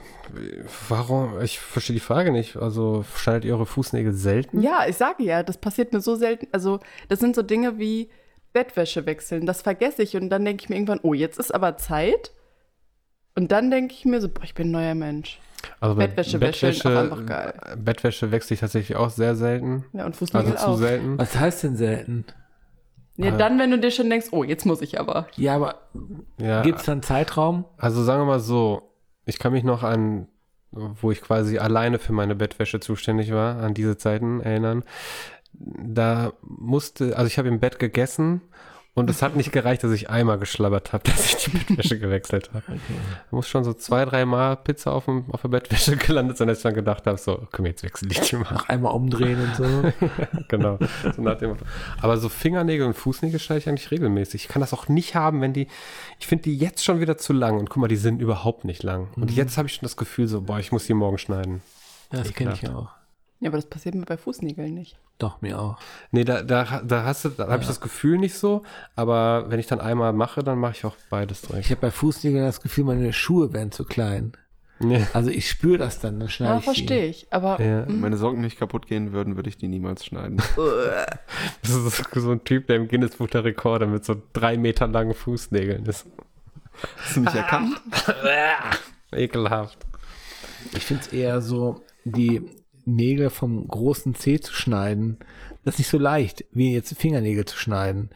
[0.90, 1.42] warum?
[1.42, 2.58] Ich verstehe die Frage nicht.
[2.58, 4.62] Also schneidet ihr eure Fußnägel selten?
[4.62, 6.48] Ja, ich sage ja, das passiert mir so selten.
[6.52, 8.10] Also, das sind so Dinge wie
[8.54, 9.46] Bettwäsche wechseln.
[9.46, 12.32] Das vergesse ich und dann denke ich mir irgendwann, oh, jetzt ist aber Zeit.
[13.36, 15.40] Und dann denke ich mir so, boah, ich bin ein neuer Mensch.
[15.80, 17.54] Also bei Bettwäsche wechseln, einfach geil.
[17.78, 19.86] Bettwäsche wechsle ich tatsächlich auch sehr selten.
[19.94, 20.78] Ja, und Also Fußnägel zu auch.
[20.78, 21.18] selten.
[21.20, 22.26] Was heißt denn selten?
[23.18, 25.28] Ja, dann, wenn du dir schon denkst, oh, jetzt muss ich aber.
[25.36, 25.76] Ja, aber
[26.38, 27.66] Ja, gibt es da einen Zeitraum?
[27.78, 28.94] also sagen wir mal so,
[29.26, 30.28] ich kann mich noch an,
[30.72, 34.84] wo ich quasi alleine für meine Bettwäsche zuständig war, an diese Zeiten erinnern.
[35.54, 38.42] Da musste, also ich habe im Bett gegessen
[38.94, 42.50] Und es hat nicht gereicht, dass ich einmal geschlabbert habe, dass ich die Bettwäsche gewechselt
[42.54, 42.64] habe.
[42.68, 42.80] Okay.
[43.32, 46.58] Muss schon so zwei, drei Mal Pizza auf, dem, auf der Bettwäsche gelandet sein, dass
[46.58, 48.52] ich dann gedacht habe, so, komm, jetzt wechsel ich die mal.
[48.54, 49.92] Noch einmal umdrehen und so.
[50.50, 50.78] genau.
[51.16, 51.56] So nach dem.
[52.02, 54.44] Aber so Fingernägel und Fußnägel schneide ich eigentlich regelmäßig.
[54.44, 55.68] Ich kann das auch nicht haben, wenn die,
[56.20, 57.60] ich finde die jetzt schon wieder zu lang.
[57.60, 59.08] Und guck mal, die sind überhaupt nicht lang.
[59.16, 61.62] Und jetzt habe ich schon das Gefühl so, boah, ich muss die morgen schneiden.
[62.12, 62.88] Ja, das kenne ich Ekelhaft.
[62.90, 63.01] auch.
[63.42, 64.98] Ja, aber das passiert mir bei Fußnägeln nicht.
[65.18, 65.78] Doch, mir auch.
[66.12, 68.62] Nee, da, da, da hast du, da habe ich das Gefühl nicht so,
[68.96, 71.66] aber wenn ich dann einmal mache, dann mache ich auch beides direkt.
[71.66, 74.34] Ich habe bei Fußnägeln das Gefühl, meine Schuhe werden zu klein.
[74.78, 75.06] Nee.
[75.14, 77.28] Also ich spüre das dann, dann schneide Ja, ich verstehe ich.
[77.32, 77.88] Aber Ja.
[77.88, 80.42] Wenn meine Socken nicht kaputt gehen würden, würde ich die niemals schneiden.
[81.64, 85.14] Das ist so ein Typ, der im Guinness-Buch der Rekorde mit so drei Meter langen
[85.14, 86.06] Fußnägeln ist.
[86.98, 87.80] Hast du mich erkannt?
[89.12, 89.78] Ekelhaft.
[90.76, 92.50] Ich finde es eher so, die
[92.86, 95.18] Nägel vom großen Zeh zu schneiden,
[95.64, 98.10] das ist nicht so leicht, wie jetzt Fingernägel zu schneiden.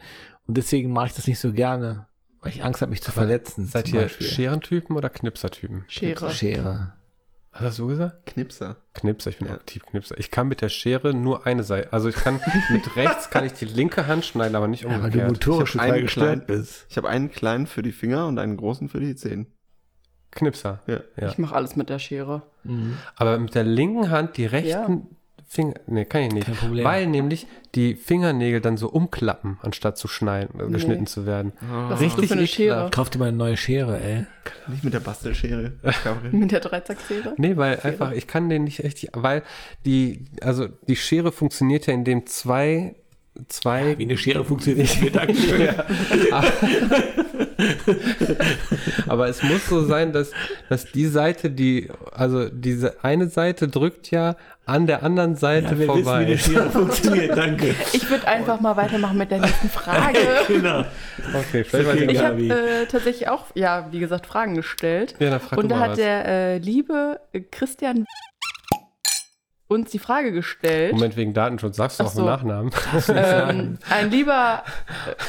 [0.46, 2.06] Und deswegen mache ich das nicht so gerne,
[2.40, 3.66] weil ich Angst habe, mich zu verletzen.
[3.66, 4.26] Seid ihr Beispiel.
[4.26, 5.84] Scherentypen oder Knipsertypen?
[5.88, 6.30] Schere.
[6.30, 6.92] Schere.
[7.52, 8.26] Was hast du gesagt?
[8.26, 8.76] Knipser.
[8.92, 9.54] Knipser, ich bin Ja.
[9.54, 10.18] aktiv Knipser.
[10.18, 11.90] Ich kann mit der Schere nur eine Seite.
[11.92, 12.38] Also ich kann
[12.70, 15.30] mit rechts kann ich die linke Hand schneiden, aber nicht Ja, weil du umgekehrt.
[15.30, 16.06] motorisch Ich hab total einen
[16.46, 16.66] kleinen-.
[16.90, 19.46] Ich habe einen kleinen für die Finger und einen großen für die Zehen.
[20.36, 20.80] Knipser.
[20.86, 21.00] Ja.
[21.20, 21.28] Ja.
[21.28, 22.42] Ich mache alles mit der Schere.
[23.16, 25.08] Aber mit der linken Hand die rechten
[25.48, 25.74] Finger.
[25.86, 26.46] Nee, kann ich nicht.
[26.46, 26.84] Kein Problem.
[26.84, 31.52] Weil nämlich die Fingernägel dann so umklappen, anstatt zu schneiden, äh, geschnitten zu werden.
[31.70, 32.90] Was du für eine Schere?
[32.90, 34.26] Kauf dir mal eine neue Schere, ey.
[34.66, 35.72] Nicht mit der Bastelschere.
[36.32, 37.34] Mit der Dreizackschere?
[37.36, 39.42] Nee, weil einfach, ich kann den nicht echt, weil
[39.84, 42.96] die, also die Schere funktioniert ja, indem zwei,
[43.48, 45.14] zwei, Wie eine Schere funktioniert nicht.
[45.14, 45.84] Danke.
[49.08, 50.30] aber es muss so sein, dass,
[50.68, 55.78] dass die Seite, die, also diese eine Seite drückt ja an der anderen Seite Ja,
[55.78, 56.16] wir wissen, wie vorbei.
[56.26, 57.36] eine Schere funktioniert.
[57.36, 57.74] Danke.
[57.92, 60.18] Ich würde einfach mal weitermachen mit der nächsten Frage.
[60.48, 60.84] genau.
[61.34, 62.12] okay, vielleicht Okay.
[62.12, 65.14] Ich habe äh, tatsächlich auch, ja, wie gesagt, Fragen gestellt.
[65.20, 65.98] Ja, dann frag Und du da mal hat was.
[65.98, 67.20] der äh, liebe
[67.52, 68.06] Christian
[69.68, 70.92] uns die Frage gestellt.
[70.92, 72.20] Moment, wegen Datenschutz, sagst du auch so.
[72.20, 72.70] einen Nachnamen?
[73.08, 74.62] Ähm, ein lieber,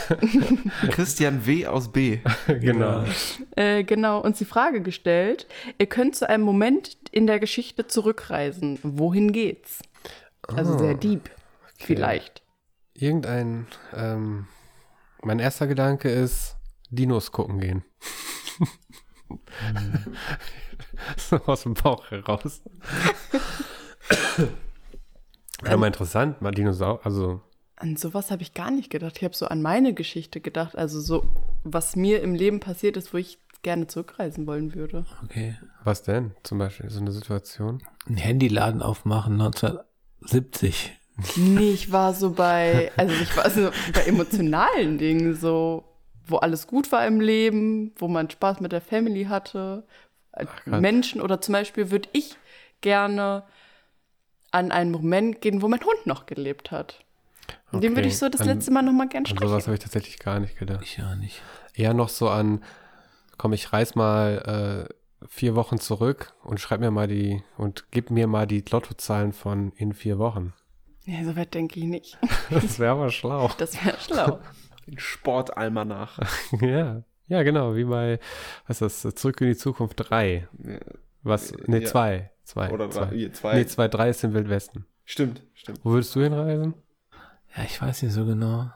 [0.91, 1.67] Christian W.
[1.67, 2.19] aus B.
[2.47, 3.03] genau.
[3.55, 5.47] äh, genau, uns die Frage gestellt.
[5.77, 8.79] Ihr könnt zu einem Moment in der Geschichte zurückreisen.
[8.83, 9.81] Wohin geht's?
[10.47, 11.29] Also Ah, sehr deep,
[11.77, 12.41] vielleicht.
[12.93, 14.47] Irgendein, ähm,
[15.21, 16.55] mein erster Gedanke ist,
[16.89, 17.83] Dinos gucken gehen.
[21.17, 22.61] so aus dem Bauch heraus.
[25.61, 27.41] Wäre mal interessant, mal Dinosaurier, also,
[27.75, 29.17] An sowas habe ich gar nicht gedacht.
[29.17, 30.77] Ich habe so an meine Geschichte gedacht.
[30.77, 31.25] Also so,
[31.63, 35.05] was mir im Leben passiert ist, wo ich gerne zurückreisen wollen würde.
[35.23, 35.57] Okay.
[35.83, 36.31] was denn?
[36.43, 37.81] Zum Beispiel so eine Situation?
[38.07, 40.93] Ein Handyladen aufmachen 1970.
[41.35, 45.83] Nee, ich war so bei, also ich war so bei emotionalen Dingen, so,
[46.27, 49.83] wo alles gut war im Leben, wo man Spaß mit der Family hatte,
[50.31, 50.81] krass.
[50.81, 52.35] Menschen oder zum Beispiel würde ich
[52.81, 53.43] gerne
[54.51, 56.99] an einen Moment gehen, wo mein Hund noch gelebt hat.
[57.71, 57.97] Und dem Okay.
[57.99, 60.19] würde ich so das An- letzte Mal noch mal gern An sowas habe ich tatsächlich
[60.19, 60.81] gar nicht gedacht.
[60.83, 61.41] Ich ja nicht.
[61.73, 62.63] Eher noch so an,
[63.37, 68.09] komm, ich reis mal äh, vier Wochen zurück und schreib mir mal die und gib
[68.11, 70.53] mir mal die Lottozahlen von in vier Wochen.
[71.05, 72.17] Nee, so weit denke ich nicht.
[72.49, 73.49] Das wäre aber schlau.
[73.57, 74.39] Das wäre schlau.
[74.97, 76.19] Sportalmanach.
[76.61, 77.03] ja.
[77.29, 78.19] Ja, genau, wie bei,
[78.67, 80.47] was ist das, Zurück in die Zukunft 3.
[81.27, 81.87] Was, ne, Ja.
[81.87, 82.31] 2.
[82.43, 82.71] 2.
[82.71, 83.55] Oder drei, hier, zwei.
[83.55, 84.85] Nee, 2, 3 ist im Wildwesten.
[85.03, 85.79] Stimmt, stimmt.
[85.83, 86.73] Wo würdest du hinreisen?
[87.55, 88.71] Ja, ich weiß nicht so genau.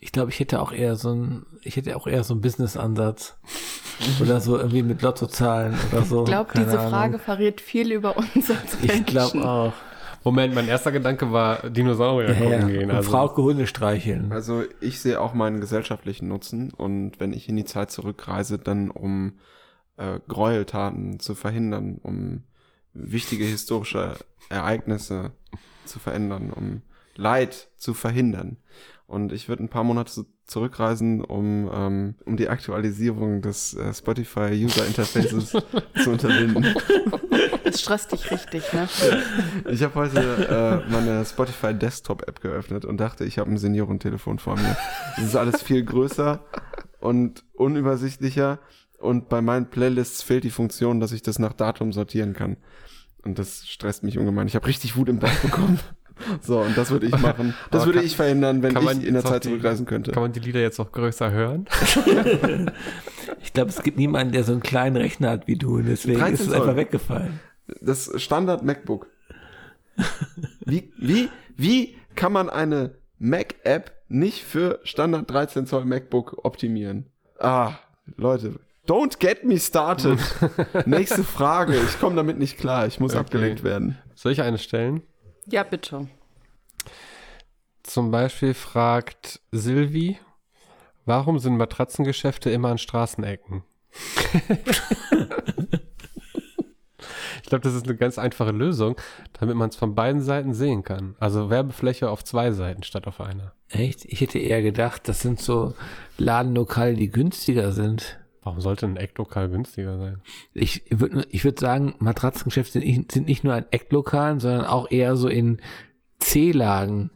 [0.00, 3.36] Ich glaube, ich hätte auch eher so ein, ich hätte auch eher so einen Business-Ansatz.
[4.20, 6.20] oder so irgendwie mit Lottozahlen oder so.
[6.22, 6.90] Ich glaube, diese Ahnung.
[6.90, 8.90] Frage verrät viel über uns als Menschen.
[9.00, 9.72] Ich glaube auch.
[10.24, 12.66] Moment, mein erster Gedanke war Dinosaurier Ja, gucken ja.
[12.66, 12.90] gehen.
[12.90, 14.32] Also, Frauke Hunde streicheln.
[14.32, 18.90] Also ich sehe auch meinen gesellschaftlichen Nutzen und wenn ich in die Zeit zurückreise, dann
[18.90, 19.38] um
[19.98, 22.44] äh, Gräueltaten zu verhindern, um
[22.94, 24.14] wichtige historische
[24.48, 25.32] Ereignisse
[25.84, 26.82] zu verändern, um
[27.14, 28.56] Leid zu verhindern.
[29.06, 33.92] Und ich würde ein paar Monate zu- zurückreisen, um, ähm, um die Aktualisierung des äh,
[33.94, 35.50] Spotify User Interfaces
[36.02, 36.74] zu unterbinden.
[37.64, 38.88] Das stresst dich richtig, ne?
[39.70, 44.38] Ich habe heute äh, meine Spotify Desktop App geöffnet und dachte, ich habe ein Seniorentelefon
[44.38, 44.76] vor mir.
[45.18, 46.44] Es ist alles viel größer
[47.00, 48.58] und unübersichtlicher
[48.98, 52.56] und bei meinen Playlists fehlt die Funktion, dass ich das nach Datum sortieren kann.
[53.24, 54.46] Und das stresst mich ungemein.
[54.46, 55.78] Ich habe richtig Wut im Bauch bekommen.
[56.40, 57.54] So, und das würde ich machen.
[57.70, 60.10] Das Aber würde kann- ich verhindern, wenn ich in der Zeit die- zurückreisen könnte.
[60.10, 61.66] Kann man die Lieder jetzt auch größer hören?
[63.42, 65.76] Ich glaube, es gibt niemanden, der so einen kleinen Rechner hat wie du.
[65.76, 67.40] Und deswegen 13 ist es einfach weggefallen.
[67.80, 69.06] Das Standard MacBook.
[70.64, 77.06] Wie, wie, wie kann man eine Mac-App nicht für Standard 13 Zoll MacBook optimieren.
[77.38, 77.72] Ah,
[78.16, 78.58] Leute,
[78.88, 80.18] don't get me started.
[80.86, 81.76] Nächste Frage.
[81.76, 82.86] Ich komme damit nicht klar.
[82.86, 83.20] Ich muss Okay.
[83.20, 83.98] abgelenkt werden.
[84.14, 85.02] Soll ich eine stellen?
[85.46, 86.08] Ja, bitte.
[87.82, 90.18] Zum Beispiel fragt Silvi,
[91.06, 93.62] warum sind Matratzengeschäfte immer an Straßenecken?
[97.42, 98.96] ich glaube, das ist eine ganz einfache Lösung,
[99.40, 101.16] damit man es von beiden Seiten sehen kann.
[101.18, 103.52] Also Werbefläche auf zwei Seiten statt auf einer.
[103.70, 104.04] Echt?
[104.04, 105.74] Ich hätte eher gedacht, das sind so
[106.18, 108.18] Ladenlokale, die günstiger sind.
[108.48, 110.22] Warum sollte ein Ecklokal günstiger sein?
[110.54, 114.90] Ich würde ich würd sagen, Matratzengeschäfte sind nicht, sind nicht nur an Ecklokalen, sondern auch
[114.90, 115.60] eher so in
[116.18, 117.10] C-Lagen.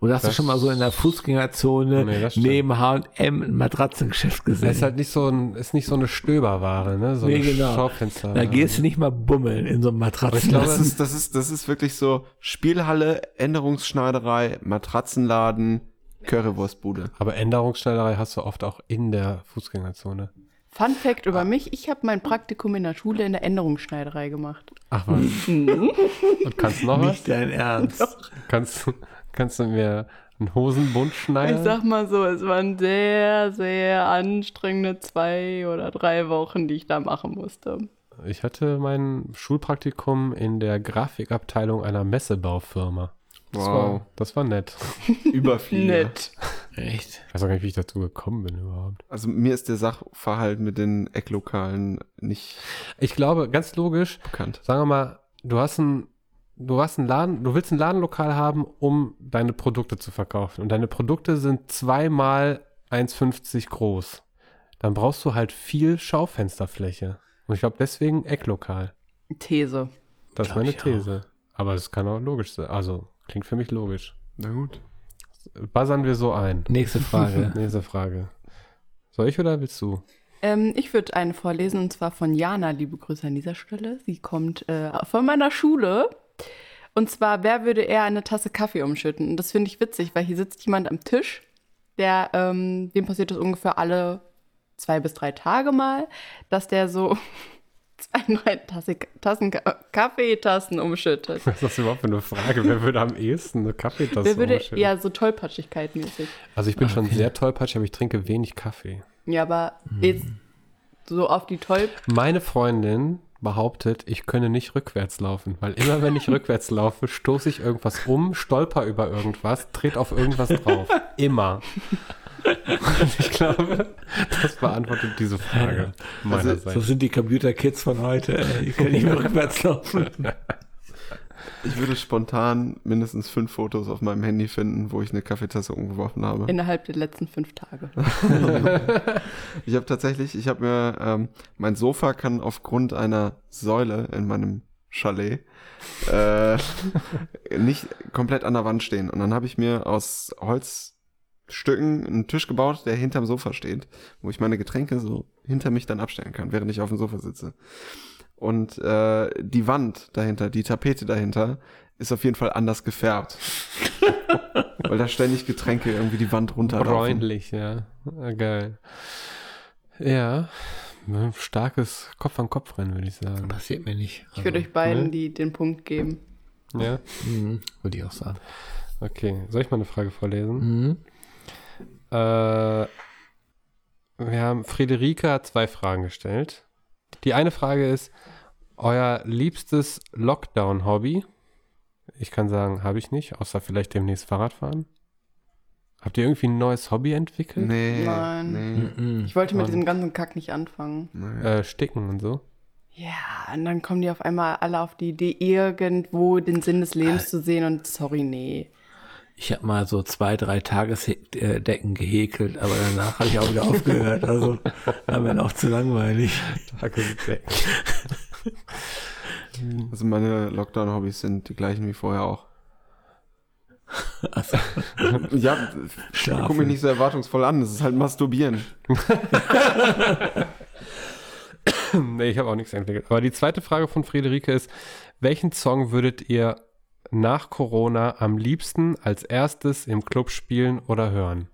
[0.00, 3.54] Oder hast Das- du schon mal so in der Fußgängerzone Nee, das neben H&M ein
[3.54, 4.68] Matratzengeschäft gesehen?
[4.68, 7.16] Es ist halt nicht so ein, ist nicht so eine Stöberware, ne?
[7.16, 7.74] So Nee, genau.
[7.74, 8.34] Schaufenster.
[8.34, 10.66] da gehst du nicht mal bummeln in so einem Matratzenladen.
[10.68, 15.80] Das ist, das ist, das ist wirklich so Spielhalle, Änderungsschneiderei, Matratzenladen,
[16.24, 17.10] Currywurstbude.
[17.18, 20.30] Aber Änderungsschneiderei hast du oft auch in der Fußgängerzone.
[20.74, 24.72] Fun Fact über mich: Ich habe mein Praktikum in der Schule in der Änderungsschneiderei gemacht.
[24.90, 25.46] Ach was.
[25.48, 27.06] Und kannst noch was?
[27.12, 28.32] nicht dein Ernst.
[28.48, 28.92] Kannst, du-
[29.32, 30.06] kannst du mir
[30.40, 31.58] einen Hosenbund schneiden?
[31.58, 36.86] Ich sag mal so, es waren sehr, sehr anstrengende zwei oder drei Wochen, die ich
[36.86, 37.78] da machen musste.
[38.24, 43.12] Ich hatte mein Schulpraktikum in der Grafikabteilung einer Messebaufirma.
[43.54, 43.66] Das, Wow.
[43.66, 44.76] war, das war nett.
[45.32, 45.92] Überflieger.
[46.04, 46.32] Nett.
[46.76, 47.22] Echt?
[47.28, 49.04] Ich weiß auch gar nicht, wie ich dazu gekommen bin überhaupt.
[49.08, 52.56] Also mir ist der Sachverhalt mit den Ecklokalen nicht
[52.98, 54.60] Ich glaube, ganz logisch, bekannt.
[54.64, 56.08] sagen wir mal, du hast ein,
[56.56, 60.62] du hast einen Laden, du willst ein Ladenlokal haben, um deine Produkte zu verkaufen.
[60.62, 64.22] Und deine Produkte sind zweimal 1,50 groß.
[64.80, 67.18] Dann brauchst du halt viel Schaufensterfläche.
[67.46, 68.94] Und ich glaube, deswegen Ecklokal.
[69.38, 69.88] These.
[70.34, 70.84] Das ist meine ich auch.
[70.84, 71.20] These.
[71.54, 72.66] Aber es kann auch logisch sein.
[72.66, 74.14] Also, klingt für mich logisch.
[74.36, 74.80] Na gut.
[75.72, 76.64] Buzzern wir so ein.
[76.68, 77.52] Nächste Frage.
[77.56, 78.28] Nächste Frage.
[79.10, 80.02] Soll ich oder willst du?
[80.42, 82.70] Ähm, ich würde eine vorlesen und zwar von Jana.
[82.70, 83.98] Liebe Grüße an dieser Stelle.
[84.06, 86.10] Sie kommt äh, von meiner Schule.
[86.94, 89.30] Und zwar, wer würde eher eine Tasse Kaffee umschütten?
[89.30, 91.42] Und das finde ich witzig, weil hier sitzt jemand am Tisch,
[91.98, 94.20] der, ähm, dem passiert das ungefähr alle
[94.76, 96.08] zwei bis drei Tage mal,
[96.48, 97.16] dass der so
[98.10, 99.52] zwei, drei Tasse, Tassen,
[99.92, 101.46] Kaffeetassen umschüttet.
[101.46, 102.64] Was ist das überhaupt für eine Frage?
[102.64, 104.78] Wer würde am ehesten eine Kaffeetasse Wer würde umschütten?
[104.78, 106.28] ja so Tollpatschigkeit mäßig.
[106.54, 109.02] Also ich bin schon sehr tollpatschig, aber ich trinke wenig Kaffee.
[109.26, 110.24] Ja, aber jetzt
[111.06, 111.88] so auf die Toll.
[112.06, 117.48] Meine Freundin behauptet, ich könne nicht rückwärts laufen, weil immer wenn ich rückwärts laufe, stoße
[117.48, 120.88] ich irgendwas um, stolper über irgendwas, trete auf irgendwas drauf.
[121.16, 121.60] Immer.
[122.44, 123.86] Und ich glaube,
[124.42, 125.92] das beantwortet diese Frage
[126.22, 126.86] So meinerseits.
[126.86, 128.38] sind die Computer-Kids von heute.
[128.38, 128.66] ey.
[128.66, 130.08] Die können nicht mehr rückwärts laufen.
[131.66, 136.24] Ich würde spontan mindestens fünf Fotos auf meinem Handy finden, wo ich eine Kaffeetasse umgeworfen
[136.24, 136.44] habe.
[136.46, 137.88] Innerhalb der letzten fünf Tage.
[139.66, 144.60] Ich habe tatsächlich, ich habe mir, ähm, mein Sofa kann aufgrund einer Säule in meinem
[144.90, 145.40] Chalet
[146.10, 146.58] äh,
[147.58, 149.08] nicht komplett an der Wand stehen.
[149.08, 150.34] Und dann habe ich mir aus
[151.46, 153.86] Holzstücken einen Tisch gebaut, der hinterm Sofa steht,
[154.22, 157.18] wo ich meine Getränke so hinter mich dann abstellen kann, während ich auf dem Sofa
[157.18, 157.54] sitze.
[158.36, 161.58] Und äh, die Wand dahinter, die Tapete dahinter,
[161.98, 163.38] ist auf jeden Fall anders gefärbt.
[164.88, 167.18] Weil da ständig Getränke irgendwie die Wand runterlaufen.
[167.18, 167.86] Bräunlich, ja.
[168.20, 168.78] Ah, Geil.
[169.98, 170.48] Ja,
[171.36, 173.46] starkes Kopf-an-Kopf-Rennen, würde ich sagen.
[173.46, 174.26] Passiert mir nicht.
[174.34, 175.10] Ich würde euch beiden ne?
[175.10, 176.18] die, den Punkt geben.
[176.76, 178.38] Ja, Mhm, würde ich auch sagen.
[179.00, 179.44] okay.
[179.48, 180.58] Soll ich mal eine Frage vorlesen?
[180.88, 180.96] Mhm.
[182.14, 182.86] Äh,
[184.18, 186.64] wir haben Friederike hat zwei Fragen gestellt.
[187.24, 188.12] Die eine Frage ist,
[188.76, 191.24] euer liebstes Lockdown-Hobby?
[192.18, 194.86] Ich kann sagen, habe ich nicht, außer vielleicht demnächst Fahrradfahren.
[196.00, 197.66] Habt ihr irgendwie ein neues Hobby entwickelt?
[197.66, 198.52] Nee, Nein.
[198.52, 199.24] nee, Mhm.
[199.24, 201.08] Ich wollte mit Und- diesem ganzen Kack nicht anfangen.
[201.14, 201.42] nee.
[201.48, 202.40] Äh, Sticken und so.
[202.90, 206.94] Ja, und dann kommen die auf einmal alle auf die Idee, irgendwo den Sinn des
[206.94, 208.70] Lebens zu sehen und sorry, nee.
[209.36, 214.24] Ich habe mal so zwei, drei Tagesdecken gehäkelt, aber danach habe ich auch wieder aufgehört.
[214.24, 214.58] Also
[215.06, 216.32] war mir dann auch zu langweilig.
[219.92, 222.46] Also meine Lockdown-Hobbys sind die gleichen wie vorher auch.
[224.32, 224.58] Also,
[225.30, 225.70] Ja,
[226.12, 226.46] Schlafen.
[226.48, 227.60] guck mich nicht so erwartungsvoll an.
[227.60, 228.64] Das ist halt Masturbieren.
[231.92, 233.06] nee, ich habe auch nichts entwickelt.
[233.08, 234.68] Aber die zweite Frage von Friederike ist,
[235.20, 236.56] welchen Song würdet ihr
[237.14, 241.48] nach Corona am liebsten als erstes im Club spielen oder hören?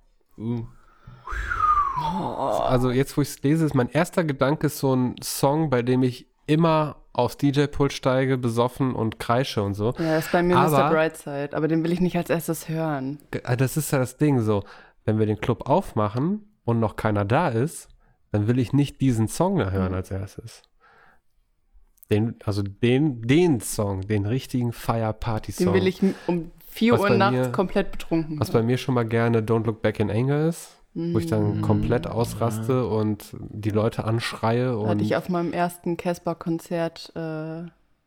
[2.67, 5.83] Also jetzt, wo ich es lese, ist mein erster Gedanke ist so ein Song, bei
[5.83, 9.93] dem ich immer aufs DJ-Pult steige, besoffen und kreische und so.
[9.99, 10.91] Ja, das ist bei mir Aber- Mr.
[10.91, 13.19] Brightside, aber den will ich nicht als erstes hören.
[13.33, 14.65] Äh, Das ist ja das Ding so.
[15.05, 17.89] Wenn wir den Club aufmachen und noch keiner da ist,
[18.33, 20.63] dann will ich nicht diesen Song hören als erstes.
[22.11, 25.67] Den, also den, den Song, den richtigen Fire-Party-Song.
[25.67, 28.95] Den will ich um 4 Was Uhr nachts mir- komplett betrunken Was bei mir schon
[28.95, 31.63] mal gerne Don't Look Back in Anger ist, wo ich dann Mhm.
[31.63, 37.21] komplett ausraste und die Leute anschreie Da hatte und ich auf meinem ersten Casper-Konzert, äh,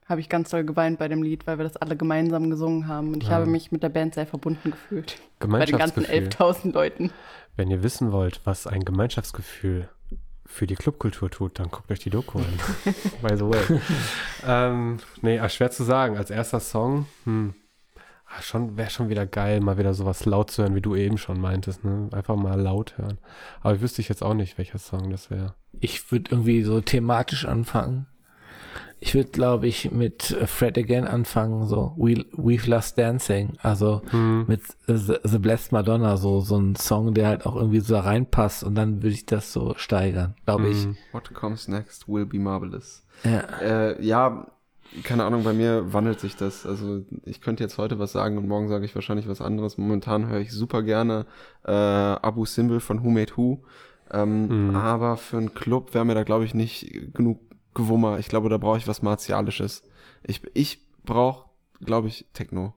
[0.06, 3.14] habe ich ganz doll geweint bei dem Lied, weil wir das alle gemeinsam gesungen haben.
[3.14, 3.36] Und ich Ja.
[3.36, 5.18] habe mich mit der Band sehr verbunden gefühlt.
[5.40, 6.28] Bei den ganzen Gemeinschaftsgefühl.
[6.28, 7.12] 11.000 Leuten.
[7.56, 9.88] Wenn ihr wissen wollt, was ein Gemeinschaftsgefühl
[10.54, 12.60] für die Clubkultur tut, dann guckt euch die Doku an.
[13.22, 13.80] By the way.
[14.48, 16.18] ähm, nee, ah, schwer zu sagen.
[16.18, 17.56] Als erster Song, hm,
[18.28, 21.18] ah, schon wäre schon wieder geil, mal wieder sowas laut zu hören, wie du eben
[21.18, 21.84] schon meintest.
[21.84, 22.10] Ne?
[22.12, 23.18] Einfach mal laut hören.
[23.62, 25.56] Aber wüsste ich jetzt auch nicht, welcher Song das wäre.
[25.80, 28.08] Ich würde irgendwie so thematisch anfangen.
[29.06, 34.02] Ich würde, glaube ich, mit äh, Fred Again anfangen, so We, We've Lost Dancing, also
[34.12, 34.46] Hm.
[34.48, 37.96] mit äh, The, The Blessed Madonna, so, so ein Song, der halt auch irgendwie so
[37.96, 40.84] da reinpasst und dann würde ich das so steigern, glaube ich.
[40.86, 40.96] Hm.
[41.12, 43.06] What comes next will be marvelous.
[43.26, 43.40] Ja.
[43.62, 44.48] Äh, ja,
[45.04, 46.66] keine Ahnung, bei mir wandelt sich das.
[46.66, 49.78] Also ich könnte jetzt heute was sagen und morgen sage ich wahrscheinlich was anderes.
[49.78, 51.26] Momentan höre ich super gerne
[51.66, 53.64] äh, Abu Simbel von Who Made Who.
[54.12, 54.76] Ähm, Mhm.
[54.76, 57.40] Aber für einen Club wäre mir da, glaube ich, nicht genug
[57.74, 58.20] Gewummer.
[58.20, 59.84] Ich glaube, da brauche ich was Martialisches.
[60.24, 61.50] Ich, ich brauche,
[61.82, 62.74] glaube ich, Techno.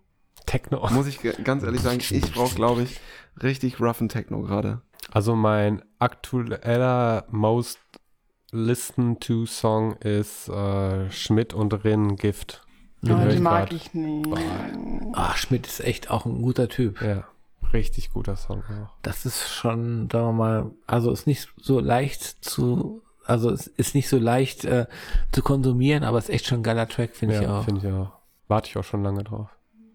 [0.46, 0.88] Techno.
[0.90, 3.00] Muss ich ganz ehrlich sagen, ich brauche, glaube ich,
[3.42, 4.82] richtig roughen Techno gerade.
[5.10, 7.78] Also mein aktueller Most
[8.52, 12.62] Listen to Song ist äh, Schmidt und Rin Gift.
[13.02, 13.72] Den Oh, ich mag grad.
[13.72, 14.26] ich nicht.
[15.12, 17.02] Ah, Schmidt ist echt auch ein guter Typ.
[17.02, 17.24] Ja,
[17.72, 18.94] richtig guter Song auch.
[19.02, 23.94] Das ist schon, sagen wir mal, also ist nicht so leicht zu, also es ist
[23.94, 24.86] nicht so leicht äh,
[25.32, 27.64] zu konsumieren, aber ist echt schon ein geiler Track, finde ich ja, auch.
[27.64, 28.12] finde ich auch.
[28.48, 29.48] Warte ich auch schon lange drauf.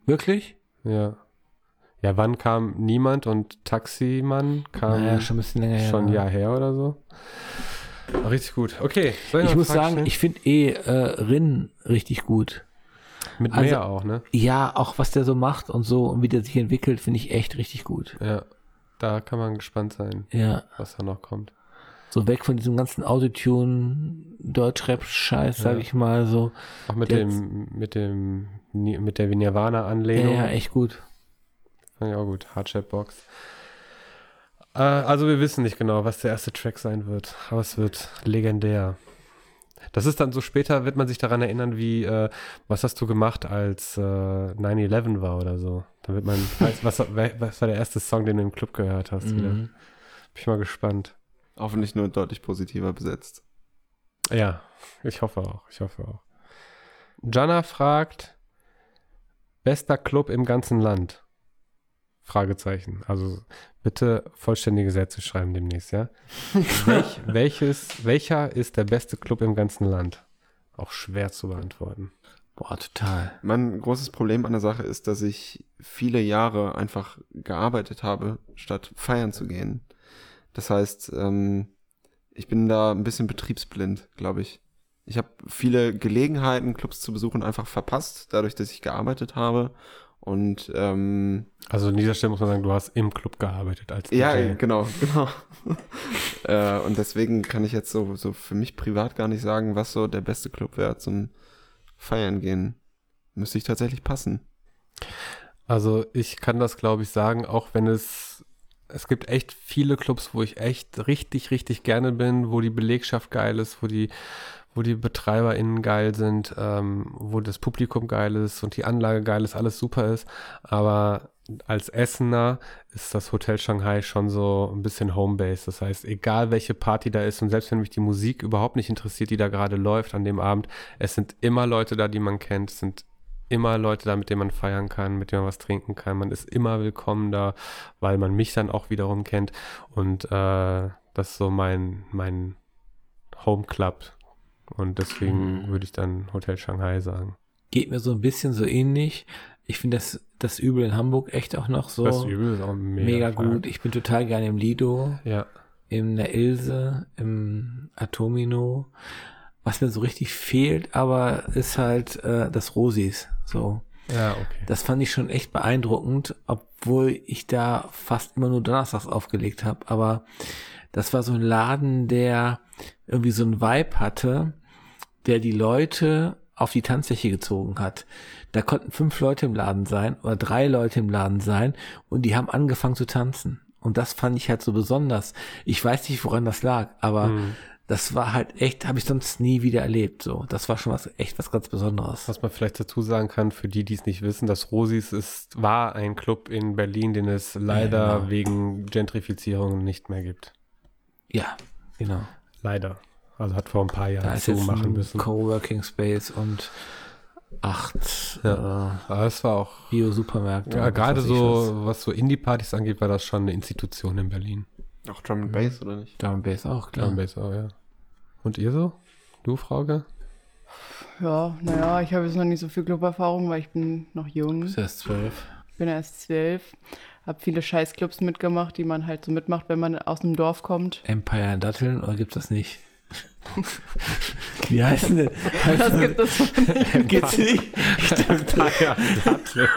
[0.05, 0.55] Wirklich?
[0.83, 1.15] Ja.
[2.01, 5.89] Ja, wann kam Niemand und Taximann kam naja, schon ein bisschen länger her.
[5.89, 6.15] schon ein ne?
[6.15, 6.97] Jahr her oder so.
[8.29, 8.75] Richtig gut.
[8.81, 9.13] Okay.
[9.27, 10.05] Ich noch muss sagen, stellen?
[10.07, 12.65] ich finde eh äh, Rin richtig gut.
[13.39, 14.21] mit also- mehr auch, ne?
[14.31, 17.31] Ja, auch was der so macht und so und wie der sich entwickelt, finde ich
[17.31, 18.17] echt richtig gut.
[18.19, 18.43] Ja.
[18.99, 21.51] Da kann man gespannt sein, Ja, was da noch kommt.
[22.11, 25.79] So weg von diesem ganzen Autotune, Deutschrap-Scheiß, sag Ja.
[25.79, 26.51] ich mal so.
[26.87, 31.01] Auch mit Der dem, mit dem, mit der Nirvana Ja, ja, echt gut.
[31.97, 32.47] Fand ich auch gut.
[32.55, 33.15] Hardship Box.
[34.73, 38.09] Äh, also wir wissen nicht genau, was der erste Track sein wird, aber es wird
[38.25, 38.97] legendär.
[39.93, 42.29] Das ist dann so später, wird man sich daran erinnern, wie, äh,
[42.67, 45.83] was hast du gemacht, als äh, 9-11 war oder so.
[46.03, 46.99] Dann wird man, was,
[47.39, 49.25] was war der erste Song, den du im Club gehört hast?
[49.35, 49.49] Wieder.
[49.49, 49.69] Bin Mhm.
[50.35, 51.15] ich mal gespannt.
[51.57, 53.43] Hoffentlich nur deutlich positiver besetzt.
[54.29, 54.61] Ja,
[55.03, 56.21] ich hoffe auch, ich hoffe auch.
[57.21, 58.37] Jana fragt,
[59.63, 61.23] bester Club im ganzen Land?
[62.23, 63.03] Fragezeichen.
[63.07, 63.39] Also
[63.83, 66.09] bitte vollständige Sätze schreiben demnächst, ja?
[66.85, 70.25] Welch, welches, welcher ist der beste Club im ganzen Land?
[70.73, 72.11] Auch schwer zu beantworten.
[72.55, 73.31] Boah, total.
[73.41, 78.91] Mein großes Problem an der Sache ist, dass ich viele Jahre einfach gearbeitet habe, statt
[78.95, 79.81] feiern zu gehen.
[80.53, 81.67] Das heißt, ähm,
[82.31, 84.61] ich bin da ein bisschen betriebsblind, glaube ich.
[85.05, 89.71] Ich habe viele Gelegenheiten, Clubs zu besuchen, einfach verpasst, dadurch, dass ich gearbeitet habe.
[90.19, 94.09] Und ähm, Also an dieser Stelle muss man sagen, du hast im Club gearbeitet als
[94.09, 94.17] DJ.
[94.17, 95.27] ja, genau, genau.
[96.43, 99.91] äh, und deswegen kann ich jetzt so, so für mich privat gar nicht sagen, was
[99.91, 101.29] so der beste Club wäre zum
[101.97, 102.75] Feiern gehen.
[103.33, 104.41] Müsste ich tatsächlich passen.
[105.65, 108.45] Also ich kann das, glaube ich, sagen, auch wenn es,
[108.93, 113.31] es gibt echt viele Clubs, wo ich echt richtig, richtig gerne bin, wo die Belegschaft
[113.31, 114.09] geil ist, wo die,
[114.73, 119.43] wo die BetreiberInnen geil sind, ähm, wo das Publikum geil ist und die Anlage geil
[119.43, 120.27] ist, alles super ist.
[120.63, 121.31] Aber
[121.65, 122.59] als Essener
[122.91, 125.65] ist das Hotel Shanghai schon so ein bisschen Homebase.
[125.65, 128.89] Das heißt, egal welche Party da ist und selbst wenn mich die Musik überhaupt nicht
[128.89, 130.67] interessiert, die da gerade läuft an dem Abend,
[130.99, 133.05] es sind immer Leute da, die man kennt, es sind
[133.51, 136.17] immer Leute da, mit denen man feiern kann, mit denen man was trinken kann.
[136.17, 137.53] Man ist immer willkommen da,
[137.99, 139.51] weil man mich dann auch wiederum kennt.
[139.89, 142.55] Und äh, das ist so mein, mein
[143.45, 144.13] Home Club.
[144.75, 145.67] Und deswegen Mhm.
[145.67, 147.35] würde ich dann Hotel Shanghai sagen.
[147.71, 149.25] Geht mir so ein bisschen so ähnlich.
[149.65, 152.73] Ich finde das, das Übel in Hamburg echt auch noch so das Übel ist auch
[152.73, 153.65] mega, mega, gut.
[153.65, 155.45] Ich bin total gerne im Lido, Ja.
[155.87, 158.87] in der Ilse, im Atomino.
[159.63, 163.27] Was mir so richtig fehlt, aber ist halt äh, das Rosis.
[163.51, 163.81] So.
[164.11, 164.63] Ja, okay.
[164.65, 169.79] Das fand ich schon echt beeindruckend, obwohl ich da fast immer nur donnerstags aufgelegt habe.
[169.87, 170.25] Aber
[170.91, 172.59] das war so ein Laden, der
[173.07, 174.53] irgendwie so ein Vibe hatte,
[175.27, 178.05] der die Leute auf die Tanzfläche gezogen hat.
[178.51, 181.73] Da konnten fünf Leute im Laden sein oder drei Leute im Laden sein
[182.09, 183.61] und die haben angefangen zu tanzen.
[183.79, 185.33] Und das fand ich halt so besonders.
[185.65, 187.55] Ich weiß nicht, woran das lag, aber Mhm.
[187.91, 190.23] Das war halt echt, habe ich sonst nie wieder erlebt.
[190.23, 192.29] So, das war schon was echt was ganz Besonderes.
[192.29, 195.61] Was man vielleicht dazu sagen kann, für die, die es nicht wissen, das Rosis ist,
[195.61, 198.29] war ein Club in Berlin, den es leider genau.
[198.29, 200.53] wegen Gentrifizierung nicht mehr gibt.
[201.33, 201.57] Ja,
[201.97, 202.21] genau.
[202.61, 202.95] Leider.
[203.37, 205.17] Also hat vor ein paar Da Jahren ist jetzt zumachen ein müssen.
[205.17, 206.71] Coworking Space und
[207.59, 209.01] acht Ja.
[209.09, 210.77] Aber es war auch, äh, Bio-Supermärkte.
[210.77, 214.65] ja, gerade so, was so Indie-Partys angeht, war das schon eine Institution in Berlin.
[215.09, 216.23] Auch Drum and Bass, oder nicht?
[216.23, 217.07] Drum and Bass auch, klar.
[217.07, 217.67] Drum Bass auch, ja.
[218.43, 218.93] Und ihr so?
[219.43, 220.05] Du, Frauke?
[221.19, 224.63] Ja, naja, ich habe jetzt noch nicht so viel Club-Erfahrung, weil ich bin noch jung.
[224.63, 225.45] Ist erst zwölf.
[225.71, 226.73] Ich bin erst zwölf.
[227.27, 231.01] Habe viele Scheißclubs mitgemacht, die man halt so mitmacht, wenn man aus einem Dorf kommt.
[231.05, 232.79] Empire Datteln oder gibt's das nicht?
[234.69, 235.29] Wie heißen denn?
[235.77, 237.07] Das gibt es nicht.
[237.07, 237.63] Gibt's nicht?
[238.79, 238.95] ja,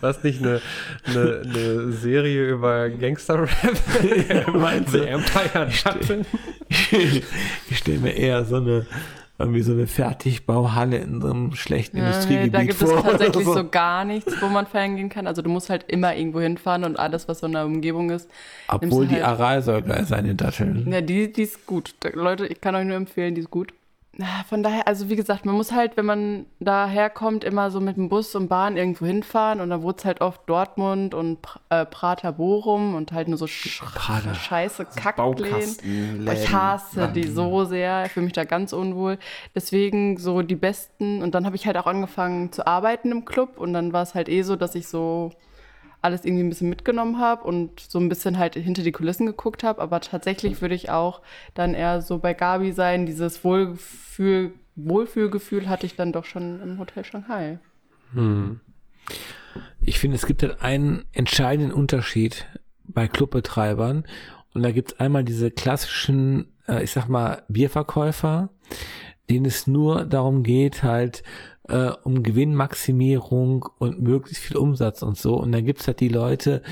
[0.00, 0.60] Was nicht eine,
[1.06, 3.50] eine, eine Serie über Gangster-Rap?
[4.54, 5.06] Meinst The du?
[5.08, 5.68] Empire?
[7.68, 8.86] Ich stelle mir eher so eine
[9.38, 12.98] irgendwie so eine Fertigbauhalle in so einem schlechten Ja, nee, Industriegebiet da gibt vor.
[12.98, 15.26] es tatsächlich oder so gar nichts, wo man feiern gehen kann.
[15.26, 18.28] Also du musst halt immer irgendwo hinfahren und alles, was so in der Umgebung ist.
[18.68, 20.92] Obwohl die halt- Aral soll geil sein in Datteln.
[20.92, 21.94] Ja, die, die ist gut.
[22.00, 23.72] Da, Leute, ich kann euch nur empfehlen, die ist gut.
[24.20, 27.96] Na, Von daher, also wie gesagt, man muss halt, wenn man daherkommt, immer so mit
[27.96, 31.58] dem Bus und Bahn irgendwo hinfahren und dann wurde es halt oft Dortmund und Pr-
[31.70, 34.34] äh, Prater Bochum und halt nur so sch Prater.
[34.34, 35.76] scheiße Kackläden.
[36.34, 39.18] Ich hasse die so sehr, ich fühle mich da ganz unwohl.
[39.54, 41.22] Deswegen so die besten.
[41.22, 44.14] Und dann habe ich halt auch angefangen zu arbeiten im Club und dann war es
[44.14, 45.30] halt eh so, dass ich so
[46.02, 49.62] alles irgendwie ein bisschen mitgenommen habe und so ein bisschen halt hinter die Kulissen geguckt
[49.62, 49.80] habe.
[49.80, 51.20] Aber tatsächlich würde ich auch
[51.54, 53.06] dann eher so bei Gabi sein.
[53.06, 57.58] Dieses Wohlgefühl, Wohlfühlgefühl hatte ich dann doch schon im Hotel Shanghai.
[59.82, 62.46] Ich finde, es gibt halt einen entscheidenden Unterschied
[62.84, 64.04] bei Clubbetreibern.
[64.54, 68.50] Und da gibt es einmal diese klassischen, äh, ich sag mal, Bierverkäufer,
[69.28, 71.22] denen es nur darum geht, halt
[71.70, 75.36] äh, um Gewinnmaximierung und möglichst viel Umsatz und so.
[75.36, 76.62] Und dann gibt's halt die Leute,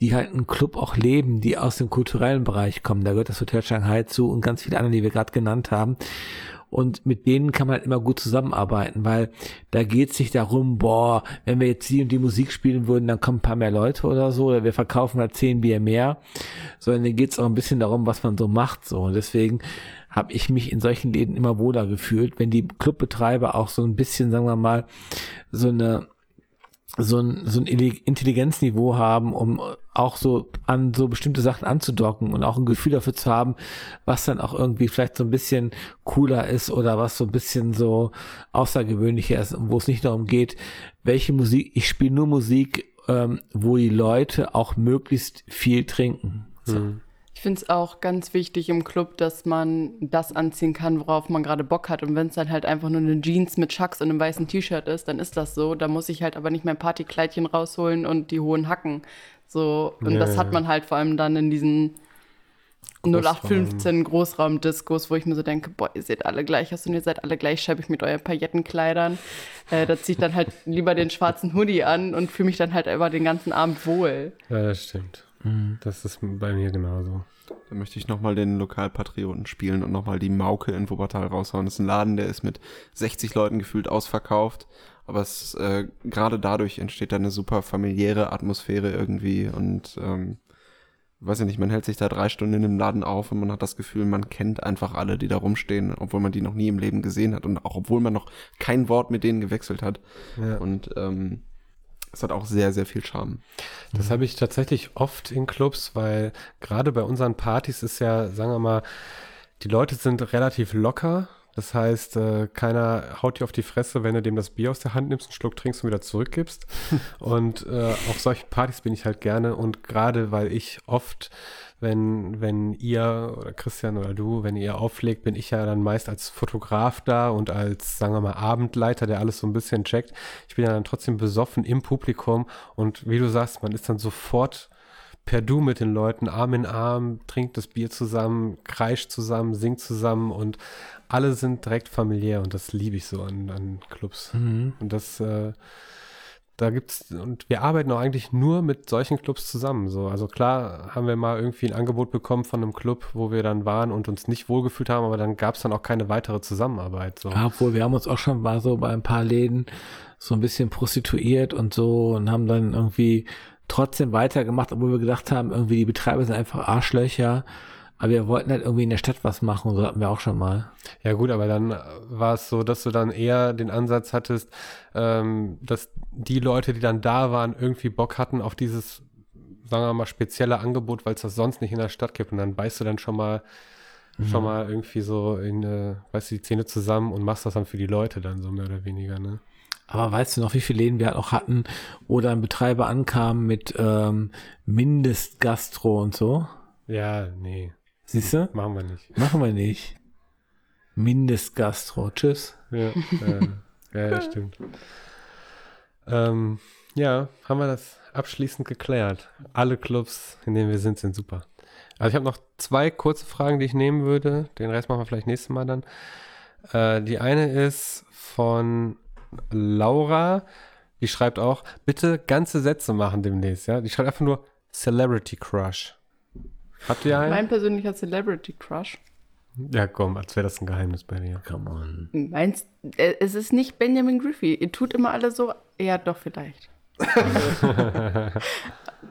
[0.00, 3.04] die halt einen Club auch leben, die aus dem kulturellen Bereich kommen.
[3.04, 5.96] Da gehört das Hotel Shanghai zu und ganz viele andere, die wir gerade genannt haben.
[6.70, 9.30] Und mit denen kann man halt immer gut zusammenarbeiten, weil
[9.70, 13.08] da geht es nicht darum, boah, wenn wir jetzt die und die Musik spielen würden,
[13.08, 16.18] dann kommen ein paar mehr Leute oder so, oder wir verkaufen halt zehn Bier mehr,
[16.78, 18.86] sondern da geht es auch ein bisschen darum, was man so macht.
[18.86, 19.00] So.
[19.00, 19.60] Und deswegen
[20.10, 23.96] habe ich mich in solchen Läden immer wohler gefühlt, wenn die Clubbetreiber auch so ein
[23.96, 24.86] bisschen, sagen wir mal,
[25.50, 26.08] so eine
[26.96, 29.60] so ein, so ein Intelligenzniveau haben, um
[29.94, 33.54] auch so an so bestimmte Sachen anzudocken und auch ein Gefühl dafür zu haben,
[34.04, 35.70] was dann auch irgendwie vielleicht so ein bisschen
[36.04, 38.10] cooler ist oder was so ein bisschen so
[38.52, 40.56] außergewöhnlicher ist, wo es nicht darum geht,
[41.04, 46.46] welche Musik, ich spiele nur Musik, ähm, wo die Leute auch möglichst viel trinken.
[46.64, 46.94] So.
[47.38, 51.44] Ich finde es auch ganz wichtig im Club, dass man das anziehen kann, worauf man
[51.44, 52.02] gerade Bock hat.
[52.02, 54.88] Und wenn es dann halt einfach nur eine Jeans mit Chucks und einem weißen T-Shirt
[54.88, 55.76] ist, dann ist das so.
[55.76, 59.02] Da muss ich halt aber nicht mein Partykleidchen rausholen und die hohen Hacken.
[59.46, 60.40] So, und Ja, das ja.
[60.40, 61.94] hat man halt vor allem dann in diesen
[63.04, 67.02] 0815 Großraumdiskos, wo ich mir so denke, boah, ihr seht alle gleich aus und ihr
[67.02, 69.16] seid alle gleich scheibig mit euren Paillettenkleidern.
[69.70, 72.74] Äh, da ziehe ich dann halt lieber den schwarzen Hoodie an und fühle mich dann
[72.74, 74.32] halt über den ganzen Abend wohl.
[74.48, 75.27] Ja, das stimmt.
[75.80, 77.24] Das ist bei mir genauso.
[77.68, 81.66] Da möchte ich nochmal den Lokalpatrioten spielen und nochmal die Mauke in Wuppertal raushauen.
[81.66, 82.60] Das ist ein Laden, der ist mit
[82.94, 84.66] 60 Leuten gefühlt ausverkauft.
[85.06, 90.38] Aber es äh, gerade dadurch entsteht da eine super familiäre Atmosphäre irgendwie und ähm,
[91.20, 93.50] weiß ich nicht, man hält sich da drei Stunden in dem Laden auf und man
[93.50, 96.68] hat das Gefühl, man kennt einfach alle, die da rumstehen, obwohl man die noch nie
[96.68, 98.26] im Leben gesehen hat und auch obwohl man noch
[98.58, 99.98] kein Wort mit denen gewechselt hat.
[100.36, 100.58] Ja.
[100.58, 101.42] Und ähm,
[102.12, 103.38] es hat auch sehr, sehr viel Charme.
[103.92, 108.50] Das habe ich tatsächlich oft in Clubs, weil gerade bei unseren Partys ist ja, sagen
[108.50, 108.82] wir mal,
[109.62, 111.28] die Leute sind relativ locker.
[111.58, 114.78] Das heißt, äh, keiner haut dir auf die Fresse, wenn du dem das Bier aus
[114.78, 116.68] der Hand nimmst, einen Schluck trinkst und wieder zurückgibst.
[117.18, 119.56] und äh, auf solchen Partys bin ich halt gerne.
[119.56, 121.30] Und gerade weil ich oft,
[121.80, 126.08] wenn, wenn ihr oder Christian oder du, wenn ihr auflegt, bin ich ja dann meist
[126.08, 130.12] als Fotograf da und als, sagen wir mal, Abendleiter, der alles so ein bisschen checkt.
[130.46, 133.98] Ich bin ja dann trotzdem besoffen im Publikum und wie du sagst, man ist dann
[133.98, 134.70] sofort
[135.28, 139.78] per Du mit den Leuten, Arm in Arm, trinkt das Bier zusammen, kreischt zusammen, singt
[139.78, 140.56] zusammen und
[141.06, 144.30] alle sind direkt familiär und das liebe ich so an, an Clubs.
[144.80, 145.52] Und das, äh,
[146.56, 149.90] da gibt's, und wir arbeiten auch eigentlich nur mit solchen Clubs zusammen.
[149.90, 150.08] So.
[150.08, 153.66] Also klar haben wir mal irgendwie ein Angebot bekommen von einem Club, wo wir dann
[153.66, 157.18] waren und uns nicht wohlgefühlt haben, aber dann gab es dann auch keine weitere Zusammenarbeit.
[157.18, 157.28] So.
[157.28, 159.66] Ja, obwohl wir haben uns auch schon mal so bei ein paar Läden
[160.18, 163.26] so ein bisschen prostituiert und so und haben dann irgendwie
[163.68, 167.44] trotzdem weitergemacht, obwohl wir gedacht haben, irgendwie die Betreiber sind einfach Arschlöcher.
[167.98, 170.38] Aber wir wollten halt irgendwie in der Stadt was machen, so hatten wir auch schon
[170.38, 170.70] mal.
[171.02, 171.70] Ja gut, aber dann
[172.08, 174.50] war es so, dass du dann eher den Ansatz hattest,
[174.94, 179.02] ähm, dass die Leute, die dann da waren, irgendwie Bock hatten auf dieses,
[179.64, 182.30] sagen wir mal, spezielle Angebot, weil es das sonst nicht in der Stadt gibt.
[182.30, 183.42] Und dann beißt du dann schon mal,
[184.30, 187.66] schon mal irgendwie so in, äh, weißt du, die Zähne zusammen und machst das dann
[187.66, 189.40] für die Leute dann so mehr oder weniger, ne?
[189.88, 191.64] Aber weißt du noch, wie viele Läden wir halt auch hatten,
[192.06, 194.30] wo dann Betreiber ankamen mit ähm,
[194.66, 196.46] Mindestgastro und so?
[196.86, 197.72] Ja, nee,
[198.04, 198.48] Siehst du?
[198.52, 199.18] machen wir nicht.
[199.18, 199.96] Machen wir nicht.
[200.94, 202.10] Mindestgastro.
[202.10, 202.54] Tschüss.
[202.70, 202.90] Ja,
[203.20, 203.40] ja,
[203.94, 204.58] ja, ja stimmt.
[206.06, 206.58] Ähm,
[206.94, 209.28] ja, haben wir das abschließend geklärt.
[209.52, 211.42] Alle Clubs, in denen wir sind, sind super.
[211.98, 214.48] Also ich habe noch zwei kurze Fragen, die ich nehmen würde.
[214.58, 215.84] Den Rest machen wir vielleicht nächstes Mal dann.
[216.72, 218.96] Äh, die eine ist von
[219.50, 220.44] Laura.
[221.00, 223.66] Die schreibt auch, bitte ganze Sätze machen demnächst.
[223.68, 225.96] Ja, die schreibt einfach nur Celebrity Crush.
[226.88, 227.30] Habt ihr einen?
[227.30, 228.98] Mein persönlicher Celebrity Crush.
[229.72, 231.40] ja, komm, als wäre das ein Geheimnis bei dir.
[231.46, 232.08] Come on.
[232.30, 234.54] Meinst äh, es ist nicht Benjamin Griffey.
[234.54, 235.52] Ihr tut immer alle so.
[235.80, 236.68] Ja, doch, vielleicht.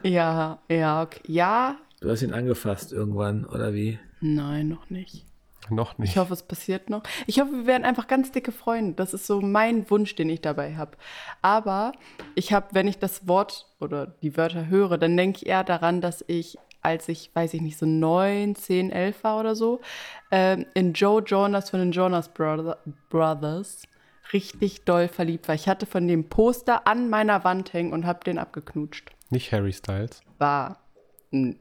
[0.02, 1.20] ja, ja, okay.
[1.26, 3.98] Ja, Du hast ihn angefasst irgendwann, oder wie?
[4.20, 5.24] nein, noch nicht.
[5.70, 6.10] Noch nicht.
[6.10, 7.02] Ich hoffe, es passiert noch.
[7.26, 8.94] Ich hoffe, wir werden einfach ganz dicke Freunde.
[8.94, 10.92] Das ist so mein Wunsch, den ich dabei habe.
[11.42, 11.92] Aber
[12.34, 16.00] ich habe, wenn ich das Wort oder die Wörter höre, dann denke ich eher daran,
[16.00, 19.80] dass ich, als ich, weiß ich nicht, so neun, zehn, elf war oder so,
[20.30, 22.78] ähm, in Joe Jonas von den Jonas Brother,
[23.10, 23.82] Brothers
[24.32, 25.54] richtig doll verliebt war.
[25.54, 29.10] Ich hatte von dem Poster an meiner Wand hängen und habe den abgeknutscht.
[29.30, 30.22] Nicht Harry Styles.
[30.38, 30.78] War
[31.30, 31.52] mm,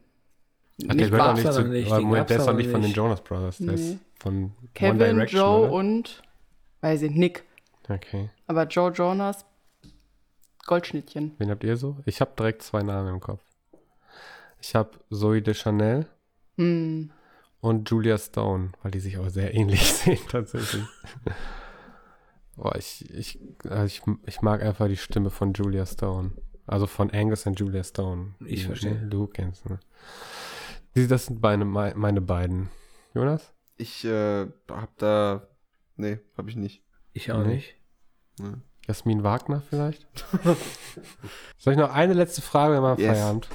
[0.83, 2.01] Ach, der nicht gehört auch nicht zu.
[2.01, 2.91] Moment, der ist doch nicht von den.
[2.91, 3.57] Jonas Brothers.
[3.57, 3.73] Der Nee.
[3.73, 5.39] ist von One Kevin, Direction.
[5.41, 5.71] Joe oder?
[5.73, 6.21] und,
[6.81, 7.43] weiß ich, Nick.
[7.89, 8.29] Okay.
[8.47, 9.45] Aber Joe Jonas,
[10.65, 11.33] Goldschnittchen.
[11.37, 11.97] Wen habt ihr so?
[12.05, 13.41] Ich habe direkt zwei Namen im Kopf.
[14.61, 16.07] Ich habe Zoe de Chanel
[16.57, 17.11] Hm.
[17.61, 20.83] und Julia Stone, weil die sich auch sehr ähnlich sehen tatsächlich.
[22.55, 23.39] Boah, ich, ich,
[23.69, 26.31] also ich, ich mag einfach die Stimme von Julia Stone.
[26.65, 28.33] Also von Angus und Julia Stone.
[28.45, 28.95] Ich verstehe.
[28.95, 29.79] ne, Du kennst, ne?
[30.95, 32.69] Die, das sind meine, mei- meine beiden.
[33.13, 33.53] Jonas?
[33.77, 35.47] Ich äh, hab da.
[35.95, 36.83] Nee, hab ich nicht.
[37.13, 37.55] Ich auch Nee.
[37.55, 37.75] nicht.
[38.87, 40.07] Jasmin Wagner vielleicht?
[41.57, 43.17] Soll ich noch eine letzte Frage, wenn wir Yes.
[43.17, 43.49] Feierabend?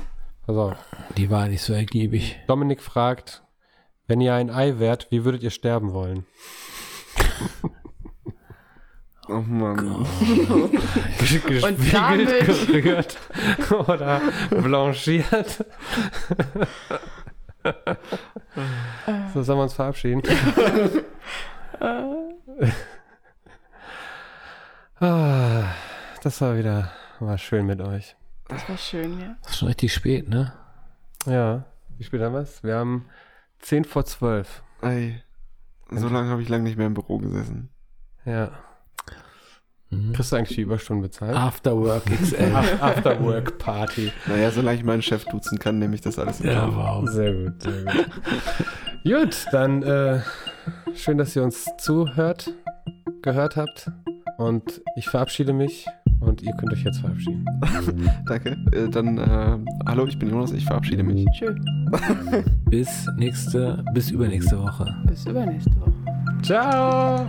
[0.47, 0.77] Pass auf.
[1.17, 2.39] Die war nicht so ergiebig.
[2.49, 3.43] Dominik fragt,
[4.09, 6.27] wenn ihr ein Ei wärt, wie würdet ihr sterben wollen?
[9.29, 10.05] Oh Mann.
[11.93, 13.17] Damit- gerührt
[13.89, 15.65] oder blanchiert.
[19.35, 20.23] so sollen wir uns verabschieden.
[25.01, 25.65] ah,
[26.23, 26.93] das war wieder
[27.27, 28.17] war schön mit euch.
[28.49, 29.37] Das war schön, ja.
[29.43, 30.53] Das ist schon richtig spät, ne?
[31.27, 31.65] Ja,
[31.99, 32.63] wie spät haben wir es?
[32.63, 33.07] Wir haben
[33.61, 34.63] 10 vor 12.
[34.83, 35.23] Ey.
[35.91, 37.71] So lange habe ich lange nicht mehr im Büro gesessen.
[38.25, 38.51] Ja.
[39.93, 40.13] Mhm.
[40.15, 41.37] Kriegst du eigentlich die Überstunden bezahlt?
[41.37, 42.53] After Work XL.
[42.81, 44.11] After Work Party.
[44.27, 47.07] Naja, solange ich meinen Chef duzen kann, nehme ich das alles in ja, wow.
[47.09, 48.07] Sehr gut, sehr gut.
[49.05, 50.21] gut, dann äh,
[50.95, 52.53] schön, dass ihr uns zuhört,
[53.21, 53.91] gehört habt.
[54.39, 55.87] Und ich verabschiede mich
[56.21, 57.45] und ihr könnt euch jetzt verabschieden.
[58.27, 58.57] Danke.
[58.73, 61.27] Äh, dann, äh, hallo, ich bin Jonas, ich verabschiede mich.
[61.33, 61.55] Tschö.
[62.71, 64.87] Bis nächste, bis übernächste Woche.
[65.07, 65.93] Bis übernächste Woche.
[66.43, 67.29] Ciao!